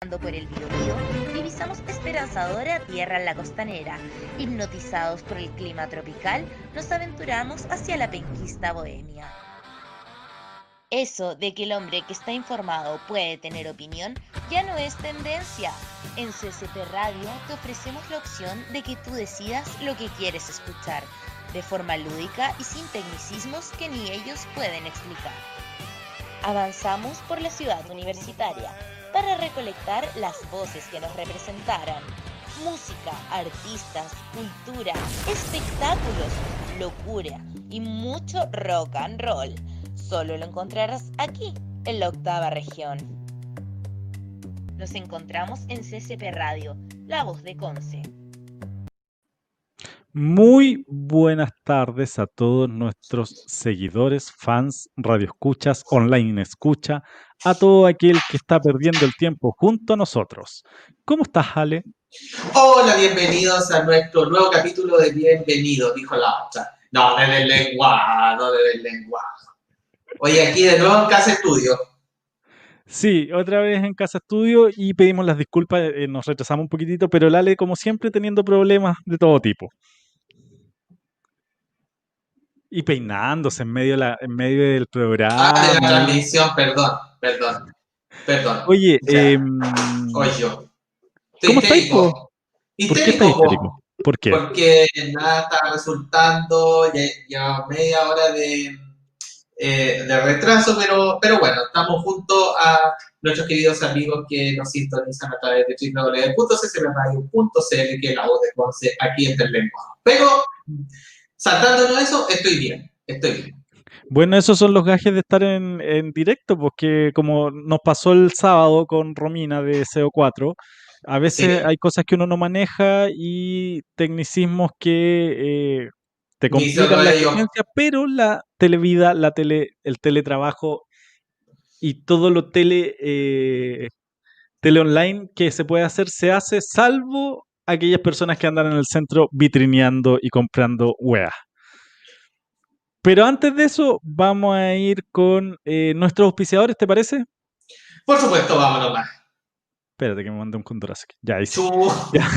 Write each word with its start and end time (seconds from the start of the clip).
por 0.00 0.34
el 0.34 0.46
Biobío, 0.46 0.94
divisamos 1.32 1.78
esperanzadora 1.88 2.80
tierra 2.80 3.18
en 3.18 3.24
la 3.24 3.34
costanera. 3.34 3.98
Hipnotizados 4.38 5.22
por 5.22 5.38
el 5.38 5.50
clima 5.52 5.88
tropical, 5.88 6.44
nos 6.74 6.92
aventuramos 6.92 7.64
hacia 7.70 7.96
la 7.96 8.10
penquista 8.10 8.74
bohemia. 8.74 9.32
Eso 10.90 11.34
de 11.34 11.54
que 11.54 11.64
el 11.64 11.72
hombre 11.72 12.02
que 12.02 12.12
está 12.12 12.32
informado 12.32 13.00
puede 13.08 13.38
tener 13.38 13.68
opinión 13.68 14.14
ya 14.50 14.62
no 14.64 14.76
es 14.76 14.94
tendencia. 14.96 15.72
En 16.16 16.30
CCP 16.30 16.76
Radio 16.92 17.30
te 17.46 17.54
ofrecemos 17.54 18.08
la 18.10 18.18
opción 18.18 18.62
de 18.74 18.82
que 18.82 18.96
tú 18.96 19.12
decidas 19.12 19.82
lo 19.82 19.96
que 19.96 20.08
quieres 20.18 20.50
escuchar, 20.50 21.02
de 21.54 21.62
forma 21.62 21.96
lúdica 21.96 22.54
y 22.60 22.64
sin 22.64 22.86
tecnicismos 22.88 23.70
que 23.78 23.88
ni 23.88 24.10
ellos 24.10 24.46
pueden 24.54 24.86
explicar. 24.86 25.32
Avanzamos 26.42 27.16
por 27.26 27.40
la 27.40 27.50
ciudad 27.50 27.90
universitaria 27.90 28.70
para 29.16 29.38
recolectar 29.38 30.04
las 30.16 30.36
voces 30.50 30.86
que 30.88 31.00
nos 31.00 31.16
representaran. 31.16 32.02
Música, 32.62 33.12
artistas, 33.30 34.12
cultura, 34.34 34.92
espectáculos, 35.26 36.28
locura 36.78 37.40
y 37.70 37.80
mucho 37.80 38.46
rock 38.52 38.94
and 38.96 39.18
roll. 39.22 39.54
Solo 39.94 40.36
lo 40.36 40.44
encontrarás 40.44 41.12
aquí, 41.16 41.54
en 41.86 41.98
la 41.98 42.10
octava 42.10 42.50
región. 42.50 42.98
Nos 44.76 44.94
encontramos 44.94 45.60
en 45.68 45.78
CCP 45.78 46.34
Radio, 46.34 46.76
la 47.06 47.24
voz 47.24 47.42
de 47.42 47.56
Conce. 47.56 48.02
Muy 50.18 50.82
buenas 50.88 51.50
tardes 51.62 52.18
a 52.18 52.26
todos 52.26 52.70
nuestros 52.70 53.44
seguidores, 53.48 54.32
fans, 54.32 54.88
radioescuchas, 54.96 55.84
online 55.90 56.40
escucha, 56.40 57.02
a 57.44 57.52
todo 57.52 57.84
aquel 57.84 58.16
que 58.30 58.38
está 58.38 58.58
perdiendo 58.58 59.04
el 59.04 59.14
tiempo 59.14 59.54
junto 59.58 59.92
a 59.92 59.96
nosotros. 59.98 60.64
¿Cómo 61.04 61.24
estás, 61.24 61.48
Ale? 61.54 61.84
Hola, 62.54 62.96
bienvenidos 62.96 63.70
a 63.70 63.82
nuestro 63.82 64.24
nuevo 64.30 64.48
capítulo 64.50 64.96
de 64.96 65.12
Bienvenido, 65.12 65.92
dijo 65.92 66.16
la 66.16 66.46
otra. 66.46 66.66
No, 66.92 67.14
desde 67.14 67.42
el 67.42 67.48
lenguaje, 67.48 68.36
no 68.38 68.52
desde 68.52 68.76
el 68.78 68.82
lenguaje. 68.84 69.46
Oye, 70.20 70.48
aquí 70.48 70.62
de 70.62 70.78
nuevo 70.78 71.02
en 71.02 71.10
Casa 71.10 71.34
Estudio. 71.34 71.78
Sí, 72.86 73.30
otra 73.32 73.60
vez 73.60 73.84
en 73.84 73.92
Casa 73.92 74.16
Estudio 74.16 74.70
y 74.74 74.94
pedimos 74.94 75.26
las 75.26 75.36
disculpas, 75.36 75.82
eh, 75.94 76.06
nos 76.08 76.24
retrasamos 76.24 76.62
un 76.64 76.68
poquitito, 76.70 77.10
pero 77.10 77.28
el 77.28 77.34
Ale, 77.34 77.54
como 77.54 77.76
siempre, 77.76 78.10
teniendo 78.10 78.42
problemas 78.46 78.96
de 79.04 79.18
todo 79.18 79.40
tipo. 79.40 79.68
Y 82.76 82.82
peinándose 82.82 83.62
en 83.62 83.72
medio, 83.72 83.96
la, 83.96 84.18
en 84.20 84.36
medio 84.36 84.62
del 84.62 84.86
programa. 84.86 85.48
Ah, 85.48 85.66
de 85.66 85.80
la 85.80 85.88
transmisión, 85.88 86.50
perdón, 86.54 86.90
perdón, 87.18 87.72
perdón. 88.26 88.64
Oye, 88.66 89.00
eh, 89.08 89.38
Oye, 90.14 90.30
yo. 90.38 90.68
¿Cómo 91.46 91.60
estáis, 91.60 91.90
po? 91.90 92.12
¿por 92.12 92.28
qué 92.98 93.12
estás 93.12 93.14
Histérico, 93.16 93.18
po, 93.18 93.44
histérico? 93.44 93.82
¿Por 94.04 94.18
qué? 94.18 94.30
Porque 94.30 94.86
nada 95.14 95.44
está 95.44 95.70
resultando, 95.72 96.92
ya, 96.92 97.00
ya 97.30 97.64
media 97.66 98.10
hora 98.10 98.32
de, 98.32 98.78
eh, 99.56 100.04
de 100.06 100.20
retraso, 100.20 100.76
pero, 100.78 101.18
pero 101.22 101.38
bueno, 101.38 101.62
estamos 101.68 102.02
junto 102.02 102.58
a 102.58 102.92
nuestros 103.22 103.48
queridos 103.48 103.82
amigos 103.82 104.26
que 104.28 104.54
nos 104.54 104.70
sintonizan 104.70 105.32
a 105.32 105.38
través 105.40 105.64
de 105.66 105.76
www.ccradio.cl, 105.94 108.00
que 108.02 108.08
es 108.10 108.14
la 108.14 108.26
voz 108.26 108.42
de 108.42 108.52
Conce 108.54 108.94
aquí 109.00 109.32
en 109.32 109.40
el 109.40 109.50
lenguaje. 109.50 109.92
Pero, 110.02 110.44
saltándonos 111.36 112.02
eso, 112.02 112.28
estoy 112.28 112.58
bien, 112.58 112.90
estoy 113.06 113.32
bien. 113.32 113.64
Bueno, 114.08 114.36
esos 114.36 114.58
son 114.58 114.72
los 114.74 114.84
gajes 114.84 115.12
de 115.12 115.20
estar 115.20 115.42
en, 115.42 115.80
en 115.80 116.12
directo, 116.12 116.56
porque 116.58 117.10
como 117.14 117.50
nos 117.50 117.78
pasó 117.84 118.12
el 118.12 118.32
sábado 118.32 118.86
con 118.86 119.14
Romina 119.16 119.62
de 119.62 119.84
CO4, 119.84 120.54
a 121.04 121.18
veces 121.18 121.58
Sí. 121.58 121.64
hay 121.64 121.76
cosas 121.76 122.04
que 122.04 122.14
uno 122.14 122.26
no 122.26 122.36
maneja 122.36 123.06
y 123.14 123.82
tecnicismos 123.96 124.70
que 124.78 125.82
eh, 125.84 125.88
te 126.38 126.50
complican 126.50 127.04
la 127.04 127.10
experiencia, 127.10 127.64
pero 127.74 128.06
la 128.06 128.42
televida, 128.58 129.14
la 129.14 129.30
tele, 129.32 129.70
el 129.84 129.98
teletrabajo 129.98 130.82
y 131.80 132.04
todo 132.04 132.30
lo 132.30 132.50
tele, 132.50 132.96
eh, 133.00 133.88
tele 134.60 134.80
online 134.80 135.28
que 135.34 135.50
se 135.50 135.64
puede 135.64 135.84
hacer, 135.84 136.08
se 136.08 136.32
hace, 136.32 136.60
salvo 136.60 137.45
aquellas 137.66 138.00
personas 138.00 138.38
que 138.38 138.46
andan 138.46 138.66
en 138.66 138.78
el 138.78 138.84
centro 138.86 139.28
vitrineando 139.32 140.18
y 140.20 140.28
comprando 140.28 140.94
weas. 140.98 141.34
Pero 143.02 143.24
antes 143.24 143.54
de 143.54 143.64
eso, 143.64 144.00
vamos 144.02 144.56
a 144.56 144.74
ir 144.74 145.04
con 145.12 145.56
eh, 145.64 145.92
nuestros 145.94 146.26
auspiciadores, 146.26 146.76
¿te 146.76 146.86
parece? 146.86 147.24
Por 148.04 148.18
supuesto, 148.18 148.56
vámonos 148.56 148.92
más. 148.92 149.08
Espérate 149.92 150.24
que 150.24 150.30
me 150.30 150.38
mandé 150.38 150.56
un 150.56 150.62
condorazo. 150.62 151.04
Ya. 151.22 151.42
Chu. 151.44 151.70
Ya. 152.12 152.28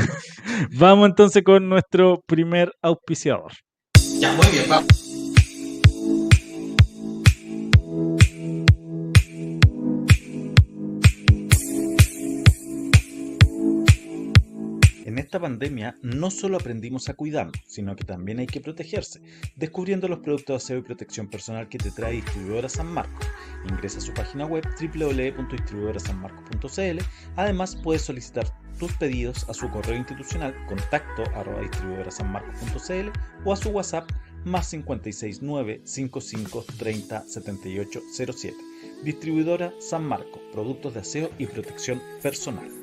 Vamos 0.78 1.08
entonces 1.08 1.42
con 1.42 1.68
nuestro 1.68 2.22
primer 2.26 2.72
auspiciador. 2.82 3.52
Ya, 4.18 4.32
muy 4.32 4.46
bien, 4.46 4.64
vamos. 4.68 5.09
Esta 15.30 15.38
pandemia 15.38 15.94
no 16.02 16.28
solo 16.28 16.56
aprendimos 16.56 17.08
a 17.08 17.14
cuidarnos, 17.14 17.62
sino 17.64 17.94
que 17.94 18.02
también 18.02 18.40
hay 18.40 18.48
que 18.48 18.60
protegerse, 18.60 19.20
descubriendo 19.54 20.08
los 20.08 20.18
productos 20.18 20.48
de 20.48 20.56
aseo 20.56 20.78
y 20.78 20.82
protección 20.82 21.28
personal 21.28 21.68
que 21.68 21.78
te 21.78 21.92
trae 21.92 22.14
Distribuidora 22.14 22.68
San 22.68 22.88
Marcos. 22.88 23.28
Ingresa 23.70 23.98
a 23.98 24.00
su 24.00 24.12
página 24.12 24.44
web 24.44 24.66
www.distribuidorasanmarcos.cl. 24.80 26.98
Además, 27.36 27.76
puedes 27.76 28.02
solicitar 28.02 28.48
tus 28.76 28.92
pedidos 28.94 29.48
a 29.48 29.54
su 29.54 29.70
correo 29.70 29.96
institucional 29.96 30.52
contacto 30.66 31.22
arroba 31.36 31.60
distribuidorasanmarcos.cl 31.60 33.10
o 33.44 33.52
a 33.52 33.56
su 33.56 33.68
WhatsApp 33.68 34.10
más 34.44 34.68
569 34.70 35.82
55 35.84 36.64
30 36.76 37.28
78 37.28 38.02
07. 38.32 38.56
Distribuidora 39.04 39.72
San 39.78 40.06
Marcos, 40.06 40.40
productos 40.52 40.94
de 40.94 41.00
aseo 41.00 41.30
y 41.38 41.46
protección 41.46 42.02
personal. 42.20 42.79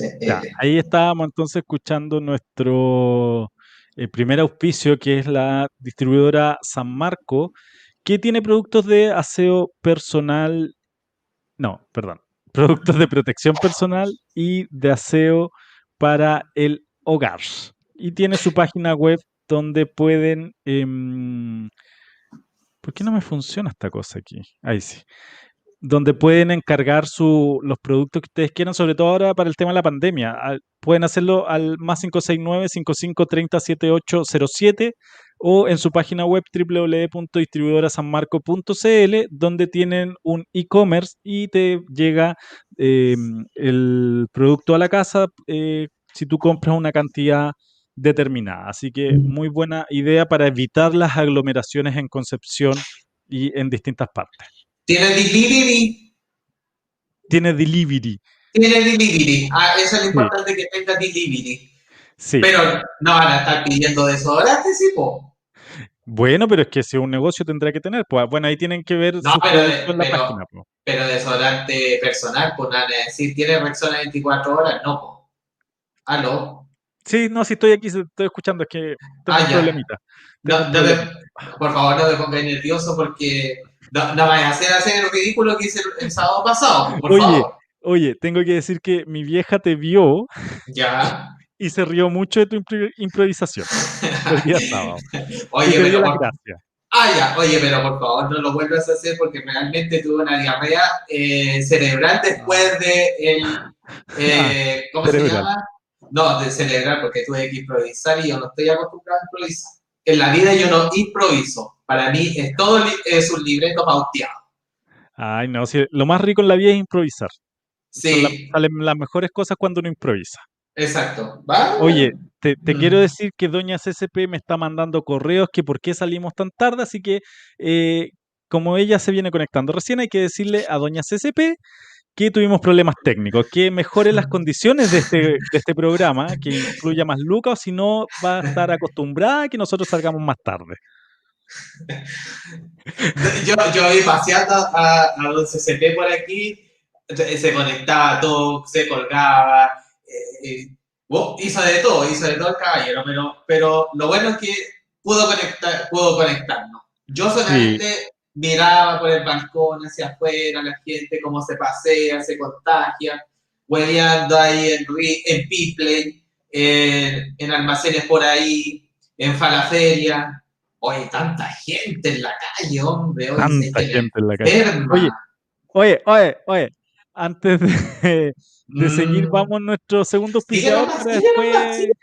Eh, 0.00 0.40
ahí 0.58 0.78
estábamos 0.78 1.26
entonces 1.26 1.56
escuchando 1.56 2.20
nuestro 2.20 3.52
eh, 3.96 4.08
primer 4.08 4.40
auspicio, 4.40 4.98
que 4.98 5.18
es 5.18 5.26
la 5.26 5.68
distribuidora 5.78 6.58
San 6.62 6.88
Marco, 6.88 7.52
que 8.04 8.18
tiene 8.18 8.42
productos 8.42 8.86
de 8.86 9.12
aseo 9.12 9.70
personal, 9.80 10.74
no, 11.58 11.86
perdón, 11.92 12.20
productos 12.52 12.98
de 12.98 13.08
protección 13.08 13.54
personal 13.60 14.10
y 14.34 14.66
de 14.70 14.90
aseo 14.90 15.50
para 15.98 16.44
el 16.54 16.84
hogar. 17.04 17.40
Y 17.94 18.12
tiene 18.12 18.36
su 18.36 18.52
página 18.52 18.94
web 18.94 19.20
donde 19.48 19.86
pueden... 19.86 20.52
em, 20.64 21.68
¿por 22.80 22.94
qué 22.94 23.04
no 23.04 23.12
me 23.12 23.20
funciona 23.20 23.70
esta 23.70 23.90
cosa 23.90 24.18
aquí? 24.20 24.40
Ahí 24.62 24.80
sí 24.80 25.02
donde 25.80 26.12
pueden 26.14 26.50
encargar 26.50 27.06
su, 27.06 27.58
los 27.62 27.78
productos 27.82 28.22
que 28.22 28.26
ustedes 28.28 28.52
quieran, 28.52 28.74
sobre 28.74 28.94
todo 28.94 29.08
ahora 29.08 29.34
para 29.34 29.48
el 29.48 29.56
tema 29.56 29.70
de 29.70 29.74
la 29.76 29.82
pandemia. 29.82 30.32
Al- 30.32 30.60
pueden 30.80 31.04
hacerlo 31.04 31.48
al 31.48 31.76
más 31.78 32.02
569-5530-7807 32.04 34.92
o 35.38 35.68
en 35.68 35.78
su 35.78 35.90
página 35.90 36.24
web 36.26 36.42
www.distribuidorasanmarco.cl, 36.52 39.26
donde 39.30 39.66
tienen 39.66 40.14
un 40.22 40.44
e-commerce 40.52 41.14
y 41.22 41.48
te 41.48 41.80
llega 41.94 42.34
eh, 42.78 43.16
el 43.54 44.26
producto 44.32 44.74
a 44.74 44.78
la 44.78 44.88
casa 44.88 45.26
eh, 45.46 45.88
si 46.12 46.26
tú 46.26 46.38
compras 46.38 46.76
una 46.76 46.92
cantidad 46.92 47.52
determinada. 47.96 48.68
Así 48.68 48.90
que 48.92 49.12
muy 49.18 49.48
buena 49.48 49.86
idea 49.90 50.26
para 50.26 50.46
evitar 50.46 50.94
las 50.94 51.16
aglomeraciones 51.16 51.96
en 51.96 52.08
Concepción 52.08 52.74
y 53.28 53.56
en 53.58 53.70
distintas 53.70 54.08
partes. 54.14 54.59
Tiene 54.90 55.08
delivery. 55.14 56.16
Tiene 57.28 57.52
delivery. 57.54 58.20
Tiene 58.52 58.80
delivery. 58.80 59.48
Ah, 59.52 59.74
eso 59.80 59.94
es 59.94 60.02
lo 60.02 60.08
importante 60.08 60.56
que 60.56 60.66
tenga 60.72 60.94
delivery. 60.98 61.70
Sí. 62.16 62.40
Pero 62.40 62.82
no 63.00 63.12
van 63.14 63.28
a 63.28 63.36
estar 63.38 63.62
pidiendo 63.62 64.04
desodorante, 64.06 64.74
sí, 64.74 64.90
po. 64.96 65.36
Bueno, 66.04 66.48
pero 66.48 66.62
es 66.62 66.68
que 66.68 66.82
si 66.82 66.96
un 66.96 67.08
negocio 67.08 67.44
tendrá 67.44 67.70
que 67.70 67.78
tener. 67.80 68.04
Pues 68.08 68.26
bueno, 68.28 68.48
ahí 68.48 68.56
tienen 68.56 68.82
que 68.82 68.96
ver 68.96 69.14
No, 69.22 69.34
pero- 69.40 69.62
pero- 69.86 69.96
página. 70.10 70.44
po. 70.50 70.66
Pero 70.82 71.06
desodorante 71.06 72.00
personal, 72.02 72.54
pues 72.56 72.70
nada, 72.70 72.86
decir, 73.06 73.32
tiene 73.36 73.60
Rexona 73.60 73.98
24 73.98 74.56
horas, 74.58 74.80
no, 74.84 74.98
po. 75.00 75.30
¿Aló? 76.06 76.66
Sí, 77.04 77.28
no, 77.30 77.44
si 77.44 77.52
estoy 77.52 77.70
aquí, 77.72 77.86
estoy 77.86 78.26
escuchando, 78.26 78.64
es 78.64 78.68
que 78.68 78.96
tengo 79.24 79.38
Ah, 79.38 79.42
un 79.42 79.46
ya. 79.46 79.52
problemita. 79.56 80.00
No, 80.42 80.56
por 81.60 81.72
favor, 81.72 81.96
no 81.96 82.10
me 82.10 82.16
pongas 82.16 82.42
nervioso 82.42 82.96
porque 82.96 83.62
no, 83.90 84.14
no 84.14 84.26
vayas 84.28 84.46
a 84.46 84.50
hacer, 84.50 84.72
hacer 84.72 85.04
el 85.04 85.10
ridículo 85.10 85.56
que 85.56 85.66
hice 85.66 85.80
el, 85.80 86.04
el 86.06 86.10
sábado 86.10 86.42
pasado, 86.44 86.98
por 87.00 87.12
Oye. 87.12 87.22
favor. 87.22 87.54
Oye, 87.82 88.14
tengo 88.20 88.40
que 88.44 88.52
decir 88.54 88.80
que 88.80 89.04
mi 89.06 89.24
vieja 89.24 89.58
te 89.58 89.74
vio 89.74 90.26
Ya. 90.68 91.28
y 91.56 91.70
se 91.70 91.84
rió 91.84 92.10
mucho 92.10 92.40
de 92.40 92.46
tu 92.46 92.56
impro- 92.56 92.90
improvisación. 92.98 93.66
el 94.30 94.42
día 94.42 94.60
sábado. 94.68 94.96
Oye, 95.50 95.72
pero 95.80 96.02
por, 96.02 96.18
gracias. 96.18 96.60
ah, 96.92 97.10
ya, 97.16 97.34
oye, 97.38 97.58
pero 97.58 97.80
por 97.82 97.98
favor 97.98 98.30
no 98.30 98.38
lo 98.42 98.52
vuelvas 98.52 98.86
a 98.88 98.92
hacer 98.92 99.16
porque 99.18 99.40
realmente 99.40 100.02
tuve 100.02 100.22
una 100.22 100.38
diarrea 100.40 100.82
eh, 101.08 101.62
cerebral 101.62 102.20
después 102.22 102.78
de 102.80 103.14
el, 103.18 103.44
eh, 104.18 104.84
¿cómo 104.92 105.06
se 105.06 105.26
llama? 105.28 105.56
No, 106.10 106.40
de 106.40 106.50
celebrar 106.50 107.00
porque 107.00 107.22
tuve 107.26 107.48
que 107.50 107.60
improvisar 107.60 108.18
y 108.24 108.28
yo 108.28 108.38
no 108.38 108.46
estoy 108.48 108.68
acostumbrado 108.68 109.20
a 109.20 109.24
improvisar. 109.32 109.72
En 110.04 110.18
la 110.18 110.32
vida 110.32 110.54
yo 110.54 110.68
no 110.68 110.90
improviso. 110.94 111.76
Para 111.90 112.12
mí 112.12 112.32
es 112.36 112.54
todo 112.56 112.78
es 113.04 113.32
un 113.32 113.42
libreto 113.42 113.84
pauteado. 113.84 114.32
Ay, 115.16 115.48
no, 115.48 115.66
sí, 115.66 115.84
lo 115.90 116.06
más 116.06 116.20
rico 116.20 116.40
en 116.40 116.46
la 116.46 116.54
vida 116.54 116.70
es 116.70 116.76
improvisar. 116.76 117.28
Sí, 117.90 118.48
salen 118.52 118.70
las 118.78 118.94
mejores 118.96 119.30
cosas 119.32 119.56
cuando 119.58 119.80
uno 119.80 119.88
improvisa. 119.88 120.38
exacto. 120.76 121.42
¿Va? 121.50 121.78
Oye, 121.80 122.12
te, 122.38 122.54
te 122.54 122.74
Mm. 122.74 122.78
quiero 122.78 123.00
decir 123.00 123.30
que 123.36 123.48
Doña 123.48 123.76
CCP 123.76 124.28
me 124.28 124.36
está 124.36 124.56
mandando 124.56 125.02
correos 125.02 125.48
que 125.52 125.64
por 125.64 125.80
qué 125.80 125.92
salimos 125.94 126.32
tan 126.34 126.50
tarde, 126.56 126.84
así 126.84 127.00
que 127.02 127.18
eh, 127.58 128.10
como 128.48 128.76
ella 128.76 129.00
se 129.00 129.10
viene 129.10 129.32
conectando 129.32 129.72
recién, 129.72 129.98
hay 129.98 130.06
que 130.08 130.20
decirle 130.20 130.66
a 130.68 130.76
Doña 130.78 131.02
CCP 131.02 131.56
que 132.14 132.30
tuvimos 132.30 132.60
problemas 132.60 132.94
técnicos, 133.02 133.46
que 133.50 133.70
mejore 133.72 134.12
las 134.12 134.26
condiciones 134.28 134.92
de 134.92 134.98
este, 134.98 135.18
de 135.18 135.38
este 135.58 135.74
programa, 135.74 136.28
que 136.40 136.50
incluya 136.50 137.04
más 137.04 137.18
lucas, 137.18 137.54
o 137.54 137.56
si 137.56 137.72
no 137.72 138.06
va 138.24 138.38
a 138.40 138.42
estar 138.48 138.70
acostumbrada 138.70 139.42
a 139.44 139.48
que 139.48 139.58
nosotros 139.58 139.88
salgamos 139.88 140.20
más 140.22 140.36
tarde. 140.42 140.76
Yo, 143.44 143.54
yo 143.74 143.90
vi 143.90 144.02
paseando 144.02 144.54
a, 144.54 145.14
a 145.16 145.32
don 145.32 145.46
CCP 145.46 145.94
por 145.94 146.10
aquí, 146.10 146.58
se 147.14 147.52
conectaba 147.52 148.20
todo, 148.20 148.64
se 148.66 148.88
colgaba, 148.88 149.70
eh, 150.06 150.48
eh, 150.48 150.68
oh, 151.08 151.36
hizo 151.40 151.60
de 151.62 151.78
todo, 151.78 152.10
hizo 152.10 152.26
de 152.26 152.34
todo 152.34 152.48
el 152.48 152.56
caballero, 152.56 153.02
pero, 153.04 153.44
pero 153.46 153.88
lo 153.94 154.08
bueno 154.08 154.30
es 154.30 154.38
que 154.38 154.54
pudo, 155.02 155.26
conectar, 155.26 155.88
pudo 155.90 156.16
conectarnos. 156.16 156.82
Yo 157.06 157.30
solamente 157.30 158.10
miraba 158.34 159.00
por 159.00 159.10
el 159.10 159.24
balcón 159.24 159.80
hacia 159.84 160.08
afuera, 160.08 160.62
la 160.62 160.78
gente 160.84 161.20
cómo 161.22 161.42
se 161.42 161.56
pasea, 161.56 162.22
se 162.22 162.38
contagia, 162.38 163.24
hueleando 163.66 164.38
ahí 164.38 164.72
en, 164.72 164.86
en 165.26 165.48
People, 165.48 166.22
en, 166.52 167.34
en 167.38 167.52
almacenes 167.52 168.04
por 168.04 168.22
ahí, 168.22 168.88
en 169.18 169.34
Falaferia. 169.36 170.44
Oye, 170.82 171.06
tanta 171.12 171.46
gente 171.46 172.08
en 172.08 172.22
la 172.22 172.32
calle, 172.56 172.82
hombre. 172.82 173.30
Oye, 173.30 173.36
Tanta 173.38 173.80
gente 173.82 174.18
en 174.18 174.26
la 174.28 174.36
calle. 174.36 174.86
Oye, 174.90 175.08
Oye, 175.72 176.02
oye, 176.06 176.36
oye, 176.46 176.74
antes 177.14 177.60
de, 178.02 178.34
de 178.66 178.88
seguir, 178.90 179.28
Mm. 179.28 179.30
vamos 179.30 179.56
a 179.56 179.60
nuestro 179.60 180.04
segundo 180.04 180.38
auspiciador 180.38 180.88
para 180.88 181.04
después, 181.04 181.76
síguenos. 181.76 181.96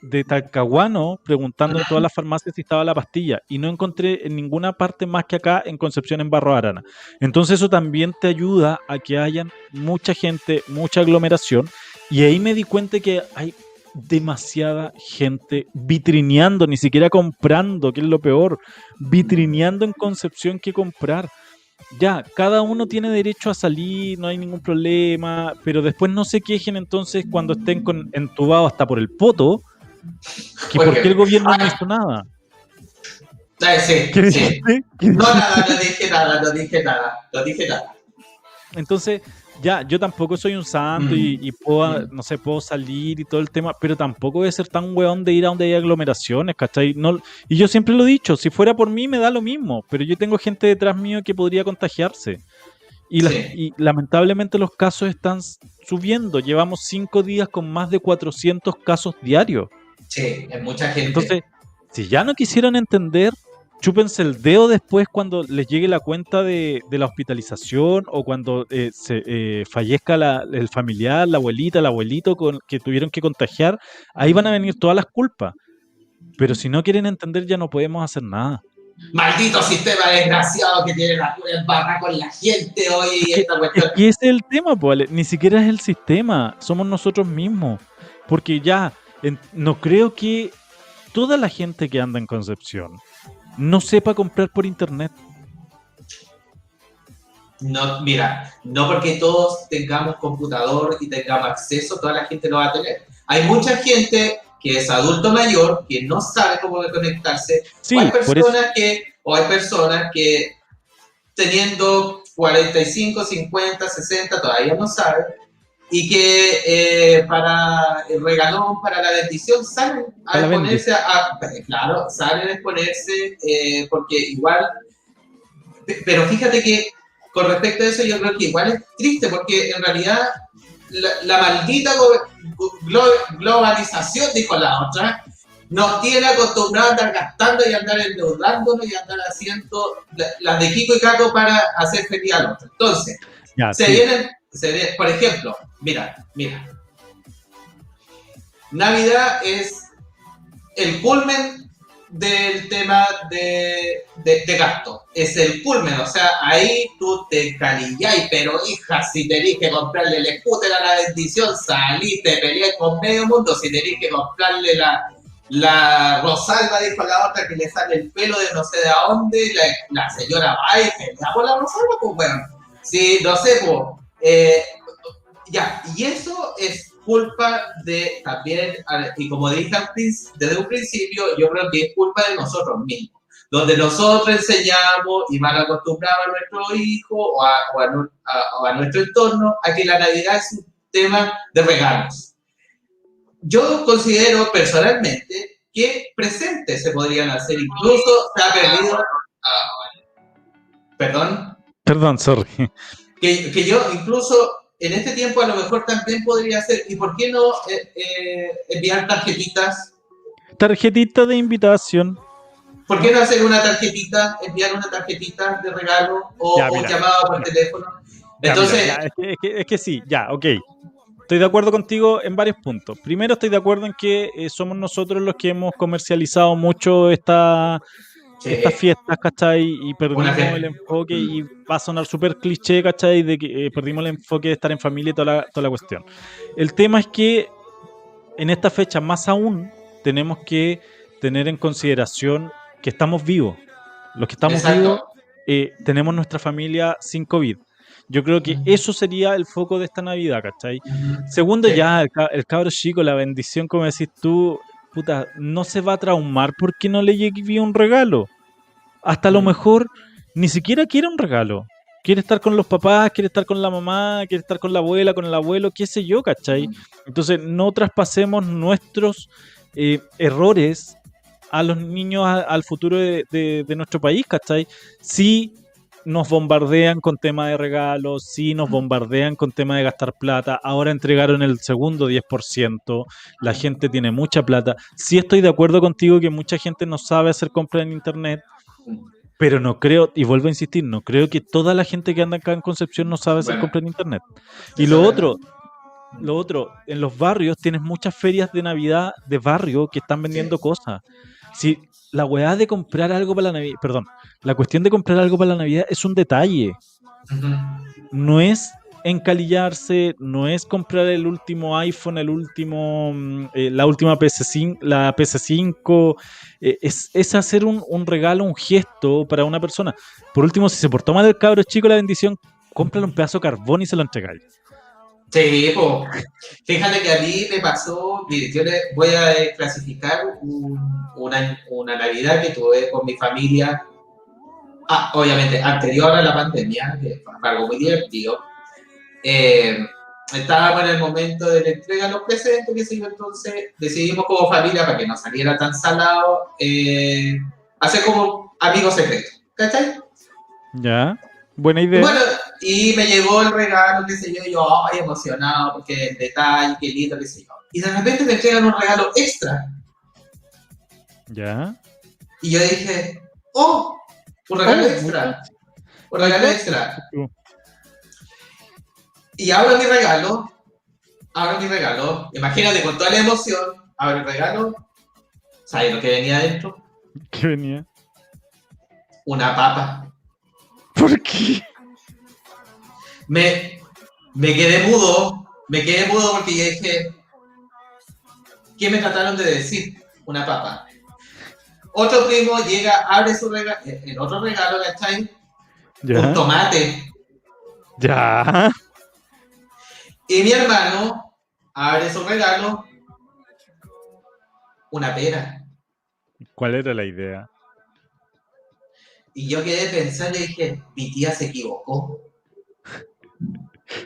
de 0.00 0.24
Talcahuano 0.24 1.18
preguntando 1.24 1.78
en 1.78 1.84
todas 1.88 2.02
las 2.02 2.14
farmacias 2.14 2.54
si 2.54 2.60
estaba 2.60 2.84
la 2.84 2.94
pastilla 2.94 3.42
y 3.48 3.58
no 3.58 3.68
encontré 3.68 4.26
en 4.26 4.36
ninguna 4.36 4.72
parte 4.72 5.06
más 5.06 5.24
que 5.24 5.36
acá 5.36 5.62
en 5.66 5.76
Concepción 5.76 6.20
en 6.20 6.30
Barro 6.30 6.54
Arana. 6.54 6.82
Entonces 7.20 7.56
eso 7.56 7.68
también 7.68 8.14
te 8.20 8.28
ayuda 8.28 8.78
a 8.88 8.98
que 8.98 9.18
hayan 9.18 9.50
mucha 9.72 10.14
gente, 10.14 10.62
mucha 10.68 11.00
aglomeración 11.00 11.68
y 12.10 12.22
ahí 12.22 12.38
me 12.38 12.54
di 12.54 12.64
cuenta 12.64 13.00
que 13.00 13.22
hay 13.34 13.54
demasiada 13.94 14.92
gente 14.96 15.66
vitrineando, 15.74 16.66
ni 16.66 16.76
siquiera 16.76 17.10
comprando, 17.10 17.92
que 17.92 18.00
es 18.00 18.06
lo 18.06 18.20
peor, 18.20 18.58
vitrineando 18.98 19.84
en 19.84 19.92
Concepción 19.92 20.58
que 20.58 20.72
comprar. 20.72 21.28
Ya, 21.98 22.24
cada 22.34 22.60
uno 22.60 22.86
tiene 22.86 23.08
derecho 23.10 23.50
a 23.50 23.54
salir, 23.54 24.18
no 24.18 24.26
hay 24.26 24.36
ningún 24.36 24.60
problema, 24.60 25.54
pero 25.64 25.80
después 25.80 26.12
no 26.12 26.24
se 26.24 26.40
quejen 26.40 26.76
entonces 26.76 27.24
cuando 27.30 27.54
estén 27.54 27.82
con, 27.82 28.10
entubados 28.12 28.72
hasta 28.72 28.86
por 28.86 28.98
el 28.98 29.08
poto, 29.08 29.62
que 30.70 30.78
Oye, 30.78 30.90
por 30.90 31.02
qué 31.02 31.08
el 31.08 31.14
gobierno 31.14 31.56
no 31.56 31.64
ah, 31.64 31.66
hizo 31.66 31.86
nada. 31.86 32.24
Eh, 33.60 33.80
sí, 33.80 34.10
¿Qué 34.12 34.30
sí. 34.30 34.38
dijiste? 34.38 34.84
¿Qué 34.98 35.06
No, 35.08 35.22
nada, 35.22 35.66
no 35.68 35.76
dije 35.76 36.10
nada, 36.10 36.42
no 36.42 36.50
dije 36.50 36.82
nada, 36.82 37.18
no 37.32 37.44
dije 37.44 37.68
nada. 37.68 37.94
Entonces, 38.74 39.22
ya, 39.62 39.82
yo 39.86 39.98
tampoco 39.98 40.36
soy 40.36 40.54
un 40.54 40.64
santo 40.64 41.14
y, 41.14 41.38
y 41.42 41.52
puedo, 41.52 42.00
Mm. 42.00 42.08
no 42.16 42.22
sé, 42.22 42.38
puedo 42.38 42.60
salir 42.60 43.20
y 43.20 43.24
todo 43.24 43.40
el 43.40 43.50
tema, 43.50 43.72
pero 43.80 43.96
tampoco 43.96 44.38
voy 44.38 44.48
a 44.48 44.52
ser 44.52 44.68
tan 44.68 44.96
weón 44.96 45.24
de 45.24 45.32
ir 45.32 45.44
a 45.44 45.48
donde 45.48 45.64
hay 45.66 45.74
aglomeraciones, 45.74 46.54
¿cachai? 46.56 46.94
No, 46.94 47.20
y 47.48 47.56
yo 47.56 47.66
siempre 47.68 47.94
lo 47.94 48.04
he 48.04 48.10
dicho, 48.10 48.36
si 48.36 48.50
fuera 48.50 48.74
por 48.74 48.88
mí 48.90 49.08
me 49.08 49.18
da 49.18 49.30
lo 49.30 49.42
mismo, 49.42 49.84
pero 49.90 50.04
yo 50.04 50.16
tengo 50.16 50.38
gente 50.38 50.66
detrás 50.66 50.96
mío 50.96 51.20
que 51.24 51.34
podría 51.34 51.64
contagiarse. 51.64 52.38
Y, 53.10 53.22
Sí. 53.22 53.36
y 53.54 53.72
lamentablemente 53.78 54.58
los 54.58 54.70
casos 54.72 55.08
están 55.08 55.40
subiendo. 55.86 56.40
Llevamos 56.40 56.80
cinco 56.84 57.22
días 57.22 57.48
con 57.48 57.70
más 57.72 57.88
de 57.90 57.98
400 58.00 58.74
casos 58.84 59.14
diarios. 59.22 59.68
Sí, 60.08 60.46
es 60.50 60.62
mucha 60.62 60.86
gente. 60.92 61.06
Entonces, 61.06 61.42
si 61.90 62.06
ya 62.06 62.22
no 62.22 62.34
quisieron 62.34 62.76
entender, 62.76 63.32
chúpense 63.80 64.22
el 64.22 64.42
dedo 64.42 64.66
después 64.68 65.06
cuando 65.10 65.42
les 65.44 65.66
llegue 65.66 65.86
la 65.88 66.00
cuenta 66.00 66.42
de, 66.42 66.80
de 66.90 66.98
la 66.98 67.06
hospitalización 67.06 68.04
o 68.08 68.24
cuando 68.24 68.66
eh, 68.70 68.90
se 68.92 69.22
eh, 69.26 69.64
fallezca 69.70 70.16
la- 70.16 70.44
el 70.52 70.68
familiar, 70.68 71.28
la 71.28 71.38
abuelita, 71.38 71.78
el 71.78 71.86
abuelito 71.86 72.34
con, 72.36 72.58
que 72.66 72.80
tuvieron 72.80 73.10
que 73.10 73.20
contagiar, 73.20 73.78
ahí 74.14 74.32
van 74.32 74.46
a 74.46 74.50
venir 74.50 74.74
todas 74.78 74.96
las 74.96 75.06
culpas. 75.06 75.54
Pero 76.36 76.54
si 76.54 76.68
no 76.68 76.82
quieren 76.82 77.06
entender, 77.06 77.46
ya 77.46 77.56
no 77.56 77.68
podemos 77.70 78.02
hacer 78.04 78.22
nada. 78.22 78.60
Maldito 79.12 79.62
sistema 79.62 80.08
desgraciado 80.10 80.84
que 80.84 80.92
tiene 80.94 81.16
la 81.16 81.36
barra 81.66 82.00
con 82.00 82.18
la 82.18 82.28
gente 82.32 82.82
hoy 82.90 83.22
y 83.28 83.32
esta 83.40 83.56
cuestión. 83.58 83.86
Es 83.86 83.92
que 83.92 84.08
ese 84.08 84.18
es 84.26 84.30
el 84.30 84.42
tema, 84.44 84.74
Ale. 84.90 85.06
ni 85.08 85.22
siquiera 85.24 85.62
es 85.62 85.68
el 85.68 85.78
sistema, 85.78 86.56
somos 86.58 86.84
nosotros 86.86 87.26
mismos. 87.26 87.80
Porque 88.26 88.60
ya, 88.60 88.92
en- 89.22 89.38
no 89.52 89.80
creo 89.80 90.14
que 90.14 90.50
toda 91.12 91.36
la 91.36 91.48
gente 91.48 91.88
que 91.88 92.00
anda 92.00 92.18
en 92.18 92.26
Concepción 92.26 92.96
no 93.58 93.80
sepa 93.80 94.14
comprar 94.14 94.50
por 94.50 94.64
internet. 94.64 95.12
No, 97.60 98.00
mira, 98.02 98.54
no 98.62 98.86
porque 98.86 99.16
todos 99.16 99.68
tengamos 99.68 100.16
computador 100.16 100.96
y 101.00 101.08
tengamos 101.08 101.50
acceso, 101.50 101.98
toda 101.98 102.12
la 102.12 102.24
gente 102.26 102.48
lo 102.48 102.56
va 102.56 102.66
a 102.66 102.72
tener. 102.72 103.06
Hay 103.26 103.42
mucha 103.44 103.76
gente 103.78 104.40
que 104.60 104.78
es 104.78 104.88
adulto 104.88 105.32
mayor 105.32 105.84
que 105.88 106.02
no 106.02 106.20
sabe 106.20 106.60
cómo 106.60 106.80
conectarse. 106.92 107.64
Sí, 107.80 107.96
o 107.96 108.00
hay 108.00 108.10
personas 108.12 108.66
que, 108.74 109.02
o 109.24 109.34
hay 109.34 109.44
personas 109.44 110.10
que 110.14 110.56
teniendo 111.34 112.22
45, 112.36 113.24
50, 113.24 113.88
60 113.88 114.40
todavía 114.40 114.74
no 114.74 114.86
saben 114.86 115.24
y 115.90 116.08
que 116.08 116.60
eh, 116.66 117.24
para 117.26 118.04
el 118.10 118.22
regalón, 118.22 118.80
para 118.82 119.00
la 119.02 119.10
bendición, 119.12 119.64
salen 119.64 120.04
a 120.26 120.38
la 120.38 120.46
exponerse, 120.46 120.92
a, 120.92 121.38
claro, 121.66 122.06
salen 122.10 122.48
a 122.48 122.52
exponerse 122.52 123.38
eh, 123.42 123.86
porque 123.88 124.16
igual, 124.18 124.68
pe- 125.86 126.02
pero 126.04 126.24
fíjate 126.26 126.62
que 126.62 126.90
con 127.32 127.46
respecto 127.46 127.84
a 127.84 127.86
eso 127.86 128.02
yo 128.04 128.18
creo 128.20 128.36
que 128.36 128.46
igual 128.46 128.72
es 128.72 128.80
triste 128.98 129.28
porque 129.28 129.70
en 129.70 129.82
realidad 129.82 130.18
la, 130.90 131.08
la 131.22 131.38
maldita 131.38 131.92
glo- 132.86 133.12
globalización, 133.38 134.30
dijo 134.34 134.56
la 134.56 134.82
otra, 134.88 135.22
nos 135.70 136.00
tiene 136.00 136.26
acostumbrados 136.26 136.90
a 136.92 136.94
andar 136.94 137.12
gastando 137.12 137.64
y 137.68 137.74
andar 137.74 137.98
endeudándonos 138.00 138.86
y 138.86 138.94
andar 138.94 139.18
haciendo 139.28 139.96
la- 140.16 140.26
las 140.40 140.60
de 140.60 140.72
Kiko 140.72 140.96
y 140.96 141.00
Caco 141.00 141.32
para 141.32 141.58
hacer 141.76 142.06
feliz 142.06 142.32
al 142.34 142.52
otro. 142.52 142.68
Entonces, 142.72 143.18
Ya, 143.56 143.72
se 143.74 143.86
sí. 143.86 143.92
vienen, 143.92 144.30
se 144.52 144.72
ve- 144.72 144.94
por 144.96 145.08
ejemplo, 145.08 145.56
mira, 145.80 146.24
mira. 146.34 146.66
Navidad 148.70 149.40
es 149.44 149.84
el 150.76 151.00
culmen 151.00 151.68
del 152.10 152.68
tema 152.68 153.06
de, 153.30 154.04
de, 154.16 154.56
gasto. 154.56 155.04
Es 155.14 155.36
el 155.36 155.62
culmen, 155.62 155.94
o 156.00 156.06
sea, 156.06 156.30
ahí 156.42 156.86
tú 156.98 157.26
te 157.30 157.56
calilláis, 157.56 158.28
pero 158.30 158.58
hija, 158.66 159.02
si 159.02 159.28
tenés 159.28 159.58
que 159.58 159.70
comprarle 159.70 160.18
el 160.18 160.40
scooter 160.40 160.72
a 160.72 160.84
la 160.84 161.02
bendición, 161.06 161.54
salí, 161.56 162.22
te 162.22 162.38
peleé 162.38 162.76
con 162.78 163.00
medio 163.00 163.26
mundo, 163.26 163.54
si 163.54 163.70
tenés 163.70 163.98
que 164.00 164.08
comprarle 164.08 164.74
la, 164.74 165.12
la 165.50 166.20
Rosalba, 166.22 166.80
dijo 166.80 167.04
la 167.04 167.28
otra, 167.28 167.46
que 167.46 167.56
le 167.56 167.70
sale 167.70 167.96
el 167.96 168.10
pelo 168.12 168.38
de 168.38 168.46
no 168.54 168.64
sé 168.64 168.78
de 168.80 168.88
a 168.88 168.96
dónde, 169.08 169.52
la, 169.54 170.02
la 170.02 170.10
señora 170.10 170.56
va 170.56 170.80
y 170.80 170.90
pelea 170.90 171.32
por 171.34 171.44
la 171.44 171.58
Rosalba, 171.58 171.96
pues 172.00 172.14
bueno. 172.14 172.42
Sí, 172.82 173.18
no 173.22 173.36
sé, 173.36 173.60
pues. 173.66 173.80
eh, 174.22 174.64
ya, 175.50 175.82
y 175.96 176.04
eso 176.04 176.54
es 176.58 176.92
culpa 177.04 177.62
de 177.84 178.20
también, 178.24 178.76
y 179.16 179.28
como 179.28 179.48
dije 179.50 179.70
desde 180.36 180.58
un 180.58 180.66
principio, 180.66 181.24
yo 181.38 181.48
creo 181.48 181.70
que 181.72 181.80
es 181.82 181.92
culpa 181.94 182.22
de 182.28 182.36
nosotros 182.36 182.76
mismos, 182.84 183.22
donde 183.50 183.76
nosotros 183.78 184.28
enseñamos 184.28 185.24
y 185.30 185.38
mal 185.38 185.56
acostumbramos 185.56 186.18
a 186.26 186.30
nuestros 186.30 186.80
hijos 186.80 187.18
o 187.18 187.42
a, 187.42 187.56
o 187.74 187.80
a 187.80 187.86
nu- 187.86 188.10
a- 188.26 188.60
o 188.60 188.66
a 188.66 188.72
nuestro 188.74 189.00
entorno 189.02 189.54
a 189.62 189.74
que 189.74 189.84
la 189.86 189.98
Navidad 189.98 190.36
es 190.36 190.58
un 190.58 190.66
tema 190.90 191.32
de 191.54 191.62
regalos. 191.62 192.34
Yo 193.40 193.84
considero 193.86 194.50
personalmente 194.52 195.60
que 195.72 196.08
presentes 196.14 196.82
se 196.82 196.90
podrían 196.90 197.30
hacer, 197.30 197.58
incluso 197.58 198.30
se 198.36 198.42
ha 198.42 198.52
perdido, 198.52 198.98
perdón, 200.96 201.56
Perdón, 201.84 202.18
sorry. 202.18 202.70
que, 203.20 203.50
que 203.50 203.64
yo 203.64 203.80
incluso 203.94 204.50
en 204.80 204.92
este 204.92 205.12
tiempo 205.12 205.40
a 205.42 205.46
lo 205.48 205.56
mejor 205.56 205.84
también 205.84 206.24
podría 206.24 206.58
hacer, 206.58 206.82
¿y 206.88 206.96
por 206.96 207.16
qué 207.16 207.30
no 207.32 207.52
eh, 207.68 207.92
eh, 207.94 208.50
enviar 208.68 209.06
tarjetitas? 209.06 209.92
Tarjetita 210.56 211.26
de 211.26 211.36
invitación. 211.36 212.18
¿Por 212.86 213.02
qué 213.02 213.12
no 213.12 213.20
hacer 213.20 213.44
una 213.44 213.62
tarjetita, 213.62 214.38
enviar 214.46 214.74
una 214.74 214.88
tarjetita 214.88 215.60
de 215.62 215.70
regalo 215.70 216.30
o, 216.38 216.58
Ya, 216.58 216.70
o 216.70 216.82
llamado 216.86 217.14
por 217.26 217.42
teléfono? 217.42 217.86
Ya, 218.42 218.50
Entonces, 218.50 218.82
mira, 218.82 218.98
ya, 219.00 219.06
es, 219.06 219.12
que, 219.16 219.30
es 219.32 219.36
que- 219.42 219.60
es 219.60 219.66
que 219.66 219.78
sí, 219.78 220.02
ya, 220.06 220.28
ok. 220.32 220.46
Estoy 221.22 221.38
de 221.38 221.44
acuerdo 221.44 221.70
contigo 221.70 222.22
en 222.22 222.34
varios 222.36 222.56
puntos. 222.62 222.98
Primero, 223.00 223.34
estoy 223.34 223.50
de 223.50 223.58
acuerdo 223.58 223.84
en 223.84 223.92
que 223.92 224.30
eh, 224.34 224.48
somos 224.48 224.78
nosotros 224.78 225.20
los 225.20 225.34
que 225.34 225.50
hemos 225.50 225.72
comercializado 225.76 226.56
mucho 226.56 227.10
esta, 227.10 227.78
sí, 228.40 228.52
estas 228.52 228.74
fiestas, 228.74 229.18
¿cachai? 229.18 229.78
Y 229.82 229.94
perdimos 229.94 230.36
el 230.38 230.64
enfoque 230.64 231.14
y 231.14 231.42
va 231.70 231.76
a 231.76 231.78
sonar 231.78 232.06
súper 232.06 232.36
cliché, 232.36 232.82
¿cachai? 232.82 233.22
De 233.22 233.38
que 233.38 233.66
eh, 233.66 233.70
perdimos 233.70 234.02
el 234.02 234.10
enfoque 234.16 234.48
de 234.48 234.54
estar 234.54 234.70
en 234.72 234.78
familia 234.78 235.10
y 235.10 235.14
toda 235.14 235.36
la, 235.36 235.46
toda 235.52 235.62
la 235.62 235.68
cuestión. 235.70 236.04
El 236.56 236.74
tema 236.74 237.00
es 237.00 237.06
que 237.08 237.48
en 238.36 238.50
esta 238.50 238.70
fecha, 238.70 239.00
más 239.00 239.28
aún, 239.28 239.70
tenemos 240.04 240.38
que 240.46 240.80
tener 241.20 241.48
en 241.48 241.56
consideración 241.56 242.52
que 242.82 242.90
estamos 242.90 243.24
vivos. 243.24 243.56
Los 244.14 244.28
que 244.28 244.34
estamos 244.34 244.58
Exacto. 244.60 244.80
vivos 244.80 245.00
eh, 245.46 245.72
tenemos 245.84 246.14
nuestra 246.14 246.38
familia 246.38 246.96
sin 247.00 247.24
COVID. 247.24 247.56
Yo 248.10 248.22
creo 248.24 248.42
que 248.42 248.58
eso 248.64 248.92
sería 248.92 249.34
el 249.34 249.44
foco 249.44 249.78
de 249.78 249.84
esta 249.86 250.00
Navidad, 250.02 250.42
¿cachai? 250.42 250.78
Segundo, 251.28 251.68
Sí. 251.68 251.74
ya, 251.74 252.02
el, 252.02 252.08
el 252.32 252.46
cabro 252.46 252.70
chico, 252.70 253.02
la 253.02 253.14
bendición, 253.14 253.66
como 253.66 253.84
decís 253.84 254.08
tú, 254.20 254.58
puta, 254.94 255.26
no 255.36 255.64
se 255.64 255.80
va 255.80 255.94
a 255.94 255.98
traumar 255.98 256.52
porque 256.58 256.88
no 256.88 257.02
le 257.02 257.16
llegue 257.16 257.60
un 257.60 257.74
regalo. 257.74 258.26
Hasta 259.02 259.28
a 259.28 259.32
lo 259.32 259.42
Mm. 259.42 259.46
mejor 259.46 259.86
ni 260.34 260.48
siquiera 260.48 260.86
quiere 260.86 261.08
un 261.08 261.18
regalo. 261.18 261.66
Quiere 262.04 262.20
estar 262.20 262.40
con 262.40 262.56
los 262.56 262.66
papás, 262.66 263.10
quiere 263.12 263.26
estar 263.26 263.44
con 263.44 263.60
la 263.60 263.70
mamá, 263.70 264.22
quiere 264.28 264.40
estar 264.40 264.58
con 264.58 264.72
la 264.72 264.78
abuela, 264.78 265.12
con 265.14 265.24
el 265.24 265.34
abuelo, 265.34 265.70
qué 265.72 265.86
sé 265.86 266.04
yo, 266.04 266.22
¿cachai? 266.22 266.68
Entonces, 267.06 267.40
no 267.42 267.70
traspasemos 267.72 268.46
nuestros 268.46 269.28
eh, 269.74 270.00
errores 270.18 270.96
a 271.50 271.62
los 271.62 271.76
niños, 271.78 272.24
a- 272.26 272.40
al 272.40 272.64
futuro 272.64 272.96
de, 272.96 273.24
de- 273.30 273.64
de 273.66 273.76
nuestro 273.76 274.00
país, 274.00 274.24
¿cachai? 274.26 274.66
Sí, 275.00 275.54
nos 276.08 276.30
bombardean 276.30 277.00
con 277.02 277.18
tema 277.18 277.48
de 277.48 277.58
regalos, 277.58 278.24
sí 278.24 278.54
nos 278.54 278.70
bombardean 278.70 279.36
con 279.36 279.52
tema 279.52 279.76
de 279.76 279.82
gastar 279.82 280.14
plata, 280.18 280.58
ahora 280.64 280.90
entregaron 280.90 281.42
el 281.42 281.58
segundo 281.58 282.08
10%, 282.08 283.04
la 283.42 283.52
gente 283.52 283.90
tiene 283.90 284.10
mucha 284.10 284.42
plata. 284.42 284.74
Sí 284.96 285.18
estoy 285.18 285.42
de 285.42 285.50
acuerdo 285.50 285.82
contigo 285.82 286.18
que 286.18 286.30
mucha 286.30 286.56
gente 286.56 286.86
no 286.86 286.96
sabe 286.96 287.28
hacer 287.28 287.50
compras 287.50 287.82
en 287.82 287.92
internet, 287.92 288.40
pero 289.38 289.60
no 289.60 289.78
creo, 289.78 290.10
y 290.14 290.24
vuelvo 290.24 290.46
a 290.46 290.50
insistir, 290.50 290.82
no 290.82 291.02
creo 291.02 291.28
que 291.28 291.42
toda 291.42 291.74
la 291.74 291.84
gente 291.84 292.14
que 292.14 292.22
anda 292.22 292.38
acá 292.38 292.54
en 292.54 292.62
Concepción 292.62 293.10
no 293.10 293.18
sabe 293.18 293.40
hacer 293.40 293.56
Bueno. 293.56 293.60
compras 293.60 293.82
en 293.82 293.88
internet. 293.88 294.22
Y 294.78 294.86
lo 294.86 295.02
otro, 295.02 295.36
lo 296.20 296.36
otro, 296.36 296.72
en 296.86 297.02
los 297.02 297.18
barrios 297.18 297.58
tienes 297.58 297.82
muchas 297.82 298.16
ferias 298.16 298.50
de 298.52 298.62
Navidad 298.62 299.12
de 299.26 299.36
barrio 299.36 299.88
que 299.88 299.98
están 299.98 300.22
vendiendo 300.22 300.58
cosas. 300.58 301.02
Si 301.52 301.78
la 302.12 302.24
weá 302.24 302.56
de 302.56 302.66
comprar 302.66 303.12
algo 303.12 303.34
para 303.34 303.48
la 303.48 303.52
Navidad, 303.52 303.76
perdón, 303.80 304.06
la 304.42 304.54
cuestión 304.54 304.82
de 304.82 304.90
comprar 304.90 305.18
algo 305.18 305.38
para 305.38 305.50
la 305.50 305.56
Navidad 305.56 305.86
es 305.88 306.04
un 306.04 306.14
detalle. 306.14 306.72
No 308.12 308.40
es 308.40 308.72
encalillarse, 309.04 310.14
no 310.18 310.48
es 310.48 310.64
comprar 310.64 311.06
el 311.06 311.26
último 311.26 311.78
iPhone, 311.78 312.18
el 312.18 312.30
último, 312.30 313.12
mm, 313.14 313.44
eh, 313.54 313.70
la 313.70 313.86
última 313.86 314.18
PC5, 314.18 314.78
la 314.82 315.14
PC5, 315.14 316.16
eh, 316.60 316.78
es, 316.80 317.10
es 317.14 317.34
hacer 317.34 317.64
un, 317.64 317.82
un 317.88 318.06
regalo, 318.06 318.44
un 318.44 318.54
gesto 318.54 319.26
para 319.26 319.44
una 319.44 319.60
persona. 319.60 319.94
Por 320.34 320.44
último, 320.44 320.68
si 320.68 320.76
se 320.76 320.88
portó 320.88 321.14
mal 321.14 321.26
el 321.26 321.38
cabro 321.38 321.62
chico 321.62 321.88
la 321.88 321.96
bendición, 321.96 322.36
cómprale 322.74 323.06
un 323.06 323.14
pedazo 323.14 323.38
de 323.38 323.42
carbón 323.42 323.82
y 323.82 323.86
se 323.86 323.96
lo 323.96 324.02
entregáis. 324.02 324.42
Sí, 325.30 325.72
po. 325.74 326.06
Fíjate 326.64 327.00
que 327.02 327.12
a 327.12 327.20
mí 327.20 327.46
me 327.50 327.60
pasó, 327.60 328.24
mire, 328.28 328.50
yo 328.52 328.64
le 328.64 328.80
voy 328.96 329.08
a 329.08 329.32
eh, 329.32 329.54
clasificar 329.56 330.38
un- 330.40 330.78
una, 331.16 331.58
una 331.70 331.96
Navidad 331.96 332.40
que 332.42 332.50
tuve 332.50 332.90
con 332.90 333.04
mi 333.04 333.14
familia, 333.16 333.82
ah, 334.88 335.10
obviamente 335.14 335.60
anterior 335.60 336.12
a 336.12 336.22
la 336.22 336.32
pandemia, 336.34 336.98
que 337.02 337.22
fue 337.40 337.48
algo 337.50 337.66
muy 337.66 337.78
divertido. 337.78 338.38
Eh, 339.22 339.78
estábamos 340.32 340.82
en 340.84 340.90
el 340.90 340.98
momento 340.98 341.50
de 341.50 341.60
la 341.62 341.68
entrega 341.70 342.06
de 342.06 342.12
los 342.12 342.22
presentes, 342.22 342.88
sé 342.88 342.98
yo, 342.98 343.06
entonces 343.06 343.54
decidimos 343.78 344.24
como 344.26 344.50
familia, 344.50 344.86
para 344.86 344.96
que 344.96 345.06
no 345.06 345.16
saliera 345.16 345.56
tan 345.58 345.74
salado, 345.74 346.50
eh, 346.58 347.36
hacer 347.80 348.04
como 348.04 348.56
amigos 348.60 348.94
secretos, 348.94 349.42
¿cachai? 349.54 349.98
¿Ya? 350.74 351.18
Buena 351.56 351.82
idea. 351.82 352.00
Bueno, 352.00 352.20
y 352.60 352.94
me 352.96 353.06
llegó 353.06 353.42
el 353.42 353.52
regalo, 353.52 354.06
qué 354.06 354.16
sé 354.16 354.34
yo, 354.34 354.42
y 354.44 354.52
yo, 354.52 354.86
ay, 354.86 355.00
emocionado, 355.00 355.74
porque 355.74 356.08
el 356.08 356.18
detalle, 356.18 356.76
qué 356.80 356.88
lindo, 356.88 357.18
qué 357.18 357.26
sé 357.26 357.44
yo. 357.44 357.54
Y 357.72 357.80
de 357.80 357.90
repente 357.90 358.24
me 358.24 358.32
entregan 358.32 358.64
un 358.64 358.74
regalo 358.78 359.10
extra. 359.14 359.66
¿Ya? 361.28 361.74
Y 362.42 362.50
yo 362.50 362.60
dije, 362.60 363.22
oh, 363.54 364.00
un 364.48 364.58
regalo 364.58 364.82
Oh, 364.82 364.86
extra. 364.86 365.42
Un 366.10 366.20
regalo 366.20 366.48
extra. 366.48 367.08
Y 369.36 369.50
abro 369.50 369.78
mi 369.78 369.84
regalo, 369.84 370.52
abro 371.34 371.60
mi 371.60 371.68
regalo, 371.68 372.30
imagínate 372.32 372.82
con 372.82 372.96
toda 372.98 373.10
la 373.10 373.18
emoción, 373.18 373.60
abro 373.96 374.18
el 374.18 374.24
regalo, 374.24 374.74
¿sabes 375.64 375.94
lo 375.94 376.00
que 376.00 376.08
venía 376.08 376.38
adentro? 376.38 376.82
¿Qué 377.30 377.46
venía? 377.46 377.86
Una 379.26 379.54
papa. 379.54 380.12
¿Por 380.94 381.22
qué? 381.22 381.62
Me, 383.28 383.80
me 384.34 384.54
quedé 384.54 384.86
mudo, 384.88 385.46
me 385.68 385.82
quedé 385.84 386.06
mudo 386.06 386.32
porque 386.32 386.56
yo 386.56 386.64
dije, 386.64 387.14
¿qué 388.78 388.90
me 388.90 388.98
trataron 388.98 389.36
de 389.36 389.44
decir? 389.44 390.02
Una 390.24 390.44
papa. 390.44 390.86
Otro 391.92 392.26
primo 392.26 392.58
llega, 392.60 393.06
abre 393.08 393.34
su 393.34 393.48
regalo, 393.50 393.78
el 393.84 394.18
otro 394.18 394.40
regalo, 394.40 394.78
¿cachai? 394.84 395.30
Un 396.02 396.08
¿Ya? 396.08 396.32
tomate. 396.32 397.12
¿Ya? 397.98 398.70
Y 400.28 400.42
mi 400.42 400.52
hermano 400.52 401.34
abre 401.74 402.12
su 402.12 402.22
regalo, 402.24 402.84
una 404.90 405.14
pera. 405.14 405.64
¿Cuál 406.54 406.76
era 406.76 406.94
la 406.94 407.04
idea? 407.04 407.50
Y 409.34 409.48
yo 409.48 409.62
quedé 409.64 409.88
pensando 409.88 410.38
y 410.38 410.42
dije, 410.42 410.82
mi 410.96 411.12
tía 411.12 411.32
se 411.32 411.46
equivocó. 411.46 412.27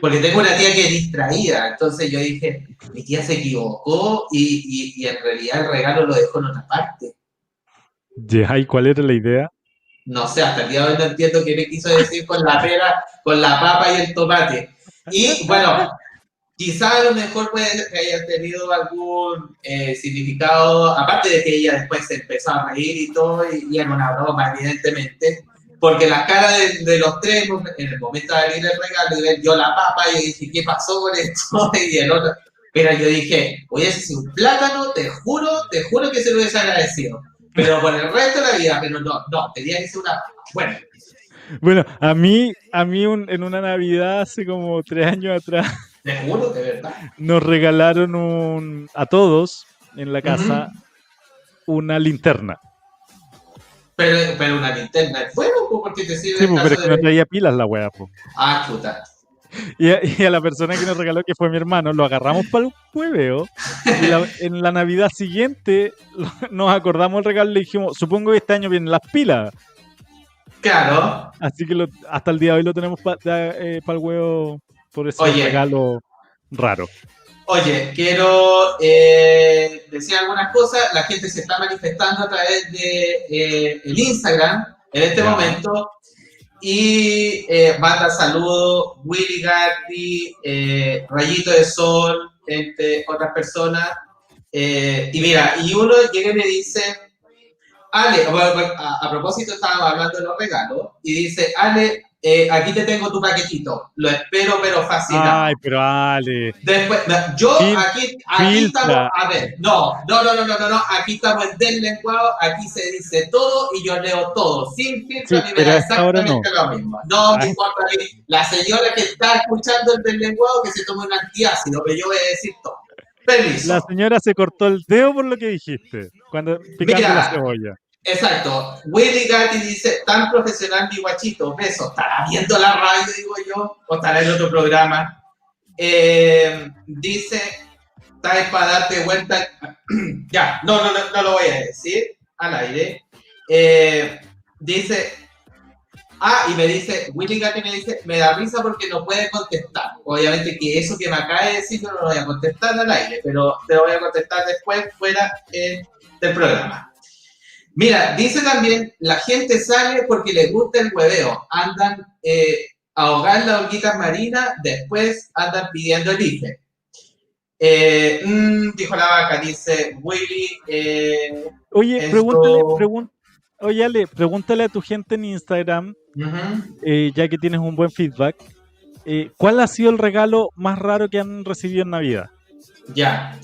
Porque 0.03 0.19
tengo 0.19 0.41
una 0.41 0.53
tía 0.57 0.73
que 0.73 0.81
es 0.81 0.89
distraída, 0.89 1.69
entonces 1.69 2.11
yo 2.11 2.19
dije, 2.19 2.67
mi 2.93 3.05
tía 3.05 3.23
se 3.23 3.35
equivocó 3.35 4.27
y, 4.33 4.61
y- 4.97 5.01
y 5.01 5.07
en 5.07 5.15
realidad 5.23 5.61
el 5.61 5.71
regalo 5.71 6.05
lo 6.07 6.13
dejó 6.13 6.39
en 6.39 6.45
otra 6.47 6.67
parte. 6.67 7.13
¿Ya? 8.17 8.57
¿Y 8.57 8.65
cuál 8.65 8.87
era 8.87 9.01
la 9.01 9.13
idea? 9.13 9.49
No 10.03 10.27
sé, 10.27 10.41
hasta 10.41 10.63
el 10.63 10.69
día 10.71 10.85
de 10.85 10.91
hoy 10.91 10.97
no 10.99 11.05
entiendo 11.05 11.45
qué 11.45 11.55
me 11.55 11.67
quiso 11.67 11.87
decir 11.95 12.25
con 12.25 12.43
la 12.43 12.61
pera, 12.61 13.01
con 13.23 13.39
la 13.39 13.57
papa 13.61 13.93
y 13.93 14.01
el 14.01 14.13
tomate. 14.13 14.71
Y 15.09 15.47
bueno, 15.47 15.89
quizá 16.57 16.97
a 16.99 17.03
lo 17.05 17.13
mejor 17.13 17.49
puede 17.51 17.67
ser 17.67 17.87
que 17.89 17.99
haya 17.99 18.25
tenido 18.25 18.73
algún 18.73 19.55
eh, 19.63 19.95
significado, 19.95 20.97
aparte 20.99 21.29
de 21.29 21.43
que 21.45 21.55
ella 21.55 21.75
después 21.79 22.05
se 22.05 22.15
empezó 22.15 22.51
a 22.51 22.71
reír 22.73 22.97
y 23.09 23.13
todo, 23.13 23.45
y, 23.49 23.67
y 23.71 23.79
era 23.79 23.93
una 23.93 24.11
broma, 24.17 24.53
evidentemente, 24.53 25.45
porque 25.83 26.07
la 26.07 26.25
cara 26.25 26.49
de, 26.57 26.77
de 26.85 26.97
los 26.97 27.19
tres 27.19 27.43
en 27.77 27.87
el 27.89 27.99
momento 27.99 28.33
de 28.33 28.39
abrir 28.39 28.65
el 28.65 28.71
regalo 28.81 29.17
y 29.19 29.21
ver 29.21 29.41
yo 29.41 29.53
la 29.53 29.75
papa, 29.75 30.03
y 30.17 30.27
dije, 30.27 30.49
¿qué 30.49 30.63
pasó 30.63 31.01
con 31.01 31.11
esto? 31.13 31.71
Y 31.91 31.97
el 31.97 32.09
otro, 32.09 32.31
pero 32.71 32.93
yo 32.97 33.05
dije, 33.07 33.65
hubiese 33.69 33.99
sido 33.99 34.21
un 34.21 34.31
plátano, 34.33 34.91
te 34.93 35.09
juro, 35.09 35.49
te 35.71 35.83
juro 35.83 36.09
que 36.09 36.21
se 36.23 36.31
lo 36.31 36.37
hubiese 36.37 36.57
agradecido. 36.57 37.21
Pero 37.53 37.81
por 37.81 37.93
el 37.93 38.13
resto 38.13 38.39
de 38.39 38.47
la 38.53 38.57
vida, 38.57 38.77
pero 38.79 39.01
no, 39.01 39.25
no, 39.29 39.51
tenía 39.53 39.79
que 39.79 39.89
ser 39.89 39.99
una 39.99 40.11
papa. 40.13 40.31
Bueno, 40.53 40.77
Bueno, 41.59 41.85
a 41.99 42.13
mí, 42.13 42.53
a 42.71 42.85
mí 42.85 43.05
un- 43.05 43.29
en 43.29 43.43
una 43.43 43.59
Navidad 43.59 44.21
hace 44.21 44.45
como 44.45 44.81
tres 44.83 45.05
años 45.05 45.41
atrás 45.43 45.67
te 46.01 46.15
juro, 46.19 46.49
de 46.53 46.61
verdad. 46.61 46.93
nos 47.17 47.43
regalaron 47.43 48.15
un, 48.15 48.89
a 48.95 49.05
todos 49.05 49.67
en 49.97 50.13
la 50.13 50.21
casa 50.21 50.69
una 51.65 51.99
linterna. 51.99 52.57
Pero, 53.95 54.17
pero 54.37 54.57
una 54.57 54.75
linterna 54.75 55.21
es 55.21 55.35
bueno, 55.35 55.53
pues, 55.69 55.81
porque 55.83 56.03
te 56.05 56.17
sirve 56.17 56.39
Sí, 56.39 56.47
pues, 56.47 56.63
pero 56.63 56.75
es 56.75 56.81
que 56.81 56.89
no 56.89 56.97
traía 56.97 57.25
pilas 57.25 57.53
la 57.53 57.65
wea, 57.65 57.89
po. 57.89 58.09
Ah, 58.35 58.63
chuta. 58.67 59.03
Y 59.77 59.91
a, 59.91 59.99
y 60.03 60.25
a 60.25 60.31
la 60.31 60.41
persona 60.41 60.75
que 60.75 60.83
nos 60.85 60.97
regaló, 60.97 61.21
que 61.23 61.35
fue 61.37 61.47
mi 61.49 61.57
hermano, 61.57 61.93
lo 61.93 62.03
agarramos 62.03 62.47
para 62.47 62.65
el 62.65 62.73
hueveo. 62.91 63.47
Y 64.01 64.07
la- 64.07 64.25
en 64.39 64.61
la 64.63 64.71
Navidad 64.71 65.09
siguiente 65.13 65.93
lo- 66.17 66.31
nos 66.49 66.75
acordamos 66.75 67.19
el 67.19 67.25
regalo 67.25 67.51
y 67.51 67.53
le 67.53 67.59
dijimos, 67.59 67.95
supongo 67.97 68.31
que 68.31 68.37
este 68.37 68.53
año 68.53 68.69
vienen 68.69 68.89
las 68.89 69.01
pilas. 69.11 69.53
Claro. 70.61 71.31
Así 71.39 71.65
que 71.65 71.75
lo- 71.75 71.87
hasta 72.09 72.31
el 72.31 72.39
día 72.39 72.53
de 72.53 72.57
hoy 72.59 72.63
lo 72.63 72.73
tenemos 72.73 72.99
para 73.01 73.17
el 73.57 73.81
huevo 73.85 74.59
por 74.91 75.07
ese 75.07 75.21
Oye. 75.21 75.45
regalo 75.45 75.99
raro. 76.51 76.87
Oye, 77.53 77.91
quiero 77.93 78.77
eh, 78.81 79.85
decir 79.91 80.17
algunas 80.17 80.51
cosas. 80.51 80.91
La 80.91 81.03
gente 81.03 81.29
se 81.29 81.41
está 81.41 81.59
manifestando 81.59 82.23
a 82.23 82.27
través 82.27 82.71
de 82.71 83.25
eh, 83.29 83.81
el 83.85 83.99
Instagram 83.99 84.75
en 84.91 85.03
este 85.03 85.21
momento. 85.21 85.91
Y 86.61 87.45
eh, 87.47 87.77
manda 87.77 88.09
saludos 88.09 88.93
Willy 89.03 89.43
Gatti, 89.43 90.35
Rayito 91.07 91.51
de 91.51 91.63
Sol, 91.63 92.27
entre 92.47 93.05
otras 93.07 93.31
personas. 93.35 93.87
Y 94.51 95.21
mira, 95.21 95.53
y 95.61 95.75
uno 95.75 95.93
llega 96.11 96.31
y 96.31 96.33
me 96.33 96.47
dice, 96.47 96.81
Ale, 97.91 98.25
a, 98.25 98.97
a 98.99 99.11
propósito 99.11 99.53
estábamos 99.53 99.91
hablando 99.91 100.17
de 100.17 100.23
los 100.25 100.35
regalos, 100.39 100.87
y 101.03 101.13
dice, 101.13 101.53
Ale, 101.55 102.03
eh, 102.25 102.47
aquí 102.49 102.71
te 102.71 102.85
tengo 102.85 103.11
tu 103.11 103.19
paquetito, 103.19 103.91
lo 103.97 104.09
espero 104.09 104.57
pero 104.61 104.87
fascinado. 104.87 105.43
Ay, 105.43 105.53
pero 105.61 105.81
Ale. 105.81 106.53
Después, 106.61 107.01
no, 107.05 107.15
yo 107.35 107.57
Fil- 107.59 107.77
aquí, 107.77 108.17
aquí 108.25 108.65
estamos, 108.65 109.09
a 109.13 109.27
ver, 109.27 109.55
no, 109.59 109.93
no, 110.07 110.23
no, 110.23 110.33
no, 110.33 110.47
no, 110.47 110.57
no, 110.57 110.69
no, 110.69 110.81
aquí 110.89 111.15
estamos 111.15 111.45
en 111.51 111.57
del 111.57 111.81
lenguado, 111.81 112.29
aquí 112.39 112.65
se 112.69 112.91
dice 112.93 113.27
todo 113.29 113.69
y 113.75 113.85
yo 113.85 113.99
leo 113.99 114.31
todo, 114.33 114.71
sin 114.71 115.05
filtro, 115.05 115.37
Sí, 115.37 115.43
ni 115.47 115.53
me 115.53 115.63
da 115.65 115.77
exactamente 115.79 116.49
lo 116.55 116.69
mismo. 116.69 116.99
No 117.09 117.37
me 117.37 117.47
importa 117.47 117.83
la 118.27 118.43
señora 118.45 118.93
que 118.95 119.01
está 119.01 119.33
escuchando 119.35 119.95
el 119.97 120.03
del 120.03 120.17
lenguado 120.19 120.63
que 120.63 120.71
se 120.71 120.85
tome 120.85 121.05
un 121.05 121.11
antiácido, 121.11 121.81
pero 121.83 121.97
yo 121.99 122.05
voy 122.07 122.15
a 122.15 122.29
decir 122.31 122.53
todo. 122.63 122.77
Permiso. 123.25 123.67
La 123.73 123.81
señora 123.81 124.19
se 124.21 124.33
cortó 124.33 124.67
el 124.67 124.83
dedo 124.87 125.13
por 125.13 125.25
lo 125.25 125.35
que 125.37 125.47
dijiste, 125.47 126.09
cuando 126.31 126.57
picando 126.77 127.07
Mira. 127.07 127.15
la 127.15 127.29
cebolla. 127.29 127.75
Exacto. 128.03 128.81
Willy 128.85 129.27
Gatti 129.27 129.59
dice, 129.59 130.03
tan 130.05 130.29
profesional 130.29 130.89
mi 130.91 130.99
guachito. 130.99 131.55
Beso. 131.55 131.89
¿Estará 131.89 132.25
viendo 132.29 132.57
la 132.59 132.73
radio, 132.73 133.13
digo 133.15 133.35
yo? 133.47 133.77
¿O 133.87 133.95
estará 133.95 134.21
en 134.21 134.31
otro 134.31 134.49
programa? 134.49 135.23
Eh, 135.77 136.69
dice, 136.85 137.41
está 138.15 138.51
para 138.51 138.71
darte 138.71 139.03
vuelta. 139.05 139.47
ya, 140.31 140.59
no, 140.63 140.83
no, 140.83 140.91
no, 140.91 140.99
no 141.15 141.23
lo 141.23 141.33
voy 141.33 141.45
a 141.45 141.59
decir 141.59 142.17
al 142.37 142.55
aire. 142.55 143.05
Eh, 143.47 144.19
dice, 144.59 145.13
ah, 146.19 146.45
y 146.49 146.55
me 146.55 146.67
dice, 146.67 147.09
Willy 147.13 147.39
Gatti 147.39 147.61
me 147.61 147.71
dice, 147.71 148.01
me 148.03 148.17
da 148.17 148.33
risa 148.33 148.61
porque 148.61 148.89
no 148.89 149.05
puede 149.05 149.29
contestar. 149.29 149.91
Obviamente 150.03 150.57
que 150.59 150.77
eso 150.77 150.97
que 150.97 151.09
me 151.09 151.15
acaba 151.15 151.45
de 151.45 151.53
decir 151.53 151.81
no 151.81 151.93
lo 151.93 152.01
voy 152.01 152.17
a 152.17 152.25
contestar 152.25 152.77
al 152.77 152.91
aire, 152.91 153.21
pero 153.23 153.57
te 153.67 153.75
lo 153.75 153.83
voy 153.83 153.93
a 153.93 153.99
contestar 153.99 154.45
después 154.45 154.93
fuera 154.97 155.31
eh, 155.53 155.83
del 156.19 156.33
programa. 156.33 156.92
Mira, 157.75 158.15
dice 158.15 158.41
también, 158.41 158.93
la 158.99 159.15
gente 159.15 159.59
sale 159.59 160.03
porque 160.07 160.31
le 160.33 160.51
gusta 160.51 160.79
el 160.79 160.91
hueveo. 160.93 161.45
Andan 161.49 162.05
eh, 162.21 162.67
a 162.95 163.07
ahogar 163.07 163.45
las 163.45 163.61
olguitas 163.63 163.97
marinas, 163.97 164.51
después 164.63 165.31
andan 165.33 165.67
pidiendo 165.73 166.11
el 166.11 166.21
IFE. 166.21 166.59
Eh, 167.59 168.21
mm, 168.25 168.71
dijo 168.75 168.95
la 168.95 169.07
vaca, 169.07 169.37
dice 169.41 169.97
Willy. 170.01 170.49
Eh, 170.67 171.45
Oye, 171.71 171.97
esto- 171.97 172.11
pregúntale, 172.77 173.09
Oye, 173.59 173.85
Ale, 173.85 174.07
pregúntale 174.07 174.65
a 174.65 174.69
tu 174.69 174.81
gente 174.81 175.15
en 175.15 175.23
Instagram, 175.25 175.95
eh, 176.83 177.11
ya 177.15 177.29
que 177.29 177.37
tienes 177.37 177.61
un 177.61 177.75
buen 177.77 177.89
feedback, 177.89 178.35
eh, 179.05 179.31
¿cuál 179.37 179.61
ha 179.61 179.67
sido 179.67 179.89
el 179.89 179.97
regalo 179.97 180.49
más 180.55 180.77
raro 180.77 181.07
que 181.09 181.19
han 181.19 181.45
recibido 181.45 181.83
en 181.83 181.91
Navidad? 181.91 182.29
ya. 182.93 183.39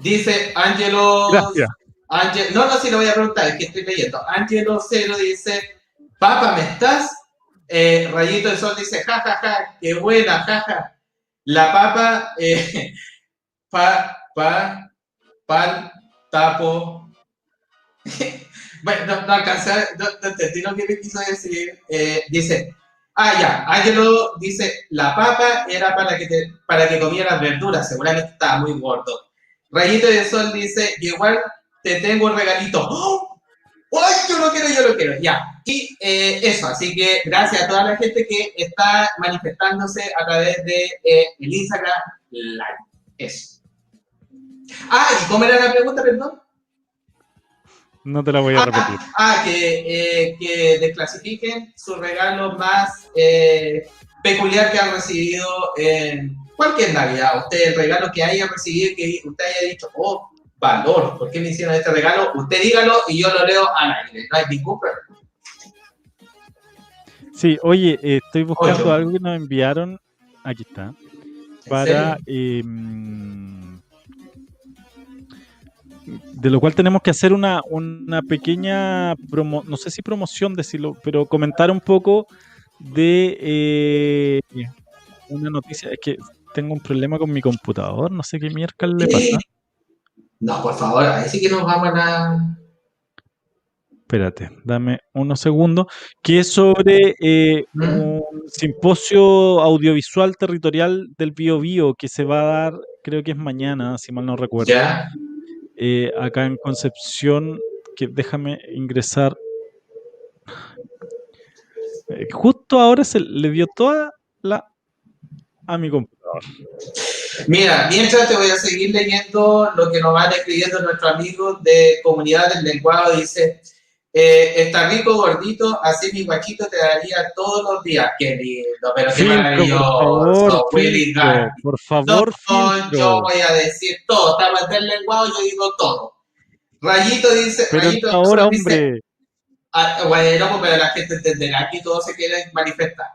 Dice 0.00 0.52
Angelo. 0.54 1.28
Ángel- 2.10 2.52
no, 2.52 2.66
no, 2.66 2.78
sí 2.78 2.90
lo 2.90 2.98
voy 2.98 3.08
a 3.08 3.14
preguntar, 3.14 3.46
es 3.48 3.56
que 3.56 3.64
estoy 3.66 3.84
leyendo. 3.84 4.20
Angelo 4.28 4.80
Cero 4.88 5.16
dice, 5.16 5.80
Papa, 6.18 6.54
¿me 6.56 6.62
estás? 6.62 7.10
Eh, 7.68 8.10
Rayito 8.12 8.50
de 8.50 8.56
Sol 8.56 8.74
dice, 8.76 9.02
ja, 9.04 9.20
ja, 9.20 9.36
ja, 9.36 9.78
qué 9.80 9.94
buena, 9.94 10.42
ja, 10.42 10.60
ja. 10.66 10.96
La 11.44 11.72
papa, 11.72 12.34
eh, 12.36 12.92
pa, 13.70 14.16
pa, 15.46 15.92
tapo. 16.30 17.08
bueno, 18.82 19.06
no, 19.06 19.20
no 19.22 19.38
no, 19.38 20.06
no 20.22 20.28
entendí 20.28 20.62
lo 20.62 20.74
que 20.74 20.86
me 20.88 21.00
quiso 21.00 21.20
decir. 21.20 21.80
Eh, 21.88 22.24
dice, 22.28 22.74
ah, 23.14 23.40
ya, 23.40 23.64
Angelo 23.68 24.32
dice, 24.40 24.86
la 24.90 25.14
papa 25.14 25.66
era 25.68 25.94
para 25.94 26.18
que, 26.18 26.26
te, 26.26 26.52
para 26.66 26.88
que 26.88 26.98
comieras 26.98 27.40
verduras, 27.40 27.88
seguramente 27.88 28.32
estaba 28.32 28.58
muy 28.58 28.78
gordo. 28.80 29.30
Rayito 29.70 30.08
de 30.08 30.24
Sol 30.24 30.52
dice, 30.52 30.94
igual 31.00 31.40
te 31.82 32.00
tengo 32.00 32.26
un 32.26 32.36
regalito. 32.36 32.86
¡Oh! 32.88 33.40
¡Ay, 33.92 34.14
yo 34.28 34.38
lo 34.38 34.52
quiero, 34.52 34.68
yo 34.68 34.88
lo 34.88 34.96
quiero! 34.96 35.20
Ya. 35.20 35.60
Y 35.64 35.96
eh, 36.00 36.40
eso, 36.42 36.68
así 36.68 36.94
que 36.94 37.22
gracias 37.24 37.62
a 37.62 37.68
toda 37.68 37.84
la 37.84 37.96
gente 37.96 38.26
que 38.26 38.52
está 38.56 39.10
manifestándose 39.18 40.12
a 40.18 40.24
través 40.26 40.64
de 40.64 40.84
eh, 41.04 41.26
el 41.38 41.54
Instagram 41.54 42.00
Live. 42.30 42.78
Eso. 43.18 43.60
Ah, 44.90 45.08
¿y 45.12 45.28
cómo 45.28 45.44
era 45.44 45.66
la 45.66 45.72
pregunta, 45.72 46.02
perdón? 46.02 46.40
No 48.04 48.24
te 48.24 48.32
la 48.32 48.40
voy 48.40 48.56
a 48.56 48.64
repetir. 48.64 48.98
Ah, 49.18 49.42
que, 49.44 49.84
eh, 49.86 50.36
que 50.40 50.78
desclasifiquen 50.78 51.72
su 51.76 51.96
regalo 51.96 52.56
más 52.56 53.08
eh, 53.14 53.86
peculiar 54.22 54.72
que 54.72 54.78
han 54.78 54.92
recibido 54.92 55.46
en 55.76 56.34
cualquier 56.56 56.94
Navidad. 56.94 57.44
Usted, 57.44 57.68
el 57.68 57.74
regalo 57.74 58.10
que 58.12 58.22
haya 58.22 58.46
recibido, 58.46 58.96
que 58.96 59.20
usted 59.24 59.44
haya 59.44 59.68
dicho, 59.68 59.88
oh, 59.96 60.30
valor, 60.60 61.18
¿por 61.18 61.30
qué 61.30 61.40
me 61.40 61.48
hicieron 61.48 61.74
este 61.74 61.90
regalo? 61.90 62.32
Usted 62.34 62.62
dígalo 62.62 62.94
y 63.08 63.22
yo 63.22 63.28
lo 63.32 63.44
leo 63.46 63.64
al 63.76 63.92
aire. 63.92 64.28
No 64.30 64.38
hay 64.38 64.44
ningún 64.50 64.78
problema. 64.78 65.20
Sí, 67.34 67.58
oye, 67.62 67.98
eh, 68.02 68.20
estoy 68.22 68.42
buscando 68.42 68.82
Ocho. 68.82 68.92
algo 68.92 69.12
que 69.12 69.18
nos 69.18 69.34
enviaron. 69.36 69.98
Aquí 70.44 70.62
está. 70.62 70.92
¿En 71.64 71.70
Para. 71.70 72.18
eh, 72.26 72.62
mm, 72.62 73.78
de 76.32 76.50
lo 76.50 76.60
cual 76.60 76.74
tenemos 76.74 77.02
que 77.02 77.10
hacer 77.10 77.32
una, 77.32 77.62
una 77.70 78.22
pequeña 78.22 79.14
promo, 79.30 79.62
no 79.66 79.76
sé 79.76 79.90
si 79.90 80.02
promoción 80.02 80.54
decirlo, 80.54 80.96
pero 81.02 81.26
comentar 81.26 81.70
un 81.70 81.80
poco 81.80 82.26
de 82.78 83.36
eh, 83.40 84.40
una 85.28 85.50
noticia. 85.50 85.90
Es 85.90 85.98
que 86.02 86.16
tengo 86.54 86.74
un 86.74 86.80
problema 86.80 87.18
con 87.18 87.30
mi 87.30 87.40
computador, 87.40 88.10
no 88.10 88.22
sé 88.22 88.38
qué 88.38 88.50
miércoles 88.50 88.96
le 88.98 89.08
pasa. 89.08 89.38
No, 90.40 90.62
por 90.62 90.74
favor, 90.74 91.04
ahí 91.04 91.28
sí 91.28 91.40
que 91.40 91.50
nos 91.50 91.64
vamos 91.64 91.88
a 91.88 91.92
la... 91.92 92.56
Espérate, 93.92 94.50
dame 94.64 94.98
unos 95.12 95.38
segundos. 95.38 95.86
Que 96.22 96.40
es 96.40 96.52
sobre 96.52 97.14
eh, 97.20 97.64
un 97.74 98.22
simposio 98.48 99.60
audiovisual 99.60 100.36
territorial 100.36 101.06
del 101.16 101.30
Bio 101.30 101.60
Bio 101.60 101.94
que 101.94 102.08
se 102.08 102.24
va 102.24 102.40
a 102.40 102.44
dar, 102.62 102.80
creo 103.04 103.22
que 103.22 103.32
es 103.32 103.36
mañana, 103.36 103.98
si 103.98 104.10
mal 104.10 104.26
no 104.26 104.34
recuerdo, 104.34 104.72
¿Ya? 104.72 105.10
eh, 105.76 106.10
acá 106.18 106.46
en 106.46 106.56
Concepción. 106.56 107.60
Que 107.94 108.08
déjame 108.08 108.58
ingresar. 108.72 109.36
Eh, 112.08 112.26
justo 112.32 112.80
ahora 112.80 113.04
se 113.04 113.20
le 113.20 113.50
dio 113.50 113.66
toda 113.76 114.12
la 114.40 114.66
a 115.66 115.78
mi 115.78 115.90
computador. 115.90 116.42
Mira, 117.48 117.88
mientras 117.90 118.28
te 118.28 118.36
voy 118.36 118.50
a 118.50 118.56
seguir 118.56 118.94
leyendo 118.94 119.70
lo 119.74 119.90
que 119.90 120.00
nos 120.00 120.12
van 120.12 120.32
escribiendo 120.32 120.80
nuestros 120.80 121.14
amigos 121.14 121.62
de 121.62 122.00
Comunidad 122.02 122.52
del 122.52 122.64
Lenguado. 122.64 123.16
Dice, 123.16 123.60
eh, 124.12 124.54
está 124.56 124.88
rico, 124.88 125.14
gordito, 125.14 125.78
así 125.82 126.12
mi 126.12 126.24
guachito 126.24 126.66
te 126.66 126.76
daría 126.76 127.32
todos 127.34 127.74
los 127.74 127.84
días. 127.84 128.10
Qué 128.18 128.36
lindo, 128.36 128.92
pero 128.94 129.12
qué 129.14 129.24
maravilloso. 129.24 130.66
Willy 130.72 131.14
por 131.62 131.78
favor, 131.78 132.32
no, 132.48 132.92
yo 132.92 133.20
voy 133.22 133.40
a 133.40 133.52
decir 133.52 133.98
todo. 134.06 134.38
Estamos 134.38 134.62
en 134.68 134.76
el 134.76 134.86
lenguado, 134.88 135.28
yo 135.28 135.42
digo 135.44 135.74
todo. 135.78 136.12
Rayito 136.80 137.34
dice, 137.34 137.68
Pero 137.70 137.84
Rayito 137.84 138.10
ahora, 138.10 138.48
dice, 138.50 138.62
hombre. 138.62 139.00
Ah, 139.72 140.04
bueno, 140.08 140.48
pues, 140.48 140.60
pero 140.62 140.76
la 140.78 140.88
gente 140.90 141.14
entenderá 141.14 141.68
que 141.70 141.80
todo 141.80 142.00
se 142.00 142.14
quiere 142.14 142.50
manifestar. 142.52 143.06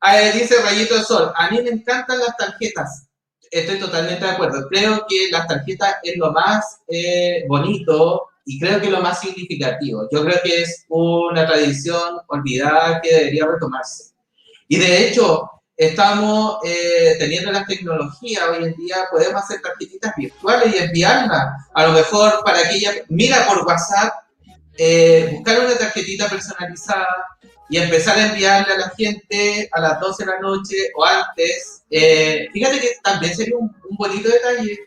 Ah, 0.00 0.20
eh, 0.20 0.32
dice 0.32 0.60
Rayito 0.62 0.96
de 0.96 1.04
Sol, 1.04 1.32
a 1.34 1.50
mí 1.50 1.62
me 1.62 1.70
encantan 1.70 2.18
las 2.18 2.36
tarjetas. 2.36 3.07
Estoy 3.50 3.78
totalmente 3.78 4.24
de 4.24 4.30
acuerdo. 4.30 4.68
Creo 4.68 5.04
que 5.08 5.30
las 5.30 5.46
tarjetas 5.46 5.96
es 6.02 6.16
lo 6.16 6.32
más 6.32 6.80
eh, 6.88 7.44
bonito 7.48 8.28
y 8.44 8.58
creo 8.58 8.80
que 8.80 8.90
lo 8.90 9.00
más 9.00 9.20
significativo. 9.20 10.08
Yo 10.10 10.24
creo 10.24 10.40
que 10.42 10.62
es 10.62 10.84
una 10.88 11.46
tradición 11.46 12.18
olvidada 12.28 13.00
que 13.00 13.14
debería 13.14 13.46
retomarse. 13.46 14.14
Y 14.68 14.78
de 14.78 15.08
hecho, 15.08 15.50
estamos 15.76 16.58
eh, 16.64 17.16
teniendo 17.18 17.52
las 17.52 17.66
tecnologías 17.66 18.44
hoy 18.50 18.64
en 18.64 18.74
día, 18.74 18.96
podemos 19.10 19.42
hacer 19.42 19.60
tarjetitas 19.62 20.12
virtuales 20.16 20.74
y 20.74 20.78
enviarlas. 20.78 21.66
A 21.74 21.86
lo 21.86 21.92
mejor 21.92 22.42
para 22.44 22.68
que 22.68 22.76
ella, 22.76 22.92
mira 23.08 23.46
por 23.46 23.66
WhatsApp, 23.66 24.12
eh, 24.78 25.30
buscar 25.32 25.60
una 25.66 25.76
tarjetita 25.78 26.28
personalizada 26.30 27.08
y 27.70 27.78
empezar 27.78 28.18
a 28.18 28.28
enviarle 28.28 28.74
a 28.74 28.78
la 28.78 28.90
gente 28.96 29.68
a 29.72 29.80
las 29.80 30.00
12 30.00 30.24
de 30.24 30.32
la 30.32 30.40
noche 30.40 30.76
o 30.96 31.04
antes. 31.04 31.84
Eh, 31.90 32.48
fíjate 32.52 32.80
que 32.80 32.90
también 33.04 33.36
sería 33.36 33.56
un, 33.58 33.66
un 33.90 33.96
bonito 33.98 34.30
detalle. 34.30 34.78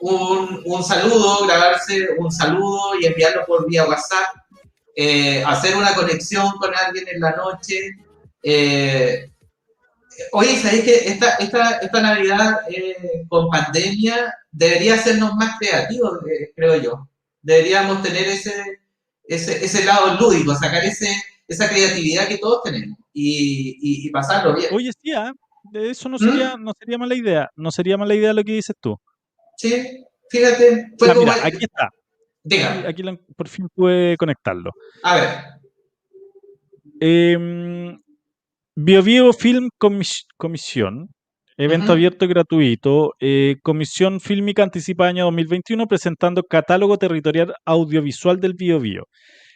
Un, 0.00 0.62
un 0.66 0.84
saludo, 0.84 1.46
grabarse 1.46 2.08
un 2.18 2.30
saludo 2.32 2.98
y 3.00 3.06
enviarlo 3.06 3.46
por 3.46 3.66
vía 3.68 3.86
WhatsApp. 3.88 4.28
eh, 4.96 5.44
hacer 5.46 5.76
una 5.76 5.94
conexión 5.94 6.50
con 6.60 6.72
alguien 6.76 7.06
en 7.08 7.20
la 7.20 7.32
noche. 7.36 7.76
Eh, 8.42 9.30
oye, 10.32 10.56
¿sabéis 10.60 10.84
que 10.84 10.94
esta, 11.08 11.36
esta, 11.36 11.78
esta 11.78 12.00
Navidad 12.02 12.60
eh, 12.70 13.24
con 13.28 13.48
pandemia 13.50 14.34
debería 14.50 14.94
hacernos 14.96 15.34
más 15.36 15.58
creativos, 15.58 16.18
eh, 16.30 16.52
creo 16.56 16.76
yo? 16.76 17.08
Deberíamos 17.42 18.02
tener 18.02 18.24
ese, 18.28 18.81
ese, 19.34 19.64
ese 19.64 19.84
lado 19.84 20.18
lúdico, 20.20 20.54
sacar 20.54 20.84
ese, 20.84 21.08
esa 21.48 21.68
creatividad 21.68 22.28
que 22.28 22.38
todos 22.38 22.62
tenemos 22.64 22.98
y, 23.12 23.76
y, 23.80 24.06
y 24.06 24.10
pasarlo 24.10 24.54
bien. 24.54 24.68
Oye, 24.72 24.90
sí, 25.02 25.10
de 25.72 25.90
eso 25.90 26.08
no 26.08 26.16
¿Mm? 26.16 26.18
sería, 26.18 26.56
no 26.58 26.72
sería 26.78 26.98
mala 26.98 27.14
idea. 27.14 27.50
No 27.56 27.70
sería 27.70 27.96
mala 27.96 28.14
idea 28.14 28.32
lo 28.32 28.42
que 28.44 28.52
dices 28.52 28.74
tú. 28.80 28.96
Sí, 29.56 30.04
fíjate, 30.30 30.92
fue 30.98 31.08
como... 31.14 31.20
mira, 31.20 31.36
aquí 31.46 31.58
está. 31.64 31.88
Diga, 32.44 32.84
Aquí 32.88 33.02
por 33.36 33.48
fin 33.48 33.68
pude 33.74 34.16
conectarlo. 34.16 34.70
a 35.04 35.14
ver. 35.16 35.28
Eh, 37.00 37.96
Bio 38.74 39.02
Bio 39.02 39.32
Film 39.32 39.68
Comis- 39.78 40.26
Comisión, 40.36 41.08
evento 41.56 41.92
abierto 41.92 42.24
y 42.24 42.28
gratuito, 42.28 43.14
eh, 43.20 43.56
Comisión 43.62 44.20
Fílmica 44.20 44.62
anticipada 44.62 45.10
año 45.10 45.24
2021 45.24 45.86
presentando 45.86 46.42
catálogo 46.44 46.98
territorial 46.98 47.54
audiovisual 47.64 48.40
del 48.40 48.54
Bio 48.54 48.80
Bio. 48.80 49.08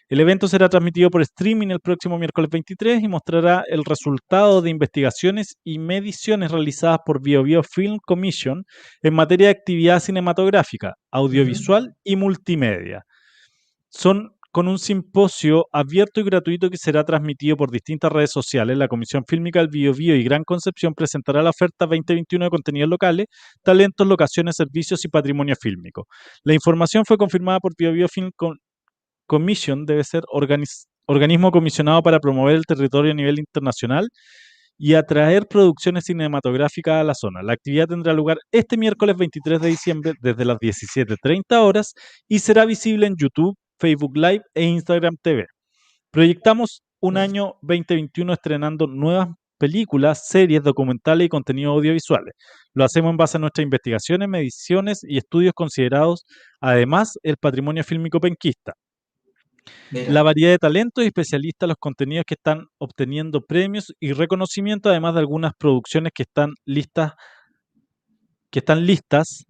El 0.08 0.20
evento 0.20 0.46
será 0.46 0.68
transmitido 0.68 1.10
por 1.10 1.20
streaming 1.22 1.68
el 1.68 1.80
próximo 1.80 2.16
miércoles 2.16 2.48
23 2.48 3.02
y 3.02 3.08
mostrará 3.08 3.64
el 3.66 3.84
resultado 3.84 4.62
de 4.62 4.70
investigaciones 4.70 5.56
y 5.64 5.80
mediciones 5.80 6.52
realizadas 6.52 7.00
por 7.04 7.20
Bio 7.20 7.42
Bio 7.42 7.64
Film 7.64 7.98
Commission 8.06 8.64
en 9.02 9.14
materia 9.14 9.48
de 9.48 9.54
actividad 9.54 9.98
cinematográfica, 9.98 10.94
audiovisual 11.10 11.94
y 12.04 12.14
multimedia. 12.14 13.02
Son 13.88 14.35
con 14.56 14.68
un 14.68 14.78
simposio 14.78 15.66
abierto 15.70 16.18
y 16.18 16.24
gratuito 16.24 16.70
que 16.70 16.78
será 16.78 17.04
transmitido 17.04 17.58
por 17.58 17.70
distintas 17.70 18.10
redes 18.10 18.30
sociales. 18.30 18.78
La 18.78 18.88
Comisión 18.88 19.22
Fílmica 19.28 19.58
del 19.58 19.68
Bio 19.68 19.92
Bio 19.92 20.16
y 20.16 20.24
Gran 20.24 20.44
Concepción 20.44 20.94
presentará 20.94 21.42
la 21.42 21.50
oferta 21.50 21.84
2021 21.84 22.46
de 22.46 22.50
contenidos 22.50 22.88
locales, 22.88 23.26
talentos, 23.62 24.06
locaciones, 24.06 24.56
servicios 24.56 25.04
y 25.04 25.08
patrimonio 25.08 25.56
fílmico. 25.60 26.06
La 26.42 26.54
información 26.54 27.04
fue 27.04 27.18
confirmada 27.18 27.60
por 27.60 27.74
Bio 27.76 27.92
Bio 27.92 28.08
Film 28.08 28.30
Commission, 29.26 29.84
debe 29.84 30.04
ser 30.04 30.22
organismo 30.32 31.50
comisionado 31.50 32.02
para 32.02 32.18
promover 32.18 32.56
el 32.56 32.64
territorio 32.64 33.12
a 33.12 33.14
nivel 33.14 33.38
internacional 33.38 34.08
y 34.78 34.94
atraer 34.94 35.48
producciones 35.48 36.04
cinematográficas 36.04 36.94
a 37.02 37.04
la 37.04 37.14
zona. 37.14 37.42
La 37.42 37.52
actividad 37.52 37.88
tendrá 37.88 38.14
lugar 38.14 38.38
este 38.52 38.78
miércoles 38.78 39.16
23 39.18 39.60
de 39.60 39.68
diciembre 39.68 40.12
desde 40.22 40.46
las 40.46 40.56
17.30 40.56 41.44
horas 41.58 41.92
y 42.26 42.38
será 42.38 42.64
visible 42.64 43.06
en 43.06 43.16
YouTube 43.18 43.54
Facebook 43.78 44.16
Live 44.16 44.42
e 44.54 44.64
Instagram 44.64 45.16
TV. 45.22 45.46
Proyectamos 46.10 46.82
un 47.00 47.16
año 47.16 47.54
2021 47.62 48.32
estrenando 48.32 48.86
nuevas 48.86 49.28
películas, 49.58 50.26
series, 50.28 50.62
documentales 50.62 51.26
y 51.26 51.28
contenidos 51.28 51.74
audiovisuales. 51.74 52.34
Lo 52.74 52.84
hacemos 52.84 53.10
en 53.10 53.16
base 53.16 53.36
a 53.36 53.40
nuestras 53.40 53.64
investigaciones, 53.64 54.28
mediciones 54.28 55.00
y 55.02 55.18
estudios 55.18 55.52
considerados, 55.54 56.24
además, 56.60 57.18
el 57.22 57.36
patrimonio 57.36 57.84
fílmico 57.84 58.20
penquista. 58.20 58.74
Mira. 59.90 60.12
La 60.12 60.22
variedad 60.22 60.52
de 60.52 60.58
talentos 60.58 61.02
y 61.02 61.08
especialistas, 61.08 61.68
los 61.68 61.78
contenidos 61.78 62.24
que 62.26 62.34
están 62.34 62.66
obteniendo 62.78 63.40
premios 63.40 63.92
y 63.98 64.12
reconocimiento, 64.12 64.90
además 64.90 65.14
de 65.14 65.20
algunas 65.20 65.52
producciones 65.58 66.12
que 66.14 66.22
están 66.22 66.52
listas, 66.64 67.12
que 68.50 68.60
están 68.60 68.86
listas 68.86 69.44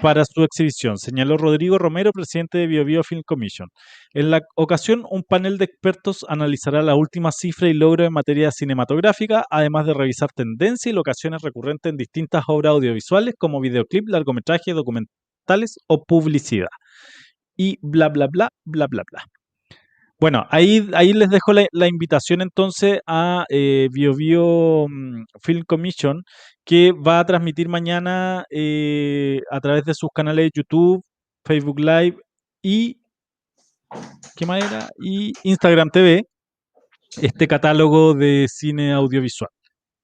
para 0.00 0.24
su 0.24 0.42
exhibición, 0.44 0.98
señaló 0.98 1.36
Rodrigo 1.36 1.78
Romero, 1.78 2.12
presidente 2.12 2.58
de 2.58 2.66
BioBio 2.66 3.02
Film 3.02 3.22
Commission. 3.24 3.68
En 4.12 4.30
la 4.30 4.40
ocasión, 4.54 5.04
un 5.10 5.22
panel 5.22 5.58
de 5.58 5.64
expertos 5.64 6.24
analizará 6.28 6.82
la 6.82 6.94
última 6.94 7.32
cifra 7.32 7.68
y 7.68 7.74
logro 7.74 8.04
en 8.04 8.12
materia 8.12 8.50
cinematográfica, 8.50 9.44
además 9.50 9.86
de 9.86 9.94
revisar 9.94 10.30
tendencias 10.34 10.92
y 10.92 10.94
locaciones 10.94 11.42
recurrentes 11.42 11.90
en 11.90 11.96
distintas 11.96 12.44
obras 12.48 12.72
audiovisuales 12.72 13.34
como 13.38 13.60
videoclip, 13.60 14.08
largometraje, 14.08 14.72
documentales 14.72 15.78
o 15.88 16.02
publicidad. 16.04 16.68
Y 17.56 17.78
bla, 17.80 18.08
bla, 18.08 18.28
bla, 18.30 18.48
bla, 18.64 18.86
bla, 18.88 19.02
bla. 19.10 19.22
Bueno, 20.18 20.46
ahí, 20.50 20.88
ahí 20.94 21.12
les 21.12 21.28
dejo 21.28 21.52
la, 21.52 21.88
invitación 21.88 22.40
entonces 22.40 23.00
a 23.06 23.44
eh, 23.50 23.88
BioBio 23.92 24.86
mm, 24.88 25.24
Film 25.42 25.62
Commission, 25.66 26.22
que 26.64 26.92
va 26.92 27.20
a 27.20 27.26
transmitir 27.26 27.68
mañana 27.68 28.44
eh, 28.50 29.40
a 29.50 29.60
través 29.60 29.84
de 29.84 29.92
sus 29.94 30.08
canales 30.14 30.46
de 30.46 30.50
YouTube, 30.54 31.04
Facebook 31.44 31.80
Live 31.80 32.16
y 32.62 32.98
¿qué 34.36 34.46
más 34.46 34.64
era? 34.64 34.88
Y 34.98 35.32
Instagram 35.44 35.90
TV, 35.90 36.22
este 37.22 37.46
catálogo 37.48 38.14
de 38.14 38.46
cine 38.48 38.92
audiovisual. 38.92 39.50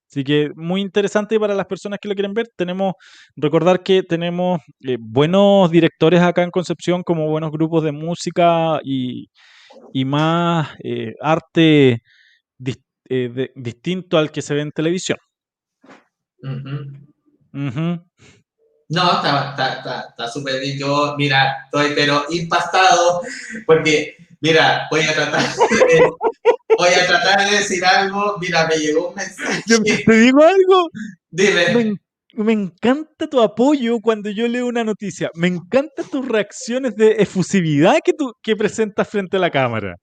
Así 0.09 0.23
que 0.23 0.51
muy 0.55 0.81
interesante 0.81 1.39
para 1.39 1.55
las 1.55 1.65
personas 1.65 1.99
que 2.01 2.07
lo 2.09 2.15
quieren 2.15 2.33
ver. 2.35 2.47
Tenemos, 2.55 2.93
recordar 3.35 3.81
que 3.83 4.03
tenemos 4.03 4.61
eh, 4.81 4.97
buenos 4.99 5.71
directores 5.71 6.21
acá 6.21 6.43
en 6.43 6.51
Concepción, 6.51 7.03
como 7.03 7.27
buenos 7.29 7.51
grupos 7.51 7.83
de 7.83 7.91
música 7.93 8.79
y, 8.83 9.27
y 9.93 10.05
más 10.05 10.69
eh, 10.83 11.13
arte 11.21 12.01
eh, 13.09 13.29
de- 13.29 13.51
distinto 13.55 14.17
al 14.17 14.31
que 14.31 14.41
se 14.41 14.53
ve 14.53 14.61
en 14.61 14.71
televisión. 14.71 15.17
Ujú. 16.41 16.97
Ujú. 17.53 18.05
No, 18.89 19.13
está 19.15 19.51
está- 19.51 19.73
está- 19.77 20.05
está 20.09 20.27
súper 20.27 20.59
bien. 20.61 20.77
Yo, 20.79 21.15
mira, 21.17 21.63
estoy 21.65 21.93
pero 21.95 22.25
impactado 22.29 23.21
porque, 23.65 24.15
mira, 24.41 24.87
voy 24.91 25.01
a 25.01 25.13
tratar 25.13 25.41
de, 25.41 26.11
voy 26.77 26.89
a 26.89 27.07
tratar 27.07 27.49
de 27.49 27.57
decir 27.57 27.83
algo. 27.85 28.37
Mira, 28.39 28.67
me 28.67 28.77
llegó 28.77 29.09
un 29.09 29.15
mensaje. 29.15 29.63
¿Te 30.05 30.13
digo 30.13 30.41
algo? 30.43 30.89
Dime. 31.29 31.73
Me, 31.75 31.95
me 32.33 32.53
encanta 32.53 33.27
tu 33.27 33.39
apoyo 33.41 33.99
cuando 33.99 34.29
yo 34.29 34.47
leo 34.47 34.67
una 34.67 34.83
noticia. 34.83 35.29
Me 35.35 35.47
encantan 35.47 36.05
tus 36.09 36.27
reacciones 36.27 36.95
de 36.95 37.13
efusividad 37.19 37.95
que, 38.03 38.13
tú, 38.13 38.33
que 38.41 38.55
presentas 38.55 39.07
frente 39.07 39.37
a 39.37 39.39
la 39.39 39.49
cámara. 39.51 39.95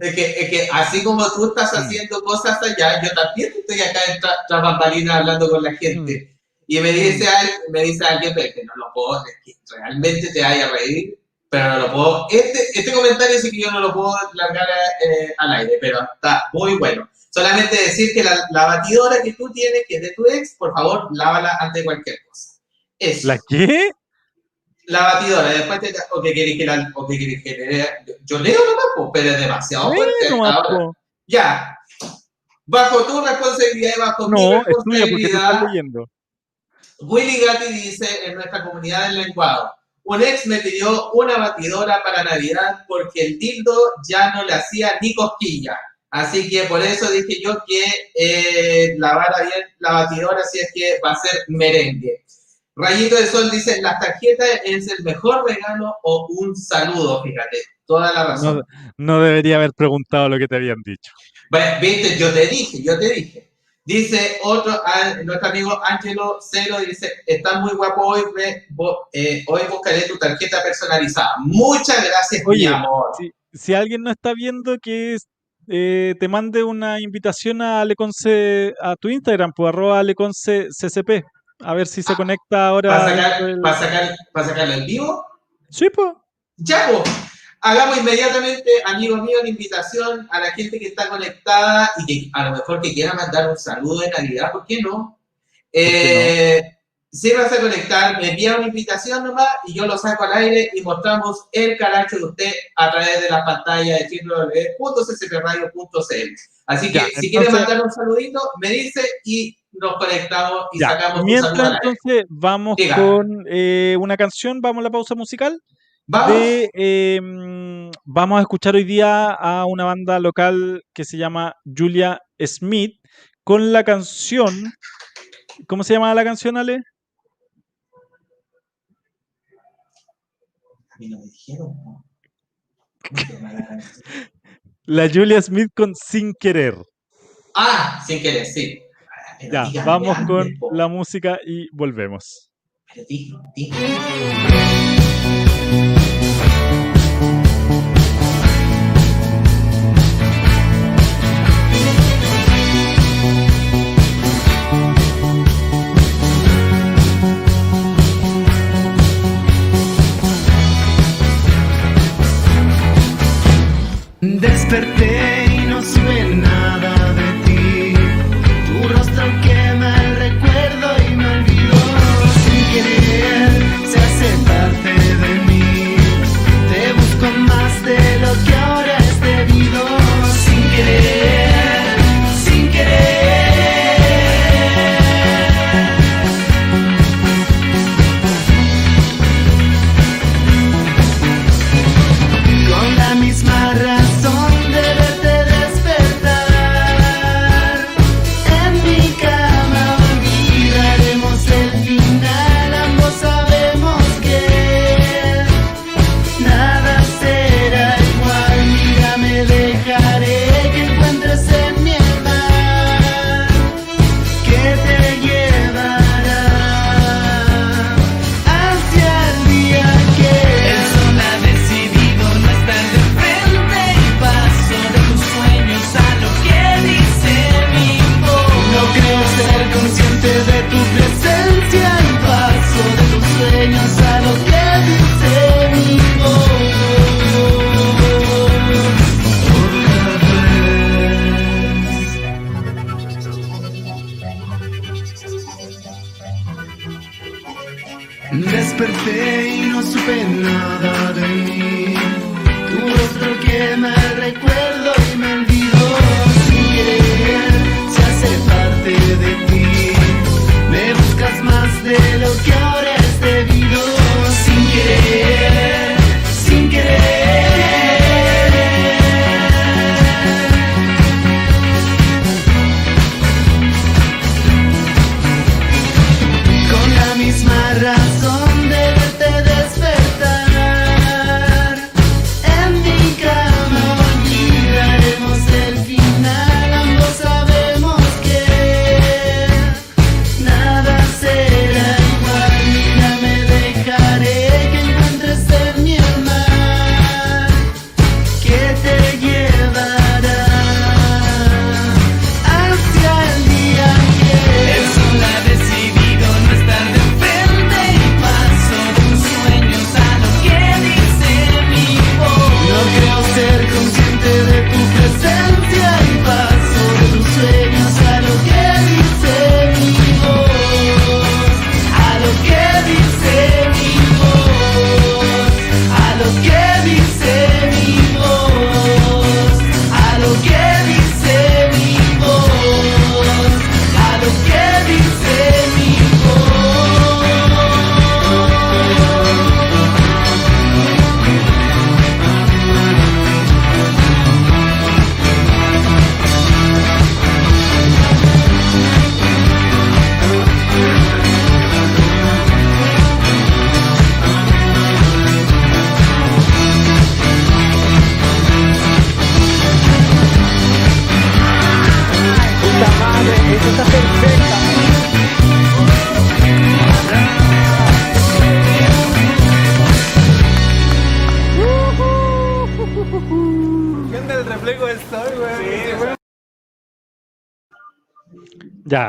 Es 0.00 0.14
que, 0.14 0.24
es 0.40 0.50
que 0.50 0.68
así 0.72 1.02
como 1.04 1.24
tú 1.32 1.46
estás 1.46 1.72
Mm. 1.72 1.76
haciendo 1.76 2.20
cosas 2.22 2.58
allá, 2.62 3.00
yo 3.02 3.10
también 3.14 3.52
estoy 3.56 3.80
acá 3.80 4.00
en 4.08 4.20
tra- 4.20 4.38
tras 4.48 4.62
bambalinas 4.62 5.16
hablando 5.16 5.48
con 5.48 5.62
la 5.62 5.70
Mm. 5.72 5.76
gente. 5.76 6.36
Y 6.66 6.80
me 6.80 6.90
dice, 6.92 7.28
al- 7.28 7.50
me 7.70 7.82
dice 7.82 8.04
alguien, 8.04 8.32
pero 8.34 8.52
que 8.54 8.64
no 8.64 8.72
lo 8.76 8.92
puedo, 8.94 9.22
es 9.26 9.34
que 9.44 9.76
realmente 9.76 10.32
te 10.32 10.40
vaya 10.42 10.66
a 10.66 10.70
reír, 10.70 11.18
pero 11.50 11.68
no 11.68 11.78
lo 11.80 11.92
puedo. 11.92 12.26
Este, 12.30 12.78
este 12.80 12.92
comentario 12.92 13.38
sí 13.38 13.50
que 13.50 13.60
yo 13.60 13.70
no 13.70 13.80
lo 13.80 13.92
puedo 13.92 14.14
largar 14.32 14.66
eh, 15.06 15.34
al 15.38 15.52
aire, 15.56 15.74
pero 15.80 16.00
está 16.14 16.44
muy 16.54 16.76
bueno. 16.78 17.08
Solamente 17.34 17.74
decir 17.76 18.14
que 18.14 18.22
la, 18.22 18.46
la 18.52 18.64
batidora 18.66 19.16
que 19.22 19.32
tú 19.32 19.50
tienes, 19.50 19.82
que 19.88 19.96
es 19.96 20.02
de 20.02 20.10
tu 20.12 20.24
ex, 20.26 20.54
por 20.56 20.72
favor, 20.72 21.08
lávala 21.12 21.56
antes 21.58 21.80
de 21.82 21.84
cualquier 21.84 22.16
cosa. 22.28 22.60
Eso. 22.96 23.26
¿La 23.26 23.38
qué? 23.48 23.90
La 24.86 25.02
batidora, 25.02 25.48
después 25.48 25.80
te, 25.80 25.92
o 26.12 26.22
que 26.22 26.32
querés 26.32 26.56
que 26.56 26.64
la, 26.66 26.92
o 26.94 27.08
que 27.08 27.18
querés 27.18 27.42
que 27.42 27.56
lea- 27.56 28.04
yo, 28.06 28.14
yo 28.24 28.38
leo 28.38 28.60
nomás, 28.64 29.10
pero 29.12 29.30
es 29.30 29.40
demasiado 29.40 29.92
fuerte. 29.94 30.28
Ahora, 30.30 30.90
ya. 31.26 31.76
Bajo 32.66 33.02
tu 33.04 33.20
responsabilidad 33.26 33.92
y 33.96 34.00
bajo 34.00 34.28
mi 34.28 34.40
No, 34.40 34.60
tú 34.62 34.64
responsabilidad, 34.66 35.62
leyendo. 35.66 36.08
Willy 37.00 37.38
Gatti 37.44 37.72
dice 37.72 38.26
en 38.26 38.34
nuestra 38.36 38.64
comunidad 38.64 39.08
del 39.08 39.22
lenguado, 39.22 39.74
un 40.04 40.22
ex 40.22 40.46
me 40.46 40.58
pidió 40.58 41.10
una 41.12 41.36
batidora 41.36 42.00
para 42.04 42.22
Navidad 42.22 42.84
porque 42.86 43.26
el 43.26 43.38
dildo 43.40 43.74
ya 44.08 44.32
no 44.34 44.44
le 44.44 44.52
hacía 44.54 44.92
ni 45.00 45.12
cosquilla. 45.14 45.76
Así 46.14 46.48
que 46.48 46.62
por 46.64 46.80
eso 46.80 47.10
dije 47.10 47.40
yo 47.42 47.56
que 47.66 47.82
eh, 48.14 48.94
lavara 48.98 49.42
bien 49.42 49.66
la 49.80 49.92
batidora 49.94 50.44
si 50.44 50.60
es 50.60 50.70
que 50.72 51.00
va 51.04 51.10
a 51.10 51.16
ser 51.16 51.40
merengue. 51.48 52.24
Rayito 52.76 53.16
de 53.16 53.26
Sol 53.26 53.50
dice, 53.50 53.82
las 53.82 53.98
tarjetas 53.98 54.48
es 54.64 54.88
el 54.92 55.02
mejor 55.02 55.44
regalo 55.44 55.92
o 56.04 56.28
un 56.38 56.54
saludo, 56.54 57.20
fíjate, 57.24 57.56
toda 57.84 58.12
la 58.12 58.26
razón. 58.28 58.58
No, 58.96 59.16
no 59.16 59.22
debería 59.24 59.56
haber 59.56 59.72
preguntado 59.72 60.28
lo 60.28 60.38
que 60.38 60.46
te 60.46 60.54
habían 60.54 60.82
dicho. 60.84 61.10
Bueno, 61.50 61.66
viste, 61.80 62.16
yo 62.16 62.32
te 62.32 62.46
dije, 62.46 62.80
yo 62.80 62.96
te 62.96 63.08
dije. 63.12 63.50
Dice 63.84 64.38
otro, 64.44 64.72
a- 64.86 65.16
nuestro 65.24 65.48
amigo 65.48 65.80
Angelo 65.84 66.38
Cero, 66.48 66.76
dice, 66.86 67.10
está 67.26 67.58
muy 67.58 67.74
guapo 67.74 68.02
hoy, 68.06 68.22
ve- 68.36 68.66
bo- 68.70 69.08
eh, 69.12 69.42
hoy 69.48 69.62
buscaré 69.68 70.02
tu 70.02 70.16
tarjeta 70.16 70.62
personalizada. 70.62 71.30
Muchas 71.44 72.04
gracias, 72.04 72.42
Oye, 72.46 72.60
mi 72.60 72.66
amor. 72.66 73.10
Si, 73.18 73.32
si 73.52 73.74
alguien 73.74 74.02
no 74.02 74.12
está 74.12 74.32
viendo 74.32 74.78
que 74.78 75.14
es- 75.14 75.26
eh, 75.68 76.14
te 76.18 76.28
mande 76.28 76.62
una 76.62 77.00
invitación 77.00 77.62
a 77.62 77.80
Aleconce, 77.80 78.74
a 78.80 78.96
tu 78.96 79.08
Instagram, 79.08 79.52
pues 79.54 79.68
arroba 79.68 79.98
Aleconce 80.00 80.68
CCP. 80.70 81.24
A 81.60 81.74
ver 81.74 81.86
si 81.86 82.02
se 82.02 82.12
Ah, 82.12 82.16
conecta 82.16 82.68
ahora. 82.68 82.90
¿Para 82.90 83.08
sacar, 83.08 83.60
para 83.62 83.78
sacar, 83.78 84.16
para 84.32 84.46
sacarlo 84.48 84.74
en 84.74 84.86
vivo? 84.86 85.24
Sí, 85.70 85.88
pues. 85.94 86.12
Ya, 86.56 86.88
pues. 86.90 87.02
Hagamos 87.60 87.96
inmediatamente, 87.96 88.70
amigo 88.84 89.16
mío, 89.16 89.38
la 89.42 89.48
invitación 89.48 90.28
a 90.30 90.40
la 90.40 90.50
gente 90.52 90.78
que 90.78 90.88
está 90.88 91.08
conectada 91.08 91.90
y 91.98 92.04
que 92.24 92.30
a 92.34 92.44
lo 92.44 92.56
mejor 92.56 92.80
que 92.82 92.92
quiera 92.92 93.14
mandar 93.14 93.48
un 93.48 93.56
saludo 93.56 94.00
de 94.00 94.10
Navidad, 94.10 94.52
¿por 94.52 94.66
qué 94.66 94.82
no? 94.82 95.18
Eh, 95.72 96.62
Si 97.14 97.32
vas 97.32 97.52
a 97.52 97.60
conectar, 97.60 98.20
me 98.20 98.30
envía 98.30 98.56
una 98.56 98.66
invitación 98.66 99.22
nomás 99.22 99.46
y 99.68 99.74
yo 99.74 99.86
lo 99.86 99.96
saco 99.96 100.24
al 100.24 100.32
aire 100.32 100.68
y 100.74 100.82
mostramos 100.82 101.46
el 101.52 101.76
calacho 101.76 102.16
de 102.16 102.24
usted 102.24 102.52
a 102.74 102.90
través 102.90 103.22
de 103.22 103.30
la 103.30 103.44
pantalla 103.44 103.98
de 103.98 104.08
www.ccpradio.cl. 104.80 106.34
Así 106.66 106.88
que 106.88 106.98
Ya, 106.98 107.06
si 107.20 107.30
quiere 107.30 107.50
mandar 107.50 107.80
un 107.82 107.92
saludito, 107.92 108.40
me 108.60 108.70
dice 108.70 109.00
y 109.24 109.56
nos 109.74 109.94
conectamos 109.98 110.66
y 110.72 110.80
Ya, 110.80 110.88
sacamos 110.88 111.20
un 111.22 111.38
saludo 111.38 111.78
entonces 111.84 112.24
vamos 112.28 112.76
con 112.96 113.44
eh, 113.48 113.96
una 114.00 114.16
canción, 114.16 114.60
vamos 114.60 114.80
a 114.80 114.84
la 114.84 114.90
pausa 114.90 115.14
musical. 115.14 115.62
Vamos. 116.08 116.36
De, 116.36 116.68
eh, 116.74 117.20
mm, 117.22 117.90
vamos 118.06 118.38
a 118.38 118.42
escuchar 118.42 118.74
hoy 118.74 118.82
día 118.82 119.30
a 119.30 119.66
una 119.66 119.84
banda 119.84 120.18
local 120.18 120.82
que 120.92 121.04
se 121.04 121.16
llama 121.16 121.54
Julia 121.64 122.20
Smith 122.44 122.98
con 123.44 123.72
la 123.72 123.84
canción. 123.84 124.72
¿Cómo 125.68 125.84
se 125.84 125.94
llama 125.94 126.12
la 126.12 126.24
canción, 126.24 126.56
Ale? 126.56 126.82
A 130.94 130.98
mí 130.98 131.08
no 131.08 131.18
me 131.18 131.24
dijeron. 131.24 131.74
¿no? 131.84 132.04
¿Cómo 133.08 133.20
se 133.20 133.32
llama 133.34 133.52
la 134.86 135.08
Julia 135.08 135.40
Smith 135.40 135.70
con 135.74 135.94
Sin 135.94 136.34
Querer. 136.34 136.76
Ah, 137.54 138.02
sin 138.06 138.20
querer, 138.20 138.44
sí. 138.44 138.78
Pero 139.40 139.52
Ya, 139.52 139.64
díganme 139.64 139.86
vamos 139.86 140.18
con 140.26 140.48
po. 140.58 140.70
la 140.74 140.88
música 140.88 141.38
y 141.46 141.68
volvemos. 141.74 142.50
Pero. 142.94 143.34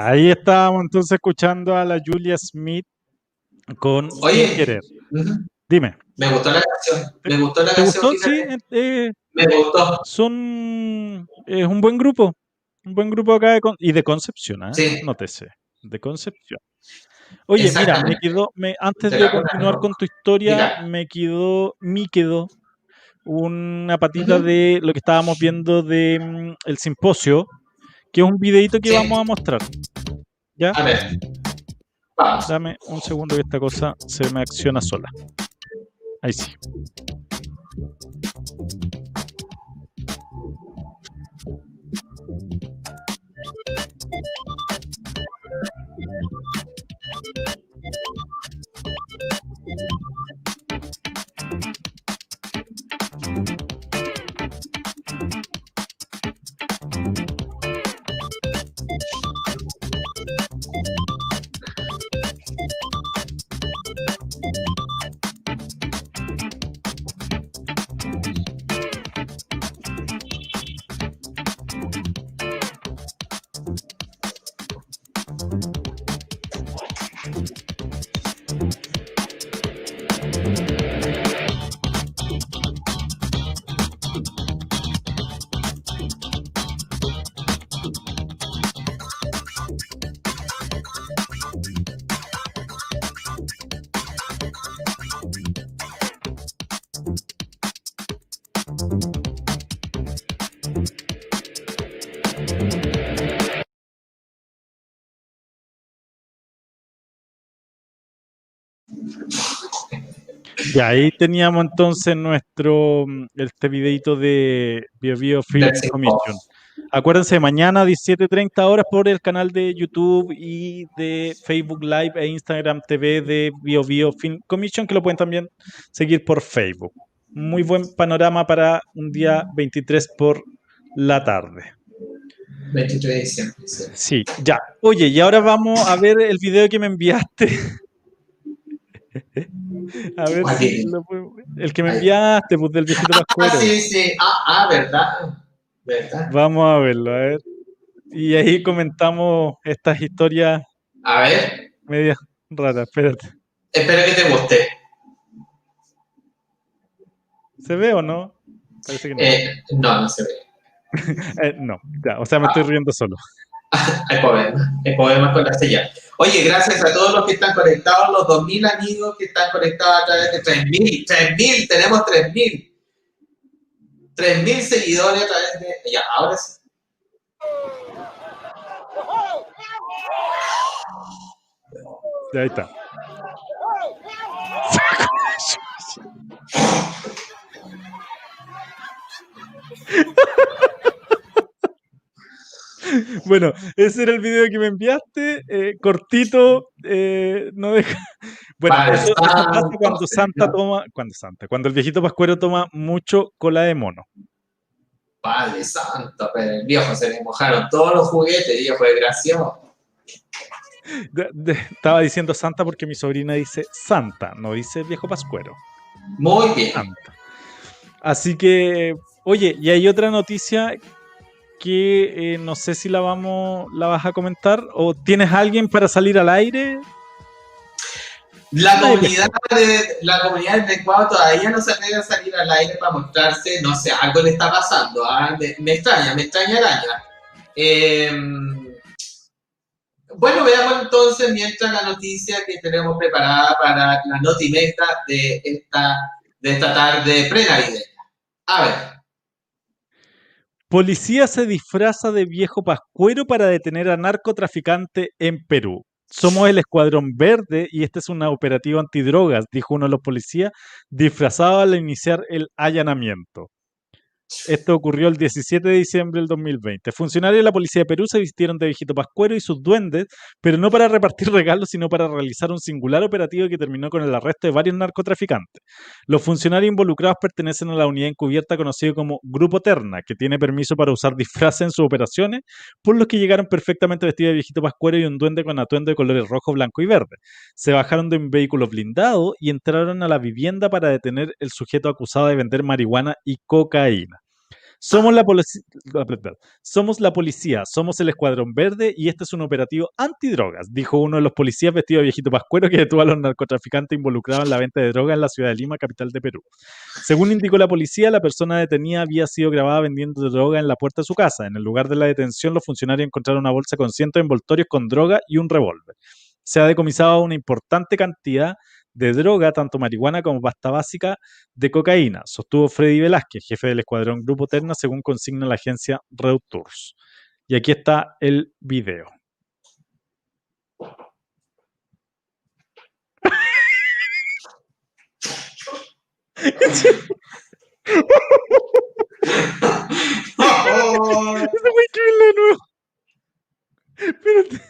Ahí 0.05 0.29
estábamos 0.31 0.81
entonces 0.83 1.11
escuchando 1.13 1.75
a 1.75 1.83
la 1.85 1.99
Julia 2.05 2.37
Smith 2.37 2.85
con 3.79 4.09
Oye. 4.21 4.47
Sin 4.47 4.55
Querer. 4.57 4.81
Ujú. 5.11 5.33
Dime, 5.67 5.97
Me 6.17 6.31
gustó 6.31 6.51
la 6.51 6.61
canción. 6.61 7.11
Me 7.23 7.37
gustó 7.39 7.63
la 7.63 7.69
¿te 7.73 7.75
canción. 7.81 8.03
gustó? 8.13 8.29
Sí, 8.29 8.35
fíjate. 8.43 9.05
eh, 9.07 9.11
Me 9.33 9.45
gustó. 9.57 9.99
son 10.05 11.27
es 11.47 11.65
un 11.67 11.81
buen 11.81 11.97
grupo, 11.97 12.33
un 12.85 12.93
buen 12.93 13.09
grupo 13.09 13.33
acá 13.33 13.53
de 13.53 13.61
Con- 13.61 13.75
y 13.79 13.91
de 13.91 14.03
Concepción, 14.03 14.63
¿ah? 14.63 14.73
Sí. 14.73 15.01
Nótese, 15.03 15.47
de 15.81 15.99
Concepción. 15.99 16.59
Oye, 17.47 17.71
mira, 17.75 18.03
me 18.03 18.17
quedó, 18.21 18.49
me, 18.53 18.75
antes 18.79 19.11
De 19.11 19.29
continuar 19.31 19.75
¿no? 19.75 19.79
con 19.79 19.93
tu 19.97 20.05
historia, 20.05 20.55
Mira. 20.77 20.81
me 20.87 21.07
quedó, 21.07 21.73
me 21.79 22.05
quedó 22.07 22.47
una 23.25 23.97
patita 23.97 24.39
de 24.39 24.79
lo 24.83 24.93
que 24.93 24.99
estábamos 24.99 25.39
viendo 25.39 25.81
de 25.81 26.19
mm, 26.21 26.53
el 26.69 26.77
simposio, 26.77 27.47
que 28.15 28.21
es 28.21 28.27
un 28.27 28.37
videito 28.39 28.79
que 28.79 28.87
Sí. 28.91 28.95
vamos 28.95 29.19
a 29.19 29.23
mostrar. 29.25 29.61
¿Ya? 30.55 30.69
A 30.71 30.83
ver. 30.83 31.19
Vamos. 32.15 32.47
Dame 32.47 32.77
un 32.87 33.01
segundo 33.01 33.35
que 33.35 33.41
esta 33.41 33.59
cosa 33.59 33.93
se 34.07 34.29
me 34.33 34.39
acciona 34.39 34.79
sola. 34.79 35.09
Ahí 36.21 36.31
sí. 36.31 36.55
Ya, 110.75 110.89
ahí 110.89 111.09
teníamos 111.09 111.67
entonces 111.71 112.17
nuestro 112.17 113.05
mm, 113.07 113.27
este 113.35 113.69
videito 113.69 114.17
de 114.17 114.85
Bio 114.99 115.15
Bio 115.15 115.41
Film. 115.41 115.69
Commission. 115.89 116.35
Acuérdense, 116.91 117.39
mañana 117.39 117.85
17.30 117.85 118.61
horas 118.63 118.85
por 118.91 119.07
el 119.07 119.21
canal 119.21 119.51
de 119.51 119.73
YouTube 119.73 120.33
y 120.37 120.83
de 120.97 121.33
Facebook 121.45 121.81
Live 121.81 122.11
e 122.15 122.27
Instagram 122.27 122.81
TV 122.85 123.21
de 123.21 123.51
Bio 123.63 123.85
Bio 123.85 124.11
Film 124.11 124.41
Commission, 124.47 124.85
que 124.85 124.95
lo 124.95 125.01
pueden 125.01 125.15
también 125.15 125.47
seguir 125.91 126.25
por 126.25 126.41
Facebook. 126.41 126.91
Muy 127.29 127.63
buen 127.63 127.83
panorama 127.95 128.45
para 128.45 128.81
un 128.95 129.13
día 129.13 129.45
23 129.55 130.09
por 130.17 130.43
la 130.97 131.23
tarde. 131.23 131.63
23 132.73 133.01
de 133.01 133.19
diciembre. 133.21 133.55
sí. 133.65 133.83
Sí, 133.93 134.23
ya. 134.43 134.59
Oye, 134.81 135.07
y 135.07 135.21
ahora 135.21 135.39
vamos 135.39 135.79
a 135.87 135.95
ver 135.95 136.19
el 136.19 136.37
video 136.37 136.67
que 136.67 136.79
me 136.79 136.87
enviaste. 136.87 137.47
A 140.17 140.29
ver 140.29 140.41
¿Cuál 140.41 140.57
si 140.57 140.83
lo 140.87 141.03
puedo- 141.03 141.33
El 141.57 141.73
que 141.73 141.83
me 141.83 141.95
enviaste, 141.95 142.57
pues 142.57 142.71
del 142.71 142.85
viejito 142.85 143.11
Ah, 143.13 143.23
Pascuero. 143.27 143.59
sí, 143.59 143.81
sí. 143.81 144.11
Ah, 144.19 144.43
ah, 144.47 144.67
verdad. 144.69 145.37
¿Verdad? 145.83 146.29
Vamos 146.31 146.65
a 146.67 146.79
verlo, 146.79 147.11
a 147.13 147.17
ver. 147.17 147.39
Y 148.11 148.33
ahí 148.35 148.63
comentamos 148.63 149.55
estas 149.63 150.01
historias 150.01 150.61
A 151.03 151.21
ver. 151.21 151.73
medias 151.83 152.17
raras. 152.49 152.87
Espérate. 152.87 153.29
Espero 153.71 154.05
que 154.05 154.21
te 154.21 154.29
guste. 154.29 154.67
¿Se 157.59 157.75
ve 157.75 157.93
o 157.93 158.01
no? 158.01 158.33
Parece 158.85 159.09
que 159.09 159.15
no. 159.15 159.21
Eh, 159.21 159.63
no, 159.71 160.01
no 160.01 160.09
se 160.09 160.23
ve. 160.23 160.29
Eh, 161.43 161.55
no, 161.59 161.77
ya, 162.05 162.19
o 162.19 162.25
sea, 162.25 162.39
me 162.39 162.47
estoy 162.47 162.63
riendo 162.63 162.91
solo. 162.93 163.17
Hay 164.09 164.19
problemas. 164.19 164.61
Hay 164.85 164.95
problemas 164.95 165.33
con 165.33 165.43
la 165.43 165.53
señal. 165.53 165.91
Oye, 166.17 166.43
gracias 166.43 166.83
a 166.83 166.93
todos 166.93 167.13
los 167.13 167.25
que 167.25 167.33
están 167.33 167.53
conectados, 167.53 168.09
los 168.09 168.27
2.000 168.27 168.73
amigos 168.73 169.15
que 169.17 169.25
están 169.25 169.51
conectados 169.51 170.03
a 170.03 170.05
través 170.05 170.31
de 170.31 170.43
3.000. 170.43 171.05
3.000, 171.05 171.67
tenemos 171.67 171.99
3.000. 172.01 172.71
3.000 174.15 174.61
seguidores 174.61 175.23
a 175.23 175.27
través 175.27 175.59
de... 175.59 175.91
Ya, 175.91 176.01
ahora 176.17 176.37
sí. 176.37 176.53
Ya, 182.33 182.41
ahí 182.41 182.47
está. 182.47 182.69
Bueno, 193.25 193.53
ese 193.75 194.03
era 194.03 194.13
el 194.13 194.19
video 194.19 194.45
que 194.49 194.59
me 194.59 194.67
enviaste, 194.67 195.43
eh, 195.47 195.77
cortito, 195.81 196.69
eh, 196.83 197.51
no 197.53 197.73
deja. 197.73 197.97
Bueno, 198.57 198.77
Vale, 198.77 198.93
eso, 198.93 199.07
eso 199.09 199.15
pasa 199.51 199.69
cuando 199.77 200.07
Santa 200.07 200.51
toma, 200.51 200.85
cuando 200.93 201.13
Santa, 201.13 201.47
cuando 201.47 201.67
el 201.67 201.73
viejito 201.73 202.01
pascuero 202.01 202.39
toma 202.39 202.67
mucho 202.71 203.33
cola 203.37 203.63
de 203.63 203.75
mono. 203.75 204.03
Padre 205.19 205.63
santo, 205.63 206.31
pero 206.33 206.51
el 206.61 206.65
viejo 206.65 206.95
se 206.95 207.09
le 207.09 207.21
mojaron 207.21 207.67
todos 207.69 207.93
los 207.93 208.07
juguetes, 208.07 208.57
viejo 208.57 208.83
desgraciado. 208.83 209.75
De- 211.11 211.29
de- 211.33 211.51
estaba 211.71 211.99
diciendo 211.99 212.33
Santa 212.33 212.63
porque 212.63 212.85
mi 212.85 212.95
sobrina 212.95 213.33
dice 213.33 213.65
Santa, 213.71 214.33
no 214.37 214.53
dice 214.53 214.83
viejo 214.83 215.07
pascuero. 215.07 215.53
Muy 216.17 216.49
bien. 216.55 216.71
Santa. 216.71 217.13
Así 218.01 218.37
que, 218.37 218.95
oye, 219.25 219.55
y 219.59 219.69
hay 219.69 219.87
otra 219.87 220.11
noticia 220.11 220.75
que 221.59 222.33
eh, 222.33 222.37
no 222.37 222.55
sé 222.55 222.75
si 222.75 222.89
la 222.89 222.99
vamos, 222.99 223.67
la 223.73 223.87
vas 223.87 224.05
a 224.05 224.11
comentar 224.11 224.63
o 224.73 224.93
tienes 224.93 225.31
a 225.31 225.39
alguien 225.39 225.67
para 225.67 225.87
salir 225.87 226.17
al 226.19 226.29
aire. 226.29 226.79
La 228.51 228.79
comunidad, 228.79 229.27
de, 229.49 229.97
la 230.03 230.21
comunidad 230.21 230.61
del 230.61 230.79
Ecuador 230.79 231.09
todavía 231.09 231.49
no 231.49 231.61
se 231.61 231.73
atreve 231.73 231.95
a 231.95 232.03
salir 232.03 232.35
al 232.35 232.49
aire 232.49 232.75
para 232.79 232.93
mostrarse, 232.93 233.61
no 233.61 233.75
sé, 233.75 233.91
algo 233.91 234.21
le 234.21 234.31
está 234.31 234.49
pasando. 234.49 235.03
¿ah? 235.03 235.35
Me, 235.39 235.55
me 235.59 235.73
extraña, 235.73 236.13
me 236.13 236.21
extraña 236.21 236.57
araña. 236.57 237.03
Eh, 237.55 238.11
bueno, 240.17 240.43
veamos 240.43 240.83
entonces 240.83 241.31
mientras 241.31 241.71
la 241.71 241.81
noticia 241.83 242.37
que 242.45 242.57
tenemos 242.59 242.97
preparada 242.97 243.57
para 243.61 244.01
la 244.05 244.19
notimeta 244.21 244.85
de 245.07 245.41
esta, 245.43 245.97
de 246.39 246.51
esta 246.51 246.73
tarde 246.73 247.27
prenavideña. 247.29 247.81
A 248.47 248.63
ver, 248.63 248.75
Policía 250.75 251.25
se 251.27 251.45
disfraza 251.45 252.11
de 252.11 252.25
viejo 252.25 252.61
pascuero 252.61 253.23
para 253.23 253.45
detener 253.45 253.89
a 253.89 253.95
narcotraficante 253.95 255.11
en 255.19 255.37
Perú. 255.47 255.83
Somos 256.05 256.49
el 256.49 256.57
Escuadrón 256.57 257.15
Verde 257.15 257.69
y 257.71 257.83
este 257.83 257.99
es 257.99 258.09
un 258.09 258.21
operativo 258.23 258.81
antidrogas, 258.81 259.45
dijo 259.53 259.75
uno 259.75 259.85
de 259.85 259.91
los 259.91 260.01
policías, 260.01 260.51
disfrazado 260.89 261.61
al 261.61 261.75
iniciar 261.75 262.25
el 262.27 262.47
allanamiento. 262.57 263.47
Esto 264.47 264.73
ocurrió 264.73 265.07
el 265.07 265.17
17 265.17 265.67
de 265.67 265.75
diciembre 265.75 266.19
del 266.19 266.27
2020. 266.27 266.91
Funcionarios 266.91 267.39
de 267.39 267.43
la 267.43 267.51
Policía 267.51 267.81
de 267.81 267.85
Perú 267.85 268.05
se 268.07 268.19
vistieron 268.19 268.57
de 268.57 268.65
viejito 268.67 268.95
pascuero 268.95 269.35
y 269.35 269.39
sus 269.39 269.61
duendes, 269.61 270.07
pero 270.41 270.57
no 270.57 270.71
para 270.71 270.87
repartir 270.87 271.29
regalos, 271.31 271.69
sino 271.69 271.89
para 271.89 272.07
realizar 272.07 272.51
un 272.51 272.57
singular 272.59 273.03
operativo 273.03 273.47
que 273.47 273.57
terminó 273.57 273.89
con 273.89 274.01
el 274.01 274.13
arresto 274.13 274.47
de 274.47 274.51
varios 274.51 274.75
narcotraficantes. 274.75 275.61
Los 276.07 276.23
funcionarios 276.23 276.71
involucrados 276.71 277.17
pertenecen 277.21 277.69
a 277.69 277.75
la 277.75 277.85
unidad 277.85 278.09
encubierta 278.09 278.57
conocida 278.57 278.93
como 278.93 279.19
Grupo 279.21 279.59
Terna, 279.59 280.01
que 280.05 280.15
tiene 280.15 280.39
permiso 280.39 280.75
para 280.75 280.91
usar 280.91 281.15
disfraces 281.15 281.61
en 281.61 281.71
sus 281.71 281.85
operaciones, 281.85 282.41
por 282.83 282.97
los 282.97 283.07
que 283.07 283.19
llegaron 283.19 283.45
perfectamente 283.45 284.07
vestidos 284.07 284.29
de 284.29 284.35
viejito 284.35 284.61
pascuero 284.61 284.97
y 284.97 285.05
un 285.05 285.17
duende 285.17 285.43
con 285.43 285.59
atuendo 285.59 285.91
de 285.91 285.95
colores 285.95 286.27
rojo, 286.27 286.51
blanco 286.53 286.81
y 286.81 286.87
verde. 286.87 287.17
Se 287.55 287.73
bajaron 287.73 288.09
de 288.09 288.17
un 288.17 288.29
vehículo 288.31 288.67
blindado 288.67 289.35
y 289.39 289.51
entraron 289.51 290.01
a 290.01 290.07
la 290.07 290.17
vivienda 290.17 290.69
para 290.69 290.89
detener 290.89 291.33
el 291.39 291.49
sujeto 291.51 291.89
acusado 291.89 292.27
de 292.27 292.35
vender 292.35 292.63
marihuana 292.63 293.15
y 293.23 293.37
cocaína. 293.45 294.14
Somos 294.87 295.15
la, 295.15 295.25
somos 296.61 296.99
la 296.99 297.11
policía, 297.11 297.63
somos 297.65 297.99
el 298.01 298.09
Escuadrón 298.09 298.53
Verde 298.53 298.93
y 298.95 299.09
este 299.09 299.23
es 299.23 299.33
un 299.33 299.41
operativo 299.41 299.89
antidrogas, 299.97 300.71
dijo 300.71 300.99
uno 300.99 301.17
de 301.17 301.23
los 301.23 301.31
policías 301.31 301.73
vestido 301.73 302.01
de 302.01 302.03
viejito 302.03 302.29
pascuero 302.29 302.69
que 302.69 302.77
detuvo 302.77 303.01
a 303.01 303.05
los 303.05 303.17
narcotraficantes 303.17 303.97
involucrados 303.97 304.43
en 304.43 304.51
la 304.51 304.59
venta 304.59 304.81
de 304.81 304.91
drogas 304.91 305.15
en 305.15 305.21
la 305.21 305.29
ciudad 305.29 305.49
de 305.49 305.55
Lima, 305.55 305.79
capital 305.79 306.09
de 306.09 306.21
Perú. 306.21 306.43
Según 307.03 307.31
indicó 307.31 307.57
la 307.57 307.67
policía, 307.67 308.11
la 308.11 308.21
persona 308.21 308.59
detenida 308.59 309.01
había 309.01 309.25
sido 309.25 309.49
grabada 309.49 309.79
vendiendo 309.79 310.29
droga 310.29 310.59
en 310.59 310.67
la 310.67 310.75
puerta 310.75 311.01
de 311.01 311.05
su 311.05 311.15
casa. 311.15 311.47
En 311.47 311.55
el 311.57 311.63
lugar 311.63 311.89
de 311.89 311.95
la 311.95 312.05
detención, 312.05 312.53
los 312.53 312.63
funcionarios 312.63 313.07
encontraron 313.07 313.41
una 313.41 313.49
bolsa 313.49 313.77
con 313.77 313.89
cientos 313.89 314.19
de 314.19 314.25
envoltorios 314.25 314.67
con 314.69 314.87
droga 314.87 315.19
y 315.27 315.37
un 315.37 315.49
revólver. 315.49 315.95
Se 316.43 316.59
ha 316.59 316.67
decomisado 316.67 317.23
una 317.23 317.33
importante 317.33 317.97
cantidad 317.97 318.49
de 318.49 318.55
droga, 318.95 319.51
tanto 319.51 319.79
marihuana 319.79 320.21
como 320.21 320.41
pasta 320.41 320.71
básica 320.71 321.17
de 321.53 321.71
cocaína, 321.71 322.21
sostuvo 322.25 322.69
Freddy 322.69 323.01
Velázquez, 323.01 323.45
jefe 323.47 323.67
del 323.67 323.79
escuadrón 323.79 324.23
Grupo 324.23 324.47
Terna, 324.47 324.73
según 324.75 325.01
consigna 325.01 325.45
la 325.45 325.55
agencia 325.55 325.99
Reuters. 326.09 326.95
Y 327.47 327.55
aquí 327.55 327.71
está 327.71 328.15
el 328.19 328.53
video. 328.59 329.05
Oh, 340.37 341.37
de 341.37 341.47
nuevo. 342.35 342.57
Espérate. 343.97 344.61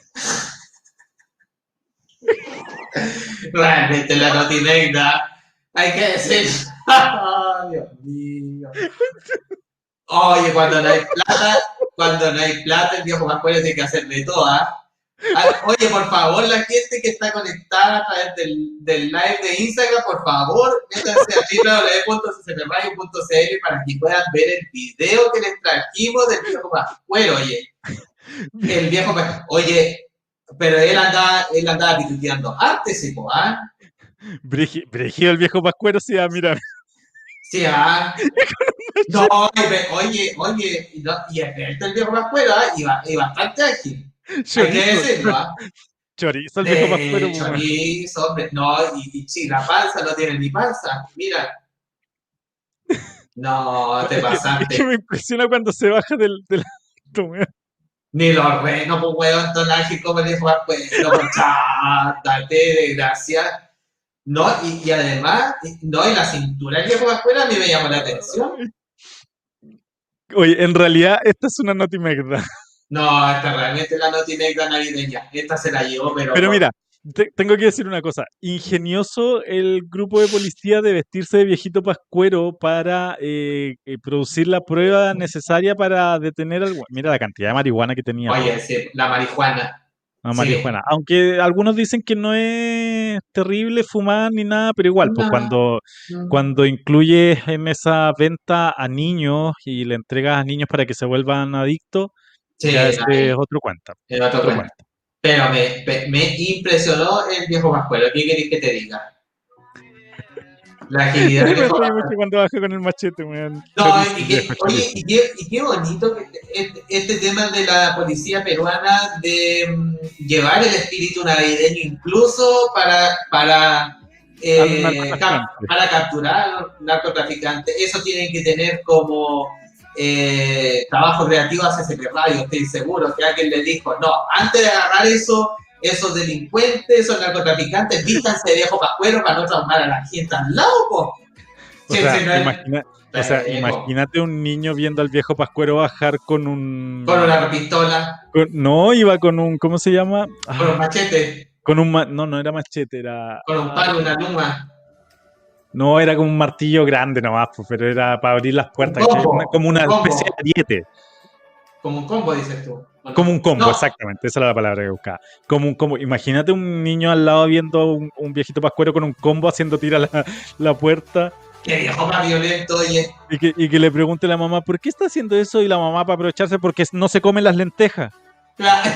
Realmente 3.54 4.16
la 4.16 4.34
notinegra, 4.34 5.42
hay 5.74 5.92
que 5.94 6.08
decir, 6.08 6.48
mío. 8.04 8.72
Oye, 10.08 10.54
cuando 10.54 10.82
no 10.82 10.90
hay 10.90 11.00
plata, 11.00 11.58
cuando 11.96 12.32
no 12.32 12.40
hay 12.40 12.64
plata, 12.64 12.98
el 12.98 13.04
viejo 13.04 13.28
pascuero 13.28 13.60
tiene 13.62 13.76
que 13.76 13.82
hacer 13.82 14.08
de 14.08 14.24
todas. 14.24 14.70
Ah, 15.36 15.62
Oye, 15.66 15.90
por 15.90 16.10
favor, 16.10 16.44
la 16.44 16.64
gente 16.64 17.02
que 17.02 17.10
está 17.10 17.32
conectada 17.32 18.00
a 18.00 18.06
través 18.06 18.36
del, 18.36 18.68
del 18.82 19.08
live 19.08 19.40
de 19.42 19.64
Instagram, 19.64 20.04
por 20.06 20.24
favor, 20.24 20.86
métanse 20.94 21.40
a 21.40 21.42
www.ccpradio.cl 22.06 23.60
para 23.62 23.84
que 23.88 23.98
puedan 24.00 24.24
ver 24.34 24.50
el 24.50 24.70
video 24.72 25.32
que 25.32 25.40
les 25.40 25.62
trajimos 25.62 26.28
del 26.28 26.42
viejo 26.46 26.70
pascuero, 26.70 27.38
oye. 27.38 27.74
El 28.62 28.90
viejo 28.90 29.16
pascuero, 29.16 29.46
oye, 29.50 30.05
pero 30.58 30.78
él 30.78 30.98
andaba, 30.98 31.46
él 31.54 31.68
andaba 31.68 31.98
pituteando 31.98 32.56
antes, 32.60 33.02
¿sí, 33.02 33.12
po, 33.12 33.30
ah? 33.34 33.60
Brigi- 34.44 34.86
Brígido 34.90 35.32
el 35.32 35.38
viejo 35.38 35.62
pascuero, 35.62 36.00
sí, 36.00 36.18
ah, 36.18 36.28
mira. 36.30 36.58
Sí, 37.50 37.64
ah. 37.68 38.16
No, 39.10 39.28
oye, 39.92 40.36
oye, 40.38 40.92
no, 41.04 41.14
y 41.32 41.40
el 41.42 41.94
viejo 41.94 42.12
pascuero, 42.12 42.54
ah, 42.56 42.64
y, 42.76 42.84
ba- 42.84 43.04
y 43.06 43.16
bastante 43.16 43.62
ágil. 43.64 44.12
Hay 44.28 44.36
que 44.38 44.44
Chorizo, 44.44 44.82
decirlo, 45.02 45.36
ah. 45.36 45.56
chorizo 46.18 46.60
el 46.62 46.66
viejo 46.66 46.86
Eh, 46.86 46.90
pascuero. 46.90 47.28
weón. 47.28 47.38
chorizo, 47.40 48.28
hombre, 48.28 48.50
no, 48.52 48.78
y, 48.96 49.20
y 49.20 49.28
sí, 49.30 49.48
la 49.48 49.66
panza 49.68 50.02
no 50.04 50.16
tiene 50.16 50.40
ni 50.40 50.50
panza, 50.50 51.06
mira. 51.16 51.50
No, 53.36 54.06
te 54.08 54.16
que- 54.16 54.16
Es 54.16 54.24
pasaste. 54.24 54.76
que 54.78 54.84
me 54.84 54.94
impresiona 54.96 55.48
cuando 55.48 55.72
se 55.74 55.90
baja 55.90 56.16
del, 56.18 56.44
del. 56.48 56.64
Ni 58.16 58.32
los 58.32 58.62
renos, 58.62 59.04
pues, 59.04 59.34
weón, 59.34 59.52
tan 59.54 59.70
ágil 59.70 60.02
como 60.02 60.20
el 60.20 60.26
viejo 60.28 60.46
pascuero, 60.46 61.12
pues, 61.12 61.30
chátate, 61.36 62.56
desgracia. 62.56 63.70
No, 64.24 64.48
y, 64.64 64.88
y 64.88 64.92
además, 64.92 65.56
no, 65.82 66.10
y 66.10 66.16
la 66.16 66.24
cintura 66.24 66.82
viejo 66.86 67.06
pascuero 67.06 67.42
a 67.42 67.46
mí 67.48 67.56
me 67.60 67.68
llamó 67.68 67.90
la 67.90 67.98
atención. 67.98 68.74
Oye, 70.34 70.64
en 70.64 70.74
realidad 70.74 71.18
esta 71.26 71.48
es 71.48 71.60
una 71.60 71.74
notimegda. 71.74 72.42
No, 72.88 73.30
esta 73.36 73.54
realmente 73.54 73.96
es 73.96 74.00
la 74.00 74.12
notinegra 74.12 74.70
navideña. 74.70 75.28
Esta 75.34 75.58
se 75.58 75.74
la 75.74 75.84
llevó, 75.84 76.16
pero. 76.16 76.34
Pero 76.34 76.50
mira, 76.50 76.72
te- 77.14 77.30
tengo 77.36 77.56
que 77.58 77.66
decir 77.66 77.88
una 77.88 78.02
cosa. 78.02 78.24
Ingenioso 78.42 79.44
el 79.44 79.82
grupo 79.90 80.20
de 80.22 80.28
policía 80.28 80.82
de 80.82 80.94
vestirse 80.94 81.38
de 81.38 81.46
viejito 81.46 81.82
pascuero 81.84 82.58
para 82.60 83.18
eh, 83.22 83.76
eh, 83.86 83.98
producir 84.02 84.48
la 84.48 84.62
prueba 84.62 85.14
necesaria 85.14 85.76
para 85.76 86.18
detener 86.20 86.64
al... 86.64 86.76
Mira 86.90 87.12
la 87.12 87.20
cantidad 87.20 87.50
de 87.50 87.54
marihuana 87.54 87.96
que 87.96 88.04
tenía. 88.04 88.32
Oye, 88.32 88.60
sí, 88.60 88.90
la 88.94 89.08
marihuana. 89.10 89.82
La 90.24 90.32
sí. 90.32 90.38
marihuana. 90.38 90.82
Aunque 90.90 91.40
algunos 91.40 91.76
dicen 91.76 92.02
que 92.02 92.16
no 92.16 92.34
es 92.34 93.20
terrible 93.32 93.84
fumar 93.84 94.32
ni 94.32 94.44
nada, 94.44 94.72
pero 94.76 94.90
igual, 94.90 95.12
pues 95.14 95.26
No. 95.28 95.32
cuando, 95.32 95.80
cuando 96.30 96.66
incluyes 96.66 97.48
en 97.48 97.68
esa 97.68 98.12
venta 98.18 98.74
a 98.76 98.88
niños 98.88 99.54
y 99.64 99.86
le 99.86 99.96
entregas 99.96 100.38
a 100.40 100.44
niños 100.44 100.68
para 100.68 100.86
que 100.86 100.94
se 100.96 101.06
vuelvan 101.06 101.54
adictos, 101.56 102.08
Sí, 102.58 102.72
ya 102.72 102.88
ese 102.88 103.02
es 103.10 103.36
otro 103.38 103.60
cuenta. 103.60 103.94
el 104.08 104.22
otro 104.22 104.40
Otro 104.40 104.56
cuento. 104.56 104.74
Pero 105.26 105.50
me, 105.50 106.08
me, 106.10 106.36
impresionó 106.38 107.28
el 107.28 107.48
viejo 107.48 107.72
Pascuero. 107.72 108.06
¿Qué 108.14 108.26
querés 108.26 108.48
que 108.48 108.58
te 108.58 108.72
diga? 108.74 109.12
La 110.90 111.06
agilidad 111.06 111.46
Me 111.46 111.56
mucho 111.56 112.16
cuando 112.16 112.38
baja 112.38 112.60
con 112.60 112.72
el 112.72 112.80
machete, 112.80 113.24
weón. 113.24 113.64
No, 113.76 114.04
y 114.20 114.24
qué, 114.28 114.48
oye, 114.60 114.92
y 114.94 115.04
qué, 115.04 115.32
y 115.40 115.50
qué 115.50 115.64
bonito 115.64 116.16
que 116.16 116.26
este, 116.54 116.84
este 116.90 117.18
tema 117.18 117.48
de 117.50 117.66
la 117.66 117.96
policía 117.96 118.44
peruana 118.44 119.14
de 119.24 119.66
mm, 119.76 119.96
llevar 120.28 120.60
el 120.62 120.76
espíritu 120.76 121.24
navideño 121.24 121.82
incluso 121.82 122.70
para, 122.76 123.18
para 123.32 123.98
eh, 124.44 125.12
cap- 125.20 125.48
para 125.68 125.90
capturar 125.90 126.68
narcotraficantes, 126.82 127.76
eso 127.80 128.04
tienen 128.04 128.32
que 128.32 128.44
tener 128.44 128.84
como 128.84 129.48
eh, 129.98 130.86
trabajo 130.90 131.26
creativo 131.28 131.64
CCP 131.64 132.14
Radio, 132.14 132.42
estoy 132.44 132.66
seguro 132.66 133.14
que 133.16 133.24
alguien 133.26 133.50
le 133.50 133.64
dijo, 133.64 133.96
no, 134.02 134.08
antes 134.38 134.62
de 134.62 134.68
agarrar 134.68 135.06
eso, 135.08 135.56
esos 135.82 136.14
delincuentes, 136.16 136.84
esos 136.90 137.20
narcotraficantes, 137.20 138.06
vístanse 138.06 138.50
de 138.50 138.56
viejo 138.56 138.80
pascuero 138.80 139.24
para 139.24 139.40
no 139.40 139.46
traumar 139.46 139.82
a 139.84 139.88
la 139.88 140.06
gente 140.08 140.36
al 140.36 140.54
lado, 140.56 140.74
po. 140.90 140.98
O 141.00 141.94
Sí, 141.94 141.98
sea, 142.02 142.16
sí, 142.18 142.26
no 142.26 142.34
es- 142.34 142.42
imagina- 142.42 142.84
o 143.18 143.24
sea, 143.24 143.44
Viejo. 143.44 143.60
imagínate 143.60 144.20
un 144.20 144.44
niño 144.44 144.74
viendo 144.74 145.02
al 145.02 145.08
viejo 145.08 145.38
Pascuero 145.38 145.76
bajar 145.78 146.18
con 146.20 146.48
un... 146.48 147.04
Con 147.06 147.22
una 147.24 147.50
pistola, 147.50 148.24
con- 148.34 148.50
no, 148.52 148.94
iba 148.94 149.18
con 149.20 149.40
un... 149.40 149.58
¿Cómo 149.58 149.78
se 149.78 149.92
llama? 149.92 150.26
Ah, 150.50 150.58
con 150.58 150.68
un 150.72 150.78
machete, 150.78 151.52
con 151.64 151.80
un... 151.80 151.92
No, 151.94 152.26
no 152.28 152.40
era 152.40 152.52
machete, 152.52 153.00
era... 153.00 153.42
con 153.46 153.58
un 153.58 153.74
palo, 153.74 154.00
una 154.00 154.16
luma. 154.16 154.70
No, 155.76 156.00
era 156.00 156.16
como 156.16 156.30
un 156.30 156.38
martillo 156.38 156.86
grande 156.86 157.22
nomás, 157.22 157.50
pues, 157.56 157.68
pero 157.68 157.90
era 157.90 158.20
para 158.20 158.36
abrir 158.36 158.54
las 158.54 158.70
puertas. 158.72 159.06
como 159.52 159.70
una 159.70 159.86
un 159.86 159.94
especie 160.08 160.26
de 160.26 160.34
ariete. 160.40 160.84
Como 161.82 162.00
un 162.00 162.08
combo, 162.08 162.34
dices 162.34 162.64
tú. 162.64 162.84
Como 163.14 163.30
un 163.30 163.40
combo, 163.40 163.66
No. 163.66 163.72
exactamente. 163.72 164.26
Esa 164.28 164.40
era 164.40 164.48
la 164.48 164.56
palabra 164.56 164.84
que 164.84 164.90
buscaba. 164.90 165.20
Como 165.48 165.68
un 165.68 165.76
combo. 165.76 165.98
Imagínate 165.98 166.52
un 166.52 166.84
niño 166.84 167.12
al 167.12 167.24
lado 167.26 167.46
viendo 167.46 167.94
un, 167.94 168.10
un 168.18 168.34
viejito 168.34 168.60
pascuero 168.62 168.92
con 168.94 169.04
un 169.04 169.14
combo 169.14 169.48
haciendo 169.48 169.78
tira 169.78 170.00
la, 170.00 170.26
la 170.58 170.74
puerta 170.74 171.32
Qué 171.64 171.78
viejo 171.78 172.06
más 172.08 172.28
violento, 172.28 172.76
oye. 172.78 173.10
y 173.30 173.38
que, 173.40 173.54
y 173.58 173.68
que 173.70 173.80
le 173.80 173.90
pregunte 173.92 174.28
a 174.28 174.30
la 174.30 174.38
mamá, 174.38 174.62
¿por 174.62 174.80
qué 174.80 174.90
está 174.90 175.08
haciendo 175.08 175.36
eso? 175.36 175.62
Y 175.64 175.68
la 175.68 175.78
mamá 175.80 176.06
para 176.06 176.14
aprovecharse 176.16 176.60
porque 176.60 176.84
no 176.92 177.08
se 177.08 177.22
comen 177.22 177.44
las 177.44 177.56
lentejas. 177.56 178.14
Claro. 178.58 178.90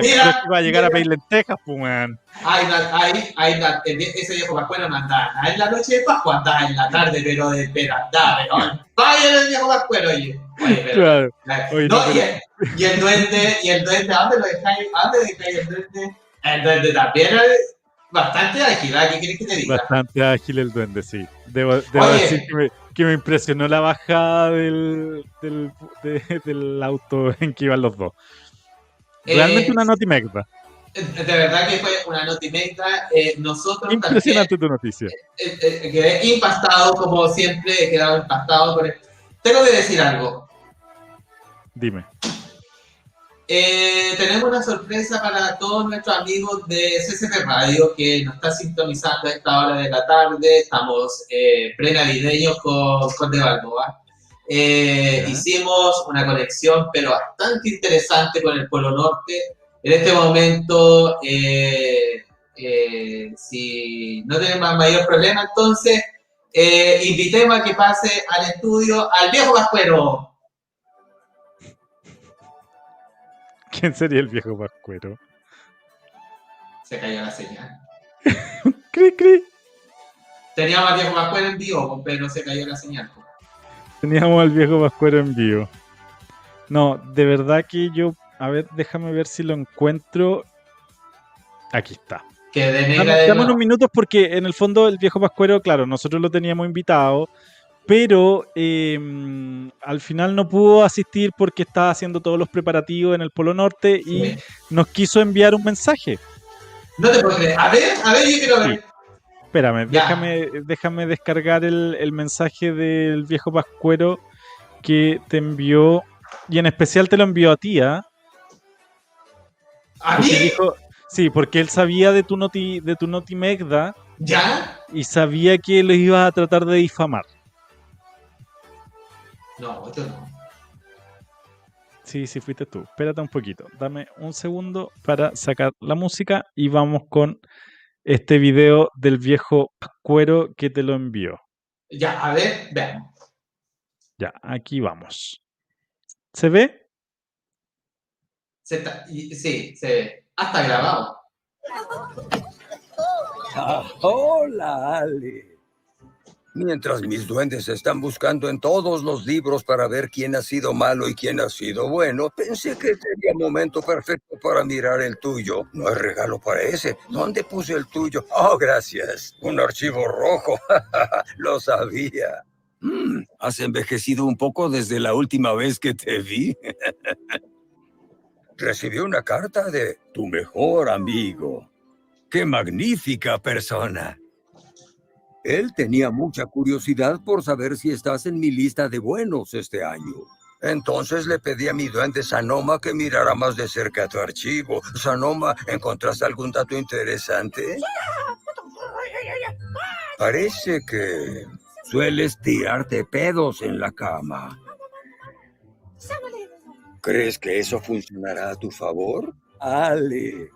Mira, 0.00 0.44
va 0.52 0.58
a 0.58 0.60
llegar 0.60 0.84
a 0.84 0.88
pedir 0.90 1.08
lentejas, 1.08 1.56
weón. 1.66 2.18
Ay, 2.44 2.64
ay, 2.92 3.34
ay, 3.36 3.62
ese 3.84 4.34
viejo 4.36 4.54
pascuero 4.54 4.88
no 4.88 4.96
andaba 4.96 5.32
en 5.48 5.58
la 5.58 5.70
noche 5.70 5.98
de 5.98 6.04
Pascua, 6.04 6.38
andaba 6.38 6.66
en 6.66 6.76
la 6.76 6.88
tarde, 6.90 7.20
pero 7.24 7.50
de 7.50 7.68
pero 7.74 7.94
andaba, 7.96 8.86
vaya 8.96 9.40
el 9.40 9.48
viejo 9.48 9.66
pascuero, 9.68 10.10
oye. 10.10 10.38
Oye, 10.64 10.76
pero- 10.84 10.94
Claro. 11.02 11.28
la- 11.44 11.68
Oye, 11.72 11.88
no, 11.88 12.06
no, 12.06 12.12
y, 12.14 12.18
el, 12.20 12.40
y 12.78 12.84
el 12.84 13.00
duende, 13.00 13.56
y 13.64 13.68
el 13.70 13.84
duende, 13.84 14.14
¿a 14.14 14.18
dónde 14.20 14.38
lo 14.38 14.46
dejáis? 14.46 14.88
¿A 14.94 15.02
dónde 15.10 15.18
dejáis 15.26 15.58
el 15.58 15.66
duende? 15.66 16.16
El 16.44 16.62
duende 16.62 16.92
también 16.92 17.28
es 17.36 17.76
bastante 18.12 18.62
ágil, 18.62 18.96
¿ah? 18.96 19.08
¿qué 19.10 19.18
quieres 19.18 19.38
que 19.38 19.44
te 19.46 19.56
diga? 19.56 19.76
Bastante 19.76 20.24
ágil 20.24 20.58
el 20.60 20.70
duende, 20.70 21.02
sí. 21.02 21.26
Debo, 21.46 21.76
debo 21.92 22.04
Oye. 22.06 22.20
decir 22.22 22.42
que 22.48 22.54
me, 22.54 22.70
que 22.94 23.04
me 23.04 23.12
impresionó 23.14 23.66
la 23.66 23.80
bajada 23.80 24.50
del, 24.52 25.24
del, 25.42 25.72
de- 26.04 26.40
del 26.44 26.80
auto 26.82 27.34
en 27.40 27.52
que 27.54 27.64
iban 27.64 27.82
los 27.82 27.96
dos. 27.96 28.12
Realmente 29.26 29.68
Eh, 29.68 29.72
una 29.72 29.84
notimegda. 29.84 30.46
De 30.94 31.24
verdad 31.24 31.68
que 31.68 31.78
fue 31.78 31.90
una 32.06 32.24
notimenta. 32.24 33.08
Eh, 33.14 33.34
nosotros 33.38 33.80
también 33.80 34.00
Impresionante 34.04 34.56
tu 34.56 34.68
noticia. 34.68 35.08
eh, 35.08 35.58
eh, 35.60 35.90
quedé 35.90 36.26
impactado, 36.26 36.94
como 36.94 37.28
siempre, 37.28 37.72
he 37.84 37.90
quedado 37.90 38.18
impactado 38.18 38.76
por 38.76 38.86
el... 38.86 38.94
Tengo 39.42 39.64
que 39.64 39.72
decir 39.72 40.00
algo. 40.00 40.48
Dime. 41.74 42.04
Eh, 43.46 44.14
tenemos 44.16 44.44
una 44.48 44.62
sorpresa 44.62 45.20
para 45.20 45.58
todos 45.58 45.84
nuestros 45.86 46.16
amigos 46.16 46.66
de 46.66 46.92
CCP 47.06 47.44
Radio 47.44 47.94
que 47.94 48.24
nos 48.24 48.36
está 48.36 48.50
sintonizando 48.52 49.28
a 49.28 49.32
esta 49.32 49.66
hora 49.66 49.76
de 49.80 49.90
la 49.90 50.06
tarde. 50.06 50.60
Estamos 50.60 51.24
eh, 51.28 51.74
prenavideños 51.76 52.56
con, 52.62 53.10
con 53.18 53.30
De 53.30 53.40
Balboa. 53.40 54.00
Eh, 54.48 55.24
hicimos 55.28 56.04
una 56.08 56.26
conexión, 56.26 56.88
pero 56.92 57.10
bastante 57.10 57.70
interesante 57.70 58.42
con 58.42 58.58
el 58.58 58.68
Polo 58.68 58.90
Norte. 58.90 59.40
En 59.82 59.92
este 59.92 60.12
momento, 60.12 61.18
eh, 61.22 62.24
eh, 62.56 63.32
si 63.36 64.22
no 64.26 64.38
tenemos 64.38 64.76
mayor 64.76 65.06
problema, 65.06 65.42
entonces 65.48 66.02
invitemos 67.02 67.58
a 67.58 67.64
que 67.64 67.74
pase 67.74 68.24
al 68.28 68.46
estudio 68.50 69.12
al 69.12 69.30
viejo 69.30 69.54
Pascuero. 69.54 70.30
¿Quién 73.72 73.92
sería 73.92 74.20
el 74.20 74.28
viejo 74.28 74.56
pascuero? 74.56 75.18
Se 76.84 77.00
cayó 77.00 77.22
la 77.22 77.30
señal. 77.32 77.80
Cri, 78.92 79.16
cri. 79.16 79.44
Teníamos 80.54 80.92
al 80.92 81.00
viejo 81.00 81.14
Pascuero 81.14 81.48
en 81.48 81.58
vivo, 81.58 82.02
pero 82.04 82.28
se 82.28 82.44
cayó 82.44 82.64
la 82.66 82.76
señal. 82.76 83.10
Teníamos 84.04 84.42
al 84.42 84.50
viejo 84.50 84.78
pascuero 84.82 85.18
en 85.18 85.34
vivo. 85.34 85.66
No, 86.68 87.00
de 87.14 87.24
verdad 87.24 87.64
que 87.66 87.88
yo. 87.94 88.14
A 88.38 88.50
ver, 88.50 88.66
déjame 88.76 89.10
ver 89.12 89.26
si 89.26 89.42
lo 89.42 89.54
encuentro. 89.54 90.44
Aquí 91.72 91.94
está. 91.94 92.22
Que 92.52 92.70
de 92.70 93.26
Dame, 93.26 93.42
unos 93.42 93.56
minutos 93.56 93.88
porque 93.90 94.36
en 94.36 94.44
el 94.44 94.52
fondo 94.52 94.88
el 94.88 94.98
viejo 94.98 95.18
Pascuero, 95.20 95.62
claro, 95.62 95.86
nosotros 95.86 96.20
lo 96.20 96.30
teníamos 96.30 96.66
invitado, 96.66 97.30
pero 97.86 98.44
eh, 98.54 98.98
al 99.80 100.00
final 100.02 100.36
no 100.36 100.50
pudo 100.50 100.84
asistir 100.84 101.30
porque 101.38 101.62
estaba 101.62 101.90
haciendo 101.90 102.20
todos 102.20 102.38
los 102.38 102.50
preparativos 102.50 103.14
en 103.14 103.22
el 103.22 103.30
Polo 103.30 103.54
Norte 103.54 103.98
y 104.04 104.24
Sí. 104.26 104.36
nos 104.68 104.86
quiso 104.88 105.22
enviar 105.22 105.54
un 105.54 105.64
mensaje. 105.64 106.18
No 106.98 107.08
te 107.10 107.20
puedo 107.20 107.36
creer. 107.38 107.58
A 107.58 107.70
ver, 107.70 107.94
a 108.04 108.12
ver, 108.12 108.28
yo 108.28 108.38
quiero 108.38 108.60
ver. 108.68 108.84
Espérame, 109.54 109.88
Ya. 109.88 110.00
déjame, 110.00 110.48
déjame 110.64 111.06
descargar 111.06 111.64
el, 111.64 111.96
el 112.00 112.10
mensaje 112.10 112.72
del 112.72 113.22
viejo 113.22 113.52
Pascuero 113.52 114.18
que 114.82 115.20
te 115.28 115.36
envió, 115.36 116.02
y 116.48 116.58
en 116.58 116.66
especial 116.66 117.08
te 117.08 117.16
lo 117.16 117.22
envió 117.22 117.52
a 117.52 117.56
ti, 117.56 117.78
¿ah? 117.78 118.04
¿A 120.00 120.18
mí? 120.18 120.28
Dijo, 120.28 120.74
sí, 121.08 121.30
porque 121.30 121.60
él 121.60 121.68
sabía 121.68 122.10
de 122.10 122.24
tu 122.24 122.36
noti, 122.36 122.80
de 122.80 122.96
tu 122.96 123.06
notimegda 123.06 123.94
¿Ya? 124.18 124.80
y 124.92 125.04
sabía 125.04 125.56
que 125.56 125.84
lo 125.84 125.94
ibas 125.94 126.26
a 126.26 126.32
tratar 126.32 126.64
de 126.64 126.74
difamar. 126.78 127.24
No, 129.60 129.94
yo 129.94 130.04
no. 130.04 130.28
Sí, 132.02 132.26
sí, 132.26 132.40
fuiste 132.40 132.66
tú. 132.66 132.80
Espérate 132.82 133.20
un 133.20 133.28
poquito. 133.28 133.66
Dame 133.78 134.08
un 134.18 134.32
segundo 134.32 134.90
para 135.04 135.34
sacar 135.36 135.72
la 135.80 135.94
música 135.94 136.44
y 136.56 136.68
vamos 136.68 137.02
con 137.08 137.38
este 138.04 138.38
video 138.38 138.90
del 138.96 139.18
viejo 139.18 139.72
Pascuero 139.78 140.54
que 140.54 140.70
te 140.70 140.82
lo 140.82 140.94
envió. 140.94 141.40
Ya, 141.90 142.20
a 142.24 142.34
ver, 142.34 142.68
veamos. 142.72 143.14
Ya, 144.18 144.32
aquí 144.42 144.80
vamos. 144.80 145.42
¿Se 146.32 146.48
ve? 146.48 146.88
Se 148.62 148.76
está- 148.78 149.04
y- 149.08 149.34
sí, 149.34 149.76
se 149.76 149.86
ve. 149.86 150.26
Ah, 150.36 150.46
está 150.46 150.62
grabado. 150.64 151.18
Ah, 153.56 153.88
hola, 154.02 154.98
Ale. 154.98 155.53
Mientras 156.56 157.02
mis 157.02 157.26
duendes 157.26 157.68
están 157.68 158.00
buscando 158.00 158.48
en 158.48 158.60
todos 158.60 159.02
los 159.02 159.26
libros 159.26 159.64
para 159.64 159.88
ver 159.88 160.08
quién 160.08 160.36
ha 160.36 160.42
sido 160.42 160.72
malo 160.72 161.08
y 161.08 161.14
quién 161.16 161.40
ha 161.40 161.48
sido 161.48 161.88
bueno, 161.88 162.30
pensé 162.30 162.78
que 162.78 162.94
sería 162.94 163.34
momento 163.34 163.82
perfecto 163.82 164.38
para 164.40 164.62
mirar 164.62 165.02
el 165.02 165.18
tuyo. 165.18 165.64
No 165.72 165.88
hay 165.88 165.96
regalo 165.96 166.38
para 166.38 166.62
ese. 166.62 166.96
¿Dónde 167.08 167.42
puse 167.42 167.72
el 167.72 167.88
tuyo? 167.88 168.24
Oh, 168.30 168.56
gracias. 168.56 169.34
Un 169.40 169.58
archivo 169.58 170.06
rojo. 170.06 170.56
Lo 171.38 171.58
sabía. 171.58 172.44
Mm, 172.80 173.24
has 173.40 173.58
envejecido 173.58 174.24
un 174.24 174.36
poco 174.36 174.70
desde 174.70 175.00
la 175.00 175.12
última 175.12 175.54
vez 175.54 175.80
que 175.80 175.92
te 175.92 176.18
vi. 176.20 176.56
Recibí 178.56 178.98
una 179.00 179.24
carta 179.24 179.72
de 179.72 179.98
tu 180.12 180.28
mejor 180.28 180.88
amigo. 180.88 181.68
¡Qué 182.30 182.46
magnífica 182.46 183.42
persona! 183.42 184.20
Él 185.44 185.74
tenía 185.74 186.10
mucha 186.10 186.46
curiosidad 186.46 187.20
por 187.22 187.42
saber 187.42 187.76
si 187.76 187.90
estás 187.90 188.24
en 188.24 188.40
mi 188.40 188.50
lista 188.50 188.88
de 188.88 188.98
buenos 188.98 189.52
este 189.52 189.84
año. 189.84 190.14
Entonces 190.62 191.26
le 191.26 191.38
pedí 191.38 191.68
a 191.68 191.74
mi 191.74 191.88
duende 191.88 192.22
Sanoma 192.22 192.80
que 192.80 192.94
mirara 192.94 193.34
más 193.34 193.54
de 193.54 193.68
cerca 193.68 194.08
tu 194.08 194.18
archivo. 194.18 194.80
Sanoma, 194.94 195.54
¿encontraste 195.66 196.24
algún 196.24 196.50
dato 196.50 196.76
interesante? 196.76 197.78
Parece 200.16 200.80
que 200.88 201.44
sueles 201.90 202.40
tirarte 202.40 203.04
pedos 203.04 203.60
en 203.60 203.78
la 203.78 203.92
cama. 203.92 204.58
¿Crees 207.02 207.38
que 207.38 207.58
eso 207.58 207.78
funcionará 207.80 208.52
a 208.52 208.56
tu 208.56 208.70
favor? 208.70 209.34
Ale. 209.60 210.50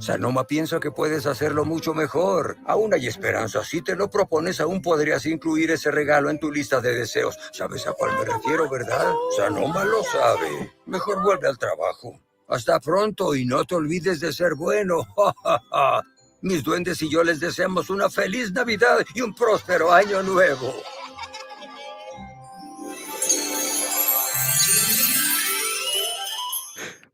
Sanoma 0.00 0.46
piensa 0.46 0.78
que 0.80 0.90
puedes 0.90 1.26
hacerlo 1.26 1.64
mucho 1.64 1.92
mejor. 1.94 2.56
Aún 2.66 2.94
hay 2.94 3.06
esperanza. 3.06 3.64
Si 3.64 3.82
te 3.82 3.96
lo 3.96 4.08
propones, 4.08 4.60
aún 4.60 4.80
podrías 4.80 5.26
incluir 5.26 5.70
ese 5.70 5.90
regalo 5.90 6.30
en 6.30 6.38
tu 6.38 6.50
lista 6.52 6.80
de 6.80 6.94
deseos. 6.94 7.36
¿Sabes 7.52 7.86
a 7.86 7.92
cuál 7.92 8.16
me 8.18 8.24
refiero, 8.24 8.68
verdad? 8.70 9.12
Sanoma 9.36 9.84
lo 9.84 10.02
sabe. 10.04 10.72
Mejor 10.86 11.22
vuelve 11.22 11.48
al 11.48 11.58
trabajo. 11.58 12.20
Hasta 12.48 12.80
pronto 12.80 13.34
y 13.34 13.44
no 13.44 13.64
te 13.64 13.74
olvides 13.74 14.20
de 14.20 14.32
ser 14.32 14.54
bueno. 14.54 15.06
Mis 16.40 16.62
duendes 16.62 17.02
y 17.02 17.10
yo 17.10 17.24
les 17.24 17.40
deseamos 17.40 17.90
una 17.90 18.08
feliz 18.08 18.52
Navidad 18.52 19.04
y 19.14 19.22
un 19.22 19.34
próspero 19.34 19.92
año 19.92 20.22
nuevo. 20.22 20.72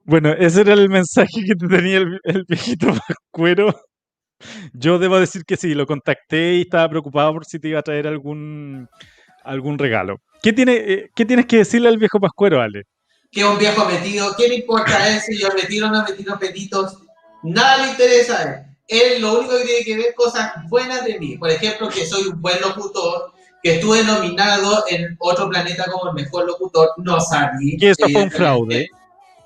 Bueno, 0.04 0.30
ese 0.32 0.60
era 0.60 0.74
el 0.74 0.88
mensaje 0.88 1.42
que 1.46 1.54
te 1.54 1.66
tenía 1.66 1.98
el, 1.98 2.20
el 2.24 2.44
viejito 2.46 2.88
Pascuero 3.08 3.74
Yo 4.72 4.98
debo 4.98 5.18
decir 5.18 5.44
que 5.44 5.56
sí, 5.56 5.74
lo 5.74 5.86
contacté 5.86 6.54
y 6.54 6.60
estaba 6.62 6.88
preocupado 6.88 7.32
por 7.32 7.44
si 7.44 7.58
te 7.58 7.68
iba 7.68 7.80
a 7.80 7.82
traer 7.82 8.06
algún, 8.06 8.88
algún 9.42 9.78
regalo. 9.78 10.18
¿Qué, 10.42 10.52
tiene, 10.52 10.74
eh, 10.76 11.10
¿Qué 11.14 11.24
tienes 11.24 11.46
que 11.46 11.58
decirle 11.58 11.88
al 11.88 11.98
viejo 11.98 12.20
Pascuero, 12.20 12.60
Ale? 12.60 12.84
Que 13.30 13.40
es 13.40 13.46
un 13.46 13.58
viejo 13.58 13.84
metido, 13.86 14.34
¿qué 14.36 14.48
le 14.48 14.56
importa 14.56 14.96
a 14.96 15.08
él 15.08 15.20
si 15.20 15.38
yo 15.38 15.48
me 15.54 15.62
tiro 15.62 15.88
o 15.88 15.90
no 15.90 16.04
me 16.04 16.12
tiro 16.12 16.38
peditos? 16.38 16.98
Nada 17.42 17.84
le 17.84 17.90
interesa 17.92 18.38
a 18.38 18.42
él. 18.42 18.60
Él 18.86 19.22
lo 19.22 19.38
único 19.38 19.56
que 19.58 19.64
tiene 19.64 19.84
que 19.84 19.96
ver 19.96 20.14
cosas 20.14 20.52
buenas 20.68 21.04
de 21.04 21.18
mí. 21.18 21.38
Por 21.38 21.50
ejemplo, 21.50 21.88
que 21.88 22.06
soy 22.06 22.28
un 22.28 22.40
buen 22.40 22.60
locutor, 22.60 23.32
que 23.62 23.76
estuve 23.76 24.04
nominado 24.04 24.84
en 24.90 25.16
otro 25.18 25.48
planeta 25.48 25.86
como 25.90 26.10
el 26.10 26.14
mejor 26.14 26.46
locutor, 26.46 26.90
no 26.98 27.18
salí. 27.18 27.78
Que 27.78 27.90
eso 27.90 28.06
fue 28.12 28.22
un 28.22 28.30
fraude. 28.30 28.88